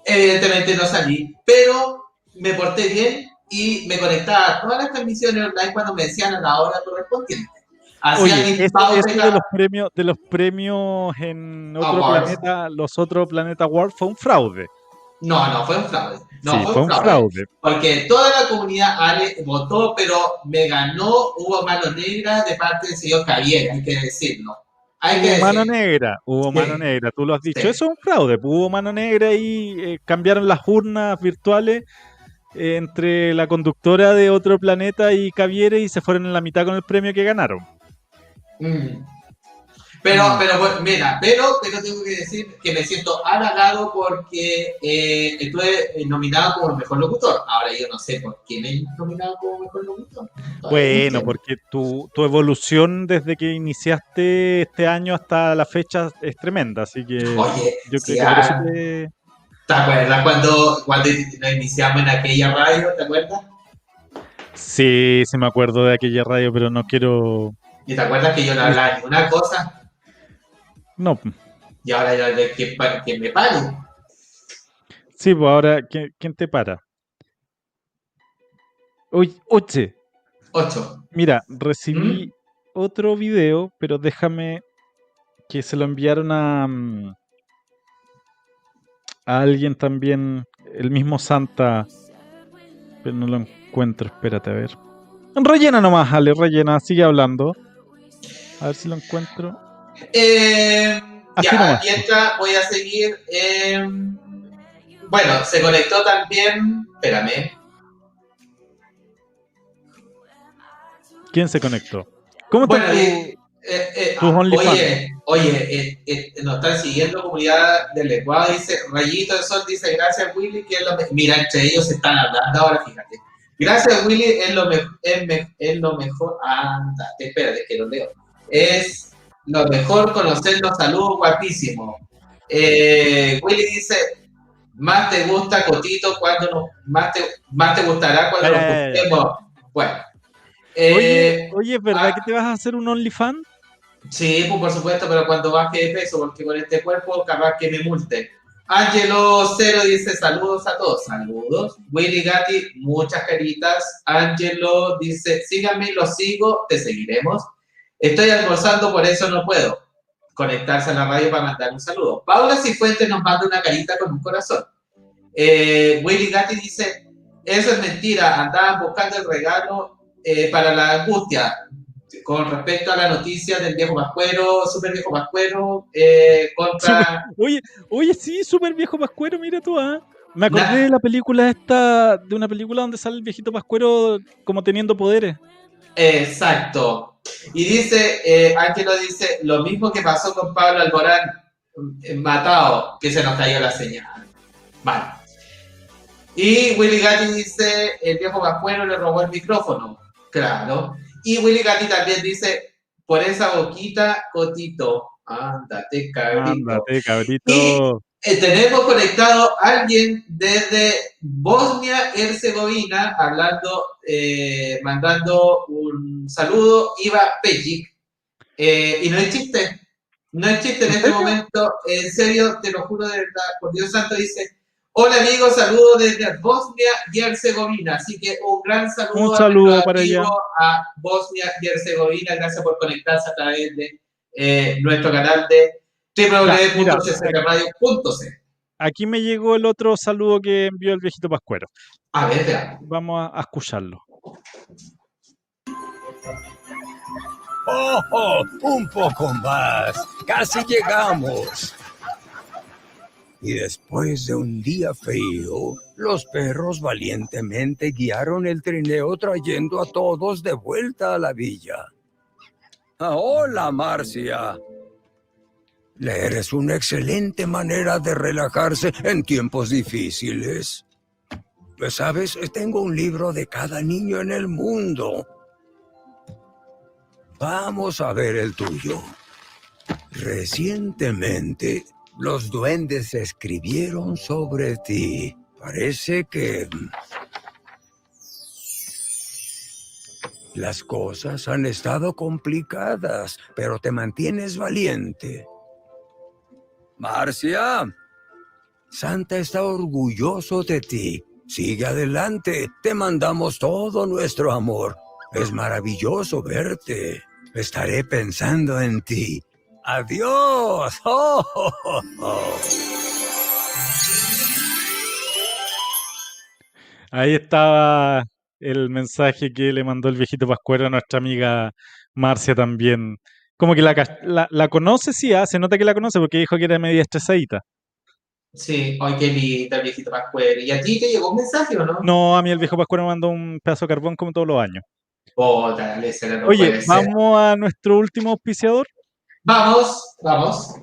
Evidentemente 0.08 0.74
no 0.74 0.86
salí, 0.86 1.34
pero 1.44 2.04
me 2.34 2.54
porté 2.54 2.88
bien 2.88 3.28
y 3.50 3.86
me 3.88 3.98
conectaba 3.98 4.56
a 4.56 4.60
todas 4.60 4.78
las 4.78 4.92
transmisiones 4.92 5.44
online 5.44 5.72
cuando 5.72 5.94
me 5.94 6.04
decían 6.04 6.34
a 6.34 6.40
la 6.40 6.60
hora 6.60 6.78
correspondiente. 6.84 7.50
Hacía 8.00 8.34
Oye, 8.34 8.56
mis 8.56 8.72
pagos 8.72 8.98
eso 8.98 9.22
de 9.22 9.30
los 9.32 9.40
premios, 9.50 9.90
de 9.94 10.04
los 10.04 10.16
premios 10.30 11.16
en 11.18 11.76
otro 11.76 12.04
Awards. 12.04 12.22
planeta, 12.22 12.68
los 12.70 12.96
otros 12.98 13.28
Planeta 13.28 13.64
Awards 13.64 13.94
fue 13.98 14.08
un 14.08 14.16
fraude. 14.16 14.66
No, 15.20 15.52
no, 15.52 15.66
fue 15.66 15.78
un 15.78 15.84
fraude. 15.84 16.18
No, 16.42 16.52
sí, 16.52 16.58
fue 16.72 16.82
un 16.82 16.90
fraude. 16.90 17.44
Porque 17.60 18.06
toda 18.08 18.30
la 18.40 18.48
comunidad 18.48 18.96
Ale 18.98 19.36
votó, 19.44 19.94
pero 19.96 20.16
me 20.44 20.68
ganó, 20.68 21.10
hubo 21.38 21.62
mano 21.62 21.90
negra 21.90 22.44
de 22.44 22.54
parte 22.54 22.86
del 22.86 22.96
señor 22.96 23.24
Javier, 23.26 23.72
hay 23.72 23.82
que 23.82 23.98
decirlo. 23.98 24.56
Hay 25.00 25.22
que 25.22 25.34
Hubo 25.34 25.40
mano 25.46 25.64
negra, 25.64 26.18
hubo 26.24 26.50
Sí. 26.50 26.58
mano 26.58 26.78
negra, 26.78 27.10
tú 27.14 27.24
lo 27.24 27.34
has 27.34 27.42
dicho. 27.42 27.60
Sí. 27.60 27.68
Eso 27.68 27.84
es 27.84 27.90
un 27.90 27.96
fraude, 27.96 28.36
pues, 28.38 28.52
hubo 28.52 28.68
mano 28.70 28.92
negra 28.92 29.32
y 29.32 29.76
eh, 29.80 29.98
cambiaron 30.04 30.48
las 30.48 30.60
urnas 30.66 31.20
virtuales 31.20 31.84
eh, 32.54 32.76
entre 32.76 33.34
la 33.34 33.46
conductora 33.46 34.14
de 34.14 34.30
otro 34.30 34.58
planeta 34.58 35.12
y 35.12 35.30
Caviere 35.30 35.80
y 35.80 35.88
se 35.88 36.00
fueron 36.00 36.26
en 36.26 36.32
la 36.32 36.40
mitad 36.40 36.64
con 36.64 36.74
el 36.74 36.82
premio 36.82 37.14
que 37.14 37.24
ganaron. 37.24 37.60
Mm. 38.60 39.04
Pero, 40.02 40.22
Mm. 40.28 40.38
pero, 40.38 40.80
mira, 40.82 41.18
pero, 41.20 41.56
pero 41.60 41.82
tengo 41.82 42.04
que 42.04 42.10
decir 42.10 42.56
que 42.62 42.72
me 42.72 42.84
siento 42.84 43.24
halagado 43.26 43.92
porque 43.92 44.74
eh, 44.80 45.36
estuve 45.40 45.90
nominado 46.06 46.54
como 46.60 46.76
mejor 46.76 46.98
locutor. 46.98 47.40
Ahora 47.48 47.70
yo 47.76 47.86
no 47.90 47.98
sé 47.98 48.20
por 48.20 48.38
quién 48.46 48.64
es 48.64 48.82
nominado 48.96 49.34
como 49.40 49.58
mejor 49.58 49.84
locutor. 49.84 50.30
Todavía 50.60 50.70
Bueno, 51.10 51.22
porque 51.24 51.56
tu, 51.70 52.08
tu 52.14 52.24
evolución 52.24 53.06
desde 53.08 53.34
que 53.36 53.52
iniciaste 53.52 54.62
este 54.62 54.86
año 54.86 55.14
hasta 55.14 55.54
la 55.56 55.66
fecha 55.66 56.10
es 56.22 56.36
tremenda, 56.36 56.82
así 56.84 57.04
que 57.04 57.16
Oye, 57.26 57.74
yo 57.90 57.98
creo 57.98 58.16
que 58.18 58.24
por 58.24 58.38
eso 58.38 58.52
ah, 58.54 58.62
te- 58.64 59.08
¿te 59.66 59.74
acuerdas 59.74 60.22
cuando, 60.22 60.82
cuando 60.86 61.08
iniciamos 61.54 62.02
en 62.02 62.08
aquella 62.08 62.54
radio? 62.54 62.88
¿Te 62.96 63.02
acuerdas? 63.02 63.40
Sí, 64.54 65.22
sí 65.26 65.36
me 65.38 65.46
acuerdo 65.46 65.84
de 65.84 65.94
aquella 65.94 66.22
radio, 66.24 66.52
pero 66.52 66.70
no 66.70 66.84
quiero... 66.84 67.52
¿Y 67.86 67.94
te 67.94 68.00
acuerdas 68.02 68.34
que 68.34 68.44
yo 68.44 68.54
no 68.54 68.60
hablaba 68.62 68.98
de 68.98 69.06
una 69.06 69.28
cosa 69.30 69.77
No, 70.98 71.18
y 71.84 71.92
ahora 71.92 72.14
ya 72.16 72.28
de 72.30 72.50
que, 72.52 72.76
me 73.18 73.30
pare? 73.30 73.56
sí, 75.14 75.34
pues 75.34 75.48
ahora, 75.48 75.80
¿quién, 75.88 76.12
quién 76.18 76.34
te 76.34 76.48
para? 76.48 76.82
Oye, 79.10 79.40
oye, 79.48 79.94
Ocho. 80.52 81.04
mira, 81.12 81.40
recibí 81.48 82.30
otro 82.74 83.16
video, 83.16 83.72
pero 83.78 83.96
déjame 83.96 84.60
que 85.48 85.62
se 85.62 85.76
lo 85.76 85.84
enviaron 85.84 86.30
a, 86.30 86.66
mm, 86.66 87.14
a 89.24 89.40
alguien 89.40 89.76
también, 89.76 90.44
el 90.74 90.90
mismo 90.90 91.18
Santa, 91.18 91.86
pero 93.04 93.14
no 93.16 93.26
lo 93.28 93.36
encuentro, 93.36 94.08
espérate, 94.08 94.50
a 94.50 94.54
ver. 94.54 94.76
Rellena 95.36 95.80
nomás, 95.80 96.12
Ale, 96.12 96.32
rellena, 96.34 96.80
sigue 96.80 97.04
hablando. 97.04 97.54
A 98.60 98.66
ver 98.66 98.74
si 98.74 98.88
lo 98.88 98.96
encuentro. 98.96 99.67
Eh, 100.12 101.00
ya, 101.42 101.52
nomás. 101.52 101.84
voy 102.38 102.54
a 102.54 102.62
seguir. 102.62 103.18
eh, 103.28 103.86
bueno, 105.10 105.44
se 105.44 105.60
conectó 105.62 106.02
también. 106.04 106.86
Espérame. 106.94 107.52
¿Quién 111.32 111.48
se 111.48 111.60
conectó? 111.60 112.06
¿Cómo 112.50 112.64
está 112.64 112.76
Bueno, 112.76 112.86
tu- 112.88 112.98
eh, 113.70 113.88
eh, 113.96 114.16
ah, 114.18 114.38
oye, 114.38 115.10
oye, 115.26 115.50
eh, 115.80 116.02
eh, 116.06 116.32
nos 116.42 116.54
están 116.56 116.80
siguiendo 116.80 117.22
comunidad 117.22 117.88
del 117.94 118.08
lenguaje, 118.08 118.54
dice 118.54 118.78
Rayito 118.90 119.36
de 119.36 119.42
Sol, 119.42 119.62
dice 119.68 119.94
gracias 119.94 120.34
Willy, 120.34 120.64
que 120.64 120.76
es 120.76 120.82
lo 120.82 120.96
me-". 120.96 121.06
Mira, 121.10 121.36
entre 121.36 121.62
ellos 121.64 121.86
se 121.88 121.94
están 121.94 122.16
hablando 122.18 122.58
ahora, 122.60 122.82
fíjate. 122.84 123.18
Gracias 123.58 124.06
Willy, 124.06 124.24
es 124.24 124.54
lo, 124.54 124.66
me- 124.66 124.80
es 125.02 125.26
me- 125.26 125.54
es 125.58 125.76
lo 125.80 125.96
mejor, 125.98 126.38
anda, 126.42 127.08
espérate 127.18 127.64
que 127.68 127.76
lo 127.76 127.88
leo. 127.88 128.10
Es 128.50 129.12
lo 129.48 129.66
mejor 129.68 130.12
conocer 130.12 130.60
los 130.60 130.76
saludos 130.76 131.16
guapísimos. 131.18 131.96
Eh, 132.48 133.40
Willy 133.42 133.64
dice, 133.64 133.94
más 134.74 135.10
te 135.10 135.24
gusta 135.24 135.64
Cotito 135.64 136.16
cuando 136.20 136.50
nos, 136.50 136.64
más 136.86 137.12
te, 137.12 137.20
más 137.50 137.74
te 137.74 137.86
gustará 137.86 138.30
cuando 138.30 138.50
nos 138.50 138.58
ay, 138.58 138.72
ay. 138.72 138.84
juntemos. 138.84 139.34
Bueno. 139.72 139.92
Oye, 140.76 141.46
Eh, 141.46 141.50
oye, 141.54 141.74
¿es 141.74 141.82
verdad 141.82 142.08
ah. 142.08 142.14
que 142.14 142.20
te 142.24 142.32
vas 142.32 142.44
a 142.44 142.52
hacer 142.52 142.76
un 142.76 142.86
OnlyFans? 142.86 143.46
Sí, 144.10 144.46
pues 144.48 144.60
por 144.60 144.70
supuesto, 144.70 145.06
pero 145.08 145.26
cuando 145.26 145.50
baje 145.50 145.86
de 145.86 145.94
peso, 145.94 146.18
porque 146.18 146.44
con 146.44 146.56
este 146.56 146.82
cuerpo 146.82 147.24
capaz 147.26 147.54
que 147.58 147.70
me 147.70 147.80
multe. 147.80 148.30
Angelo 148.68 149.54
Cero 149.56 149.80
dice 149.84 150.14
saludos 150.16 150.66
a 150.66 150.76
todos, 150.76 151.04
saludos. 151.06 151.78
Willy 151.90 152.22
Gatti, 152.22 152.68
muchas 152.76 153.24
caritas. 153.24 154.02
Angelo 154.04 154.98
dice, 154.98 155.42
síganme, 155.48 155.92
los 155.94 156.14
sigo, 156.16 156.66
te 156.68 156.78
seguiremos. 156.78 157.42
Estoy 157.98 158.30
almorzando, 158.30 158.92
por 158.92 159.04
eso 159.04 159.28
no 159.30 159.44
puedo 159.44 159.78
conectarse 160.34 160.90
a 160.90 160.94
la 160.94 161.08
radio 161.08 161.30
para 161.30 161.42
mandar 161.42 161.72
un 161.72 161.80
saludo. 161.80 162.22
Paula 162.24 162.56
Cifuentes 162.56 163.08
nos 163.08 163.22
manda 163.22 163.46
una 163.46 163.60
carita 163.60 163.98
con 163.98 164.12
un 164.12 164.22
corazón. 164.22 164.64
Eh, 165.34 166.00
Willy 166.04 166.30
Gatti 166.30 166.54
dice, 166.56 167.08
eso 167.44 167.72
es 167.72 167.80
mentira, 167.80 168.40
andaban 168.42 168.80
buscando 168.82 169.16
el 169.18 169.24
regalo 169.28 169.98
eh, 170.22 170.48
para 170.50 170.74
la 170.74 171.02
angustia 171.02 171.56
con 172.24 172.50
respecto 172.50 172.92
a 172.92 172.96
la 172.96 173.08
noticia 173.08 173.58
del 173.58 173.74
viejo 173.74 173.94
Pascuero, 173.94 174.66
super 174.66 174.92
viejo 174.92 175.10
Pascuero, 175.10 175.86
eh, 175.92 176.50
contra... 176.56 177.26
Oye, 177.36 177.60
oye, 177.90 178.14
sí, 178.14 178.42
súper 178.44 178.74
viejo 178.74 178.98
Pascuero, 178.98 179.38
mira 179.38 179.60
tú, 179.60 179.78
¿ah? 179.78 180.00
Me 180.34 180.46
acordé 180.46 180.64
Nah. 180.64 180.76
de 180.76 180.88
la 180.88 180.98
película 180.98 181.50
esta, 181.50 182.16
de 182.16 182.34
una 182.34 182.46
película 182.48 182.82
donde 182.82 182.96
sale 182.96 183.16
el 183.16 183.22
viejito 183.22 183.50
Pascuero 183.52 184.18
como 184.44 184.62
teniendo 184.62 184.96
poderes. 184.96 185.36
Exacto. 185.98 187.18
Y 187.52 187.64
dice, 187.64 188.20
eh, 188.24 188.54
Ángelo 188.56 188.96
dice, 188.98 189.40
lo 189.42 189.64
mismo 189.64 189.90
que 189.90 190.00
pasó 190.00 190.32
con 190.32 190.54
Pablo 190.54 190.80
Alborán, 190.80 191.28
eh, 192.02 192.14
matado, 192.14 192.98
que 193.00 193.10
se 193.10 193.22
nos 193.22 193.36
cayó 193.36 193.58
la 193.58 193.72
señal. 193.72 194.24
Vale. 194.84 195.06
Y 196.36 196.76
Willy 196.78 197.00
Gatti 197.00 197.32
dice, 197.32 197.98
el 198.00 198.18
viejo 198.18 198.40
Pascuero 198.40 198.86
le 198.86 198.96
robó 198.96 199.22
el 199.22 199.30
micrófono. 199.30 199.98
Claro. 200.30 200.94
Y 201.24 201.38
Willy 201.38 201.64
Gatti 201.64 201.86
también 201.86 202.22
dice, 202.22 202.76
por 203.04 203.20
esa 203.20 203.56
boquita, 203.56 204.26
Cotito, 204.32 205.08
ándate, 205.26 206.12
cabrito. 206.12 206.70
Ándate, 206.70 207.02
cabrito. 207.02 208.04
Eh, 208.22 208.36
tenemos 208.38 208.80
conectado 208.80 209.54
a 209.62 209.80
alguien 209.80 210.24
desde 210.26 210.92
Bosnia 211.20 212.12
Herzegovina, 212.16 213.14
hablando, 213.16 213.86
eh, 214.06 214.80
mandando 214.82 215.66
un 215.68 216.28
saludo, 216.28 216.94
Iva 216.98 217.34
Pejic. 217.42 217.94
Eh, 218.56 219.00
y 219.04 219.10
no 219.10 219.18
es 219.18 219.32
chiste, 219.32 219.80
no 220.32 220.48
es 220.48 220.60
chiste 220.60 220.86
en 220.86 220.90
¿En 220.90 220.96
este 220.96 221.10
momento, 221.10 221.74
en 221.86 222.10
serio, 222.10 222.58
te 222.60 222.72
lo 222.72 222.88
juro 222.88 223.06
de 223.06 223.18
verdad, 223.18 223.50
por 223.60 223.72
Dios 223.72 223.92
santo, 223.92 224.16
dice, 224.16 224.50
hola 224.92 225.14
amigos, 225.20 225.54
saludos 225.54 226.00
desde 226.00 226.38
Bosnia 226.38 226.90
y 227.12 227.20
Herzegovina, 227.20 227.94
así 227.94 228.18
que 228.18 228.36
un 228.44 228.60
gran 228.62 228.90
saludo, 228.90 229.28
Un 229.28 229.34
a 229.34 229.38
saludo 229.38 229.84
para 229.84 230.00
ella. 230.00 230.24
a 230.58 230.82
Bosnia 230.96 231.52
y 231.62 231.68
Herzegovina, 231.68 232.34
gracias 232.34 232.64
por 232.64 232.76
conectarse 232.78 233.30
a 233.30 233.34
través 233.36 233.76
de 233.76 234.80
nuestro 234.82 235.12
canal 235.12 235.46
de 235.48 235.70
Aquí 238.78 239.06
me 239.06 239.20
llegó 239.20 239.56
el 239.56 239.66
otro 239.66 239.96
saludo 239.96 240.40
que 240.40 240.66
envió 240.66 240.92
el 240.94 241.00
viejito 241.00 241.28
Pascuero. 241.28 241.68
A 242.12 242.26
ver, 242.26 242.46
veamos. 242.46 242.88
Vamos 242.88 243.30
a, 243.32 243.38
a 243.38 243.40
escucharlo. 243.40 244.02
¡Oh, 247.66 248.02
oh! 248.12 248.42
Un 248.62 248.88
poco 248.88 249.34
más. 249.34 249.94
Casi 250.26 250.64
llegamos. 250.64 251.74
Y 253.40 253.54
después 253.54 254.26
de 254.26 254.34
un 254.34 254.62
día 254.62 254.94
frío, 254.94 255.74
los 255.96 256.24
perros 256.26 256.80
valientemente 256.80 257.92
guiaron 257.92 258.46
el 258.46 258.62
trineo 258.62 259.16
trayendo 259.16 259.80
a 259.80 259.86
todos 259.86 260.42
de 260.42 260.54
vuelta 260.54 261.14
a 261.14 261.18
la 261.18 261.32
villa. 261.32 261.86
Ah, 262.98 263.14
hola, 263.16 263.70
Marcia. 263.70 264.58
Leer 265.98 266.34
es 266.34 266.52
una 266.52 266.76
excelente 266.76 267.46
manera 267.46 267.98
de 267.98 268.14
relajarse 268.14 268.92
en 269.02 269.22
tiempos 269.24 269.70
difíciles. 269.70 270.84
Pues 271.76 271.94
sabes, 271.94 272.38
tengo 272.52 272.82
un 272.82 272.94
libro 272.94 273.32
de 273.32 273.46
cada 273.46 273.82
niño 273.82 274.20
en 274.20 274.30
el 274.30 274.48
mundo. 274.48 275.26
Vamos 277.38 278.00
a 278.00 278.12
ver 278.12 278.36
el 278.36 278.54
tuyo. 278.54 279.02
Recientemente, 280.10 281.84
los 282.18 282.50
duendes 282.50 283.14
escribieron 283.14 284.16
sobre 284.16 284.76
ti. 284.76 285.36
Parece 285.58 286.24
que... 286.24 286.68
Las 290.54 290.82
cosas 290.82 291.46
han 291.46 291.66
estado 291.66 292.14
complicadas, 292.14 293.38
pero 293.54 293.78
te 293.78 293.92
mantienes 293.92 294.56
valiente. 294.56 295.46
Marcia, 296.98 297.84
Santa 298.90 299.38
está 299.38 299.62
orgulloso 299.62 300.62
de 300.62 300.80
ti. 300.80 301.22
Sigue 301.46 301.86
adelante. 301.86 302.68
Te 302.82 302.92
mandamos 302.94 303.58
todo 303.58 304.06
nuestro 304.06 304.52
amor. 304.52 304.96
Es 305.32 305.52
maravilloso 305.52 306.42
verte. 306.42 307.22
Estaré 307.54 308.04
pensando 308.04 308.80
en 308.80 309.00
ti. 309.02 309.40
Adiós. 309.84 311.00
Oh, 311.04 311.44
oh. 312.20 312.56
Ahí 317.10 317.34
estaba 317.36 318.24
el 318.60 318.90
mensaje 318.90 319.52
que 319.52 319.72
le 319.72 319.84
mandó 319.84 320.08
el 320.08 320.16
viejito 320.16 320.46
Pascuero 320.46 320.86
a 320.86 320.90
nuestra 320.90 321.18
amiga 321.18 321.72
Marcia 322.14 322.54
también. 322.54 323.16
Como 323.58 323.74
que 323.74 323.82
la, 323.82 323.92
la, 324.22 324.46
la 324.50 324.68
conoce, 324.68 325.12
sí, 325.12 325.34
ah, 325.34 325.44
se 325.44 325.58
nota 325.58 325.76
que 325.76 325.84
la 325.84 325.92
conoce 325.92 326.20
porque 326.20 326.38
dijo 326.38 326.56
que 326.56 326.64
era 326.64 326.78
media 326.78 327.02
estresadita. 327.02 327.60
Sí, 328.54 328.96
hoy 329.00 329.16
qué 329.18 329.26
linda 329.26 329.78
el 329.78 329.82
viejito 329.82 330.10
Pascuero. 330.10 330.60
¿Y 330.60 330.70
a 330.70 330.80
ti 330.80 330.98
te 330.98 331.08
llegó 331.08 331.30
un 331.30 331.36
mensaje 331.36 331.76
o 331.76 331.84
no? 331.84 331.98
No, 332.02 332.38
a 332.38 332.42
mí 332.42 332.50
el 332.50 332.58
viejo 332.58 332.76
Pascuero 332.76 333.02
me 333.02 333.08
mandó 333.08 333.28
un 333.28 333.60
pedazo 333.62 333.86
de 333.86 333.94
carbón 333.94 334.16
como 334.16 334.32
todos 334.32 334.46
los 334.46 334.62
años. 334.62 334.84
Oh, 335.34 335.72
dale, 335.76 336.08
ese 336.08 336.38
no 336.38 336.46
Oye, 336.46 336.80
ser. 336.80 336.84
vamos 336.86 337.38
a 337.38 337.56
nuestro 337.56 337.98
último 337.98 338.30
auspiciador. 338.30 338.86
Vamos, 339.44 340.16
vamos. 340.22 340.74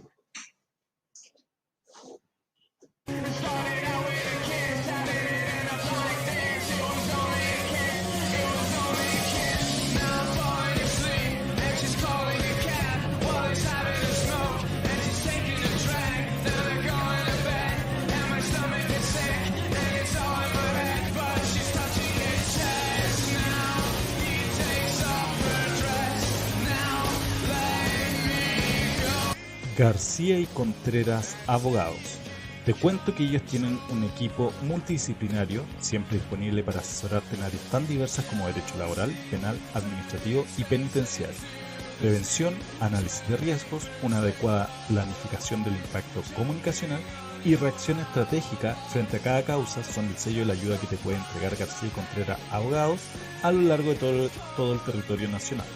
García 29.78 30.40
y 30.40 30.46
Contreras 30.46 31.36
Abogados. 31.48 32.20
Te 32.66 32.74
cuento 32.74 33.14
que 33.14 33.26
ellos 33.26 33.42
tienen 33.44 33.78
un 33.90 34.06
equipo 34.06 34.54
multidisciplinario, 34.64 35.66
siempre 35.82 36.18
disponible 36.18 36.64
para 36.64 36.80
asesorarte 36.80 37.36
en 37.36 37.44
áreas 37.44 37.62
tan 37.72 37.86
diversas 37.86 38.24
como 38.26 38.48
derecho 38.48 38.78
laboral, 38.80 39.12
penal, 39.30 39.60
administrativo 39.74 40.46
y 40.58 40.64
penitenciario. 40.64 41.36
Prevención, 42.00 42.56
análisis 42.80 43.28
de 43.28 43.36
riesgos, 43.36 43.88
una 44.02 44.20
adecuada 44.20 44.70
planificación 44.88 45.64
del 45.66 45.76
impacto 45.76 46.24
comunicacional 46.38 47.02
y 47.44 47.56
reacción 47.56 48.00
estratégica 48.00 48.76
frente 48.92 49.18
a 49.18 49.20
cada 49.20 49.44
causa 49.44 49.84
son 49.84 50.06
el 50.06 50.18
sello 50.18 50.40
de 50.40 50.46
la 50.46 50.54
ayuda 50.54 50.80
que 50.80 50.88
te 50.88 50.98
puede 50.98 51.18
entregar 51.18 51.56
García 51.56 51.90
y 51.90 51.92
Contreras 51.92 52.40
Abogados 52.50 53.02
a 53.44 53.52
lo 53.52 53.62
largo 53.62 53.90
de 53.90 53.96
todo, 53.96 54.30
todo 54.56 54.74
el 54.74 54.80
territorio 54.80 55.28
nacional. 55.28 55.68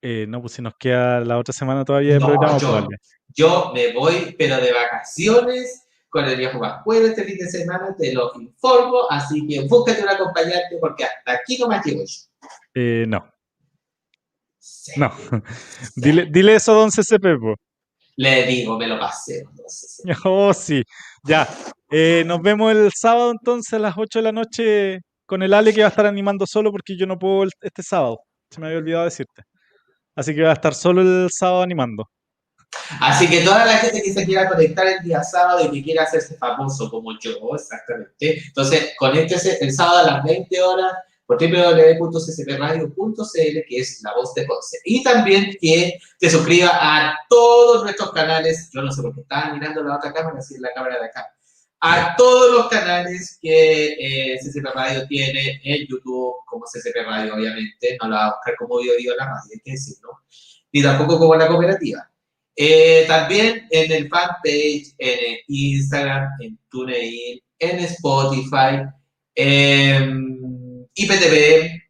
Eh, 0.00 0.26
no, 0.28 0.40
pues 0.40 0.52
si 0.52 0.62
nos 0.62 0.74
queda 0.78 1.20
la 1.20 1.38
otra 1.38 1.52
semana 1.52 1.84
todavía 1.84 2.14
de 2.14 2.20
No, 2.20 2.26
programa, 2.26 2.58
yo- 2.58 2.68
pues, 2.70 2.84
Ale. 2.84 2.96
Yo 3.34 3.72
me 3.74 3.92
voy, 3.92 4.34
pero 4.38 4.56
de 4.58 4.72
vacaciones, 4.72 5.86
con 6.08 6.24
el 6.24 6.36
viejo 6.36 6.58
Pascuero 6.60 7.06
este 7.06 7.24
fin 7.24 7.36
de 7.36 7.48
semana, 7.50 7.94
te 7.98 8.12
lo 8.14 8.32
informo, 8.40 9.10
así 9.10 9.46
que 9.46 9.66
búscate 9.68 10.02
un 10.02 10.08
acompañante 10.08 10.76
porque 10.80 11.04
hasta 11.04 11.32
aquí 11.32 11.58
no 11.58 11.66
me 11.68 11.80
llego 11.84 12.02
yo. 12.04 12.20
Eh, 12.78 13.06
no, 13.08 13.24
Sí. 14.58 14.92
no. 15.00 15.10
Dile, 15.96 16.26
dile 16.30 16.54
eso 16.56 16.72
a 16.72 16.74
don 16.76 16.90
CCP, 16.90 17.38
po. 17.40 17.54
Le 18.16 18.46
digo, 18.46 18.76
me 18.78 18.86
lo 18.86 18.98
pasé. 18.98 19.44
Oh, 20.24 20.52
sí. 20.52 20.82
Ya. 21.24 21.48
Eh, 21.90 22.22
nos 22.26 22.40
vemos 22.42 22.72
el 22.72 22.90
sábado 22.94 23.30
entonces 23.32 23.72
a 23.74 23.78
las 23.78 23.94
8 23.96 24.18
de 24.18 24.22
la 24.24 24.32
noche 24.32 25.00
con 25.24 25.42
el 25.42 25.54
Ale 25.54 25.72
que 25.72 25.80
va 25.80 25.86
a 25.86 25.90
estar 25.90 26.06
animando 26.06 26.46
solo 26.46 26.70
porque 26.70 26.96
yo 26.98 27.06
no 27.06 27.18
puedo 27.18 27.44
el- 27.44 27.50
este 27.62 27.82
sábado. 27.82 28.18
Se 28.50 28.60
me 28.60 28.66
había 28.66 28.78
olvidado 28.78 29.04
decirte. 29.04 29.42
Así 30.16 30.34
que 30.34 30.42
va 30.42 30.50
a 30.50 30.54
estar 30.54 30.74
solo 30.74 31.02
el 31.02 31.28
sábado 31.30 31.62
animando. 31.62 32.04
Así 33.00 33.28
que 33.28 33.42
toda 33.42 33.64
la 33.64 33.78
gente 33.78 34.02
que 34.02 34.12
se 34.12 34.24
quiera 34.26 34.48
conectar 34.48 34.86
el 34.86 35.02
día 35.02 35.22
sábado 35.22 35.64
y 35.66 35.70
que 35.70 35.82
quiera 35.84 36.02
hacerse 36.04 36.36
famoso 36.36 36.90
como 36.90 37.12
yo, 37.20 37.32
exactamente. 37.54 38.38
Entonces, 38.48 38.92
conéctese 38.98 39.58
el 39.60 39.72
sábado 39.72 39.98
a 39.98 40.12
las 40.12 40.24
20 40.24 40.60
horas 40.62 40.92
por 41.26 41.38
www.ccpradio.cl, 41.38 42.84
que 43.68 43.76
es 43.78 44.00
la 44.02 44.14
voz 44.14 44.32
de 44.34 44.46
Conce. 44.46 44.78
Y 44.84 45.02
también 45.02 45.56
que 45.60 45.98
te 46.18 46.30
suscriba 46.30 46.70
a 46.72 47.18
todos 47.28 47.82
nuestros 47.82 48.12
canales. 48.12 48.70
Yo 48.72 48.82
no 48.82 48.92
sé 48.92 49.02
por 49.02 49.14
qué 49.14 49.22
estaba 49.22 49.52
mirando 49.52 49.82
la 49.82 49.96
otra 49.96 50.12
cámara, 50.12 50.38
así 50.38 50.54
es 50.54 50.60
la 50.60 50.72
cámara 50.72 51.00
de 51.00 51.06
acá. 51.06 51.26
A 51.80 52.14
todos 52.16 52.52
los 52.52 52.68
canales 52.68 53.38
que 53.42 54.32
eh, 54.32 54.38
CCP 54.38 54.64
Radio 54.74 55.06
tiene 55.08 55.60
en 55.62 55.86
YouTube, 55.86 56.36
como 56.46 56.64
CCP 56.64 57.04
Radio, 57.04 57.34
obviamente. 57.34 57.98
No 58.00 58.08
la 58.08 58.16
va 58.16 58.26
a 58.26 58.34
buscar 58.36 58.56
como 58.56 58.78
video 58.78 58.94
en 59.12 59.16
la 59.16 59.26
radio, 59.26 59.50
hay 59.52 59.60
que 59.60 59.72
decirlo. 59.72 60.20
Ni 60.72 60.82
tampoco 60.82 61.18
como 61.18 61.34
la 61.34 61.48
cooperativa. 61.48 62.08
Eh, 62.54 63.04
también 63.06 63.66
en 63.70 63.92
el 63.92 64.08
fanpage, 64.08 64.94
en 64.98 65.34
el 65.34 65.38
Instagram, 65.48 66.30
en 66.40 66.58
TuneIn, 66.70 67.40
en 67.58 67.78
Spotify, 67.80 68.86
en 69.34 70.36
IPTV, 70.96 71.82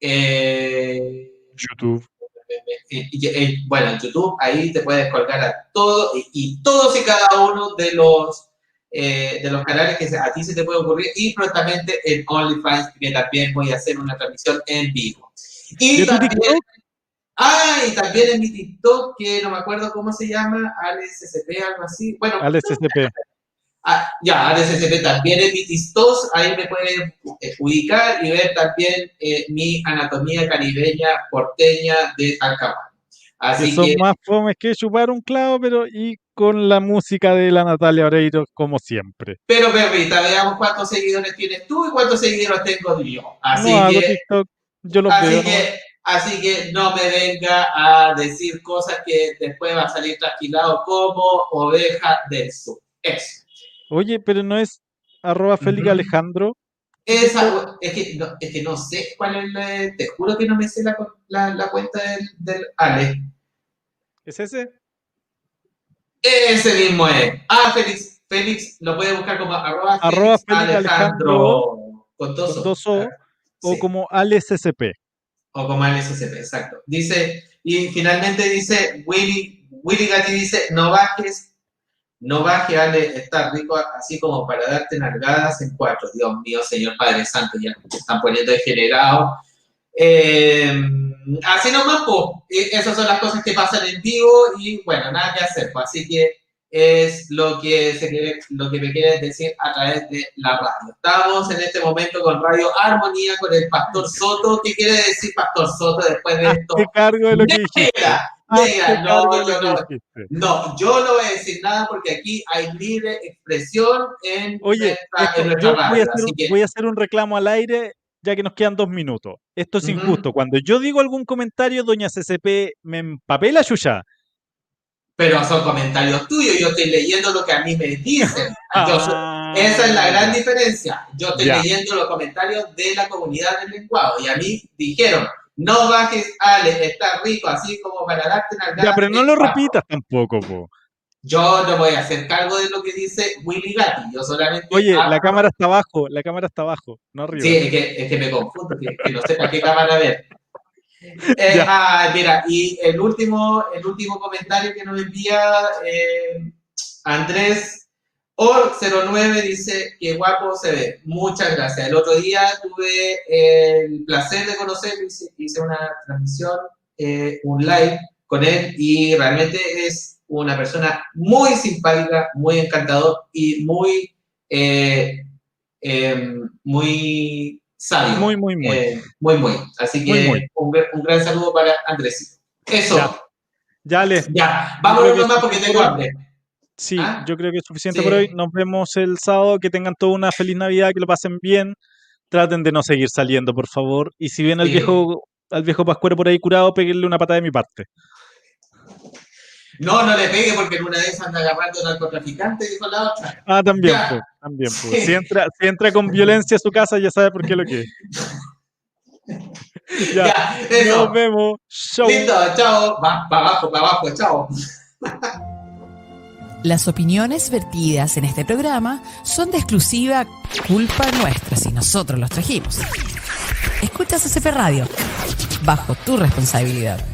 eh, 0.00 1.30
YouTube. 1.56 2.06
y- 2.90 3.08
y- 3.26 3.28
y- 3.44 3.66
bueno, 3.68 3.90
en 3.92 3.98
YouTube, 3.98 4.36
ahí 4.38 4.72
te 4.72 4.80
puedes 4.82 5.10
colgar 5.10 5.40
a 5.40 5.70
todo 5.72 6.12
y, 6.32 6.62
todos 6.62 6.96
y 6.98 7.02
cada 7.02 7.26
uno 7.42 7.74
de 7.74 7.92
los, 7.92 8.48
eh, 8.90 9.40
de 9.42 9.50
los 9.50 9.64
canales 9.64 9.96
que 9.98 10.04
a 10.16 10.32
ti 10.32 10.44
se 10.44 10.54
te 10.54 10.62
puede 10.62 10.78
ocurrir 10.80 11.06
y 11.16 11.32
prontamente 11.34 12.00
en 12.04 12.24
OnlyFans, 12.28 12.92
que 13.00 13.10
también 13.10 13.52
voy 13.54 13.72
a 13.72 13.76
hacer 13.76 13.98
una 13.98 14.16
transmisión 14.16 14.60
en 14.66 14.92
vivo. 14.92 15.32
¿Y 15.80 16.06
también? 16.06 16.58
Ah, 17.36 17.82
y 17.88 17.94
también 17.94 18.34
en 18.34 18.40
mi 18.40 18.52
TikTok, 18.52 19.16
que 19.18 19.42
no 19.42 19.50
me 19.50 19.56
acuerdo 19.58 19.90
cómo 19.90 20.12
se 20.12 20.28
llama, 20.28 20.72
AlexSCP, 20.82 21.60
algo 21.66 21.82
así. 21.84 22.16
Bueno, 22.20 22.36
AlexSCP. 22.40 23.08
Ah, 23.86 24.10
ya, 24.22 24.48
AlexSCP 24.48 25.02
también 25.02 25.40
en 25.40 25.52
mi 25.52 25.66
TikTok, 25.66 26.30
ahí 26.32 26.56
me 26.56 26.66
pueden 26.66 27.14
eh, 27.42 27.54
ubicar 27.58 28.24
y 28.24 28.30
ver 28.30 28.54
también 28.54 29.12
eh, 29.20 29.44
mi 29.50 29.82
anatomía 29.84 30.48
caribeña 30.48 31.08
porteña 31.30 32.14
de 32.16 32.38
Talcahuano. 32.40 32.94
Que 33.58 33.72
son 33.72 33.84
que, 33.84 33.96
más 33.98 34.14
fomes 34.22 34.56
que 34.58 34.74
chupar 34.74 35.10
un 35.10 35.20
clavo, 35.20 35.60
pero 35.60 35.86
y 35.86 36.16
con 36.32 36.66
la 36.66 36.80
música 36.80 37.34
de 37.34 37.50
la 37.50 37.62
Natalia 37.62 38.06
Oreiro, 38.06 38.46
como 38.54 38.78
siempre. 38.78 39.36
pero 39.44 39.70
perrita, 39.70 40.22
veamos 40.22 40.56
cuántos 40.56 40.88
seguidores 40.88 41.36
tienes 41.36 41.66
tú 41.66 41.86
y 41.86 41.90
cuántos 41.90 42.20
seguidores 42.20 42.62
tengo 42.64 42.98
yo. 43.02 43.38
Así 43.42 43.70
no 43.70 43.90
que, 43.90 44.00
TikTok, 44.00 44.48
yo 44.84 45.02
los 45.02 45.12
así 45.12 45.26
veo. 45.26 45.36
¿no? 45.36 45.44
que, 45.44 45.80
así 46.04 46.40
que 46.40 46.72
no 46.72 46.96
me 46.96 47.02
venga 47.02 47.66
a 47.74 48.14
decir 48.14 48.62
cosas 48.62 49.02
que 49.04 49.36
después 49.38 49.76
va 49.76 49.82
a 49.82 49.88
salir 49.90 50.16
trasquilado 50.18 50.82
como 50.86 51.22
oveja 51.50 52.20
del 52.30 52.50
sur. 52.50 52.78
Eso. 53.02 53.43
Oye, 53.90 54.18
pero 54.20 54.42
no 54.42 54.58
es 54.58 54.82
arroba 55.22 55.56
Félix. 55.56 55.88
Alejandro. 55.88 56.56
Esa, 57.06 57.76
es 57.82 57.92
que, 57.92 58.14
no, 58.16 58.28
es 58.40 58.50
que 58.50 58.62
no 58.62 58.76
sé 58.78 59.14
cuál 59.18 59.36
es 59.36 59.52
la, 59.52 59.94
te 59.96 60.06
juro 60.16 60.38
que 60.38 60.46
no 60.46 60.56
me 60.56 60.66
sé 60.68 60.82
la, 60.82 60.96
la, 61.28 61.54
la 61.54 61.70
cuenta 61.70 62.00
del, 62.02 62.28
del 62.38 62.66
Ale. 62.78 63.22
¿Es 64.24 64.40
ese? 64.40 64.70
Ese 66.22 66.74
mismo 66.74 67.06
es. 67.06 67.40
Ah, 67.48 67.72
Félix, 67.74 68.22
Félix 68.28 68.76
lo 68.80 68.96
puede 68.96 69.14
buscar 69.14 69.38
como 69.38 69.52
arroba, 69.52 69.96
Arroba 69.96 70.38
Félix 70.38 70.44
Félix 70.66 70.74
Alejandro 70.76 72.06
con 72.16 72.34
dos 72.34 72.52
Con 72.54 72.60
O. 72.60 72.64
dos 72.64 72.86
O, 72.86 73.08
o 73.62 73.72
Sí, 73.74 73.78
como 73.78 74.08
AlexSCP. 74.10 74.92
o 75.52 75.66
como 75.66 75.84
LSCP, 75.86 76.38
exacto. 76.38 76.78
Dice, 76.86 77.44
y 77.62 77.88
finalmente 77.88 78.48
dice, 78.48 79.04
Willy, 79.06 79.68
Willy 79.82 80.06
Gatti 80.06 80.32
dice, 80.32 80.62
no 80.70 80.90
bajes, 80.90 81.53
no 82.24 82.42
baje, 82.42 82.76
Ale, 82.76 83.18
está 83.18 83.50
rico 83.50 83.76
así 83.76 84.18
como 84.18 84.46
para 84.46 84.66
darte 84.66 84.98
nalgadas 84.98 85.60
en 85.60 85.76
cuatro. 85.76 86.08
Dios 86.14 86.34
mío, 86.42 86.60
Señor 86.62 86.94
Padre 86.96 87.24
Santo, 87.26 87.58
ya 87.60 87.70
me 87.70 87.98
están 87.98 88.20
poniendo 88.22 88.50
degenerado. 88.50 89.36
Eh, 89.96 90.72
así 91.44 91.70
nomás, 91.70 92.02
pues, 92.06 92.72
esas 92.72 92.96
son 92.96 93.04
las 93.06 93.20
cosas 93.20 93.44
que 93.44 93.52
pasan 93.52 93.86
en 93.86 94.00
vivo 94.00 94.30
y 94.58 94.82
bueno, 94.84 95.12
nada 95.12 95.34
que 95.36 95.44
hacer, 95.44 95.70
pues, 95.72 95.84
así 95.84 96.08
que 96.08 96.38
es 96.70 97.30
lo 97.30 97.60
que, 97.60 97.94
se 97.94 98.08
quiere, 98.08 98.40
lo 98.48 98.70
que 98.70 98.80
me 98.80 98.90
quieren 98.90 99.20
decir 99.20 99.54
a 99.58 99.74
través 99.74 100.08
de 100.08 100.26
la 100.36 100.56
radio. 100.56 100.94
Estamos 100.94 101.50
en 101.50 101.60
este 101.60 101.80
momento 101.80 102.22
con 102.22 102.42
Radio 102.42 102.68
Armonía, 102.80 103.34
con 103.38 103.52
el 103.52 103.68
Pastor 103.68 104.08
Soto. 104.08 104.60
¿Qué 104.64 104.74
quiere 104.74 104.94
decir 104.94 105.30
Pastor 105.36 105.68
Soto 105.68 106.08
después 106.08 106.38
de 106.38 106.46
esto? 106.46 106.74
Hazte 106.76 106.86
cargo 106.94 107.28
de 107.28 107.36
lo 107.36 107.44
que 107.44 107.58
dijiste. 107.58 108.02
No, 108.54 109.46
yo 109.48 109.60
no, 109.62 109.70
dijiste. 109.88 110.26
no, 110.30 110.76
yo 110.78 111.04
no 111.04 111.14
voy 111.14 111.24
a 111.24 111.30
decir 111.30 111.60
nada 111.62 111.86
porque 111.88 112.12
aquí 112.16 112.44
hay 112.52 112.72
libre 112.78 113.18
expresión 113.22 114.08
en 114.22 114.58
Oye, 114.62 114.92
esto- 114.92 115.40
en 115.42 115.60
yo 115.60 115.74
voy 115.74 116.00
a, 116.00 116.02
hacer, 116.04 116.24
un- 116.24 116.32
que, 116.36 116.48
voy 116.48 116.62
a 116.62 116.64
hacer 116.64 116.84
un 116.86 116.96
reclamo 116.96 117.36
al 117.36 117.46
aire 117.48 117.92
ya 118.22 118.34
que 118.34 118.42
nos 118.42 118.54
quedan 118.54 118.74
dos 118.76 118.88
minutos. 118.88 119.34
Esto 119.54 119.78
es 119.78 119.88
injusto. 119.88 120.32
Cuando 120.32 120.58
yo 120.58 120.78
digo 120.80 121.00
algún 121.00 121.24
comentario, 121.26 121.84
doña 121.84 122.08
CCP 122.08 122.72
me 122.82 122.98
empapela 122.98 123.62
chucha. 123.62 124.02
pero 125.16 125.44
son 125.44 125.62
comentarios 125.62 126.26
tuyos, 126.26 126.58
yo 126.58 126.68
estoy 126.70 126.86
leyendo 126.86 127.30
lo 127.32 127.44
que 127.44 127.52
a 127.52 127.62
mí 127.64 127.76
me 127.76 127.86
dicen. 127.86 128.48
Yo 128.88 128.98
Ah, 128.98 129.54
Esa 129.56 129.86
es 129.86 129.94
la 129.94 130.08
gran 130.10 130.32
diferencia. 130.32 131.06
Yo 131.16 131.28
estoy 131.28 131.44
Ya. 131.46 131.58
leyendo 131.62 131.94
los 131.94 132.08
comentarios 132.08 132.74
de 132.74 132.94
la 132.96 133.08
comunidad 133.08 133.60
del 133.60 133.70
lenguado 133.70 134.14
y 134.18 134.26
a 134.26 134.34
mí 134.36 134.60
dijeron, 134.76 135.24
no 135.56 135.88
bajes, 135.88 136.34
Ale, 136.40 136.86
está 136.86 137.20
rico, 137.24 137.48
así 137.48 137.80
como 137.80 138.04
para 138.06 138.28
darte 138.28 138.56
una 138.56 138.82
Ya, 138.82 138.94
pero 138.94 139.08
no 139.08 139.22
lo 139.22 139.36
repitas 139.36 139.82
tampoco, 139.88 140.40
po. 140.40 140.70
Yo 141.22 141.62
no 141.66 141.78
voy 141.78 141.94
a 141.94 142.00
hacer 142.00 142.28
cargo 142.28 142.58
de 142.58 142.68
lo 142.68 142.82
que 142.82 142.92
dice 142.92 143.36
Willy 143.44 143.72
Gatti, 143.72 144.02
yo 144.12 144.22
solamente... 144.22 144.68
Oye, 144.70 144.92
la 144.92 145.20
cámara 145.20 145.48
está 145.48 145.64
abajo, 145.64 146.06
la 146.08 146.22
cámara 146.22 146.48
está 146.48 146.62
abajo, 146.62 147.00
no 147.14 147.22
arriba. 147.22 147.42
Sí, 147.42 147.56
es 147.56 147.70
que, 147.70 148.02
es 148.02 148.08
que 148.10 148.18
me 148.18 148.30
confundo, 148.30 148.76
que, 148.78 148.94
que 149.02 149.10
no 149.10 149.22
sepa 149.22 149.50
qué 149.50 149.60
cámara 149.60 149.98
ver. 149.98 150.26
Eh, 151.36 151.62
ah, 151.68 152.10
mira, 152.14 152.44
y 152.48 152.78
el 152.82 152.98
último, 152.98 153.66
el 153.74 153.84
último 153.84 154.18
comentario 154.18 154.72
que 154.72 154.84
nos 154.84 154.98
envía 154.98 155.52
eh, 155.84 156.50
Andrés 157.04 157.83
Or09 158.36 159.42
dice 159.42 159.94
que 160.00 160.16
guapo 160.16 160.56
se 160.56 160.72
ve. 160.72 161.00
Muchas 161.04 161.54
gracias. 161.56 161.86
El 161.88 161.94
otro 161.94 162.16
día 162.16 162.40
tuve 162.62 163.20
el 163.28 164.04
placer 164.04 164.46
de 164.46 164.56
conocerlo, 164.56 165.06
hice, 165.06 165.26
hice 165.38 165.60
una 165.60 165.78
transmisión, 166.06 166.58
eh, 166.98 167.40
un 167.44 167.60
live 167.64 167.98
con 168.26 168.42
él 168.44 168.74
y 168.76 169.14
realmente 169.16 169.58
es 169.86 170.18
una 170.26 170.56
persona 170.56 171.04
muy 171.14 171.50
simpática, 171.50 172.28
muy 172.34 172.58
encantador 172.58 173.18
y 173.32 173.64
muy, 173.64 174.12
eh, 174.50 175.20
eh, 175.80 176.34
muy 176.64 177.62
sabio. 177.76 178.16
Muy, 178.18 178.36
muy, 178.36 178.56
muy. 178.56 178.76
Eh, 178.76 179.02
muy, 179.20 179.36
muy. 179.38 179.52
Así 179.78 180.04
que 180.04 180.10
Muy, 180.12 180.28
muy. 180.28 180.48
Un, 180.54 180.72
gr- 180.72 180.88
un 180.92 181.02
gran 181.02 181.22
saludo 181.22 181.52
para 181.52 181.72
Andrés. 181.86 182.40
Eso, 182.66 182.96
Ya. 183.84 184.04
ya, 184.06 184.24
Ya, 184.32 184.68
Ale, 184.70 184.80
vámonos 184.82 185.16
nomás 185.18 185.38
porque 185.38 185.58
por 185.58 185.66
tengo 185.66 185.80
hambre. 185.82 186.10
Sí, 186.76 186.96
¿Ah? 187.00 187.24
yo 187.26 187.36
creo 187.36 187.50
que 187.52 187.58
es 187.58 187.64
suficiente 187.66 188.00
Sí. 188.00 188.04
por 188.04 188.14
hoy. 188.14 188.28
Nos 188.34 188.48
vemos 188.52 188.96
el 188.96 189.16
sábado. 189.22 189.58
Que 189.58 189.70
tengan 189.70 189.94
toda 189.98 190.12
una 190.12 190.32
feliz 190.32 190.56
Navidad, 190.56 190.90
que 190.94 191.00
lo 191.00 191.06
pasen 191.06 191.38
bien. 191.42 191.74
Traten 192.28 192.62
de 192.62 192.72
no 192.72 192.82
seguir 192.82 193.08
saliendo, 193.10 193.52
por 193.54 193.66
favor. 193.68 194.10
Y 194.18 194.28
si 194.30 194.42
viene 194.42 194.62
el 194.62 194.68
Sí. 194.68 194.74
viejo, 194.76 195.22
al 195.50 195.62
viejo 195.62 195.84
Pascuero 195.84 196.16
por 196.16 196.28
ahí 196.28 196.38
curado, 196.38 196.72
peguenle 196.74 197.06
una 197.06 197.18
patada 197.18 197.36
de 197.36 197.42
mi 197.42 197.50
parte. 197.50 197.84
No, 199.80 200.04
no 200.04 200.16
le 200.16 200.28
pegue 200.28 200.52
porque 200.54 200.76
en 200.76 200.84
una 200.84 200.98
de 200.98 201.04
esas 201.04 201.26
anda 201.26 201.40
agarrando 201.40 201.82
narcotraficante, 201.82 202.64
dijo 202.68 202.86
la 202.86 203.10
otra. 203.10 203.42
Ah, 203.44 203.60
también, 203.62 203.96
po, 204.08 204.20
también. 204.40 204.70
Sí. 204.70 205.00
Si 205.00 205.14
entra, 205.14 205.46
si 205.60 205.66
entra 205.66 205.90
con 205.92 206.06
violencia 206.06 206.56
a 206.56 206.60
su 206.60 206.70
casa, 206.70 206.96
ya 206.98 207.10
sabe 207.10 207.32
por 207.32 207.44
qué 207.44 207.56
lo 207.56 207.64
que 207.64 207.80
es. 207.80 207.86
Ya, 210.14 210.58
nos 210.86 211.12
vemos. 211.12 211.58
Show. 211.68 212.08
Listo, 212.08 212.32
chao. 212.56 213.00
Va 213.02 213.26
para 213.28 213.46
abajo, 213.48 213.70
para 213.70 213.86
abajo, 213.86 214.10
chao. 214.14 214.48
Las 216.64 216.88
opiniones 216.88 217.50
vertidas 217.50 218.16
en 218.16 218.24
este 218.24 218.42
programa 218.46 219.02
son 219.22 219.50
de 219.50 219.58
exclusiva 219.58 220.26
culpa 220.66 221.10
nuestra 221.12 221.58
si 221.58 221.70
nosotros 221.70 222.18
los 222.18 222.30
trajimos. 222.30 222.78
Escuchas 223.82 224.22
CCP 224.22 224.46
Radio, 224.46 224.88
bajo 225.62 225.94
tu 225.94 226.16
responsabilidad. 226.16 227.13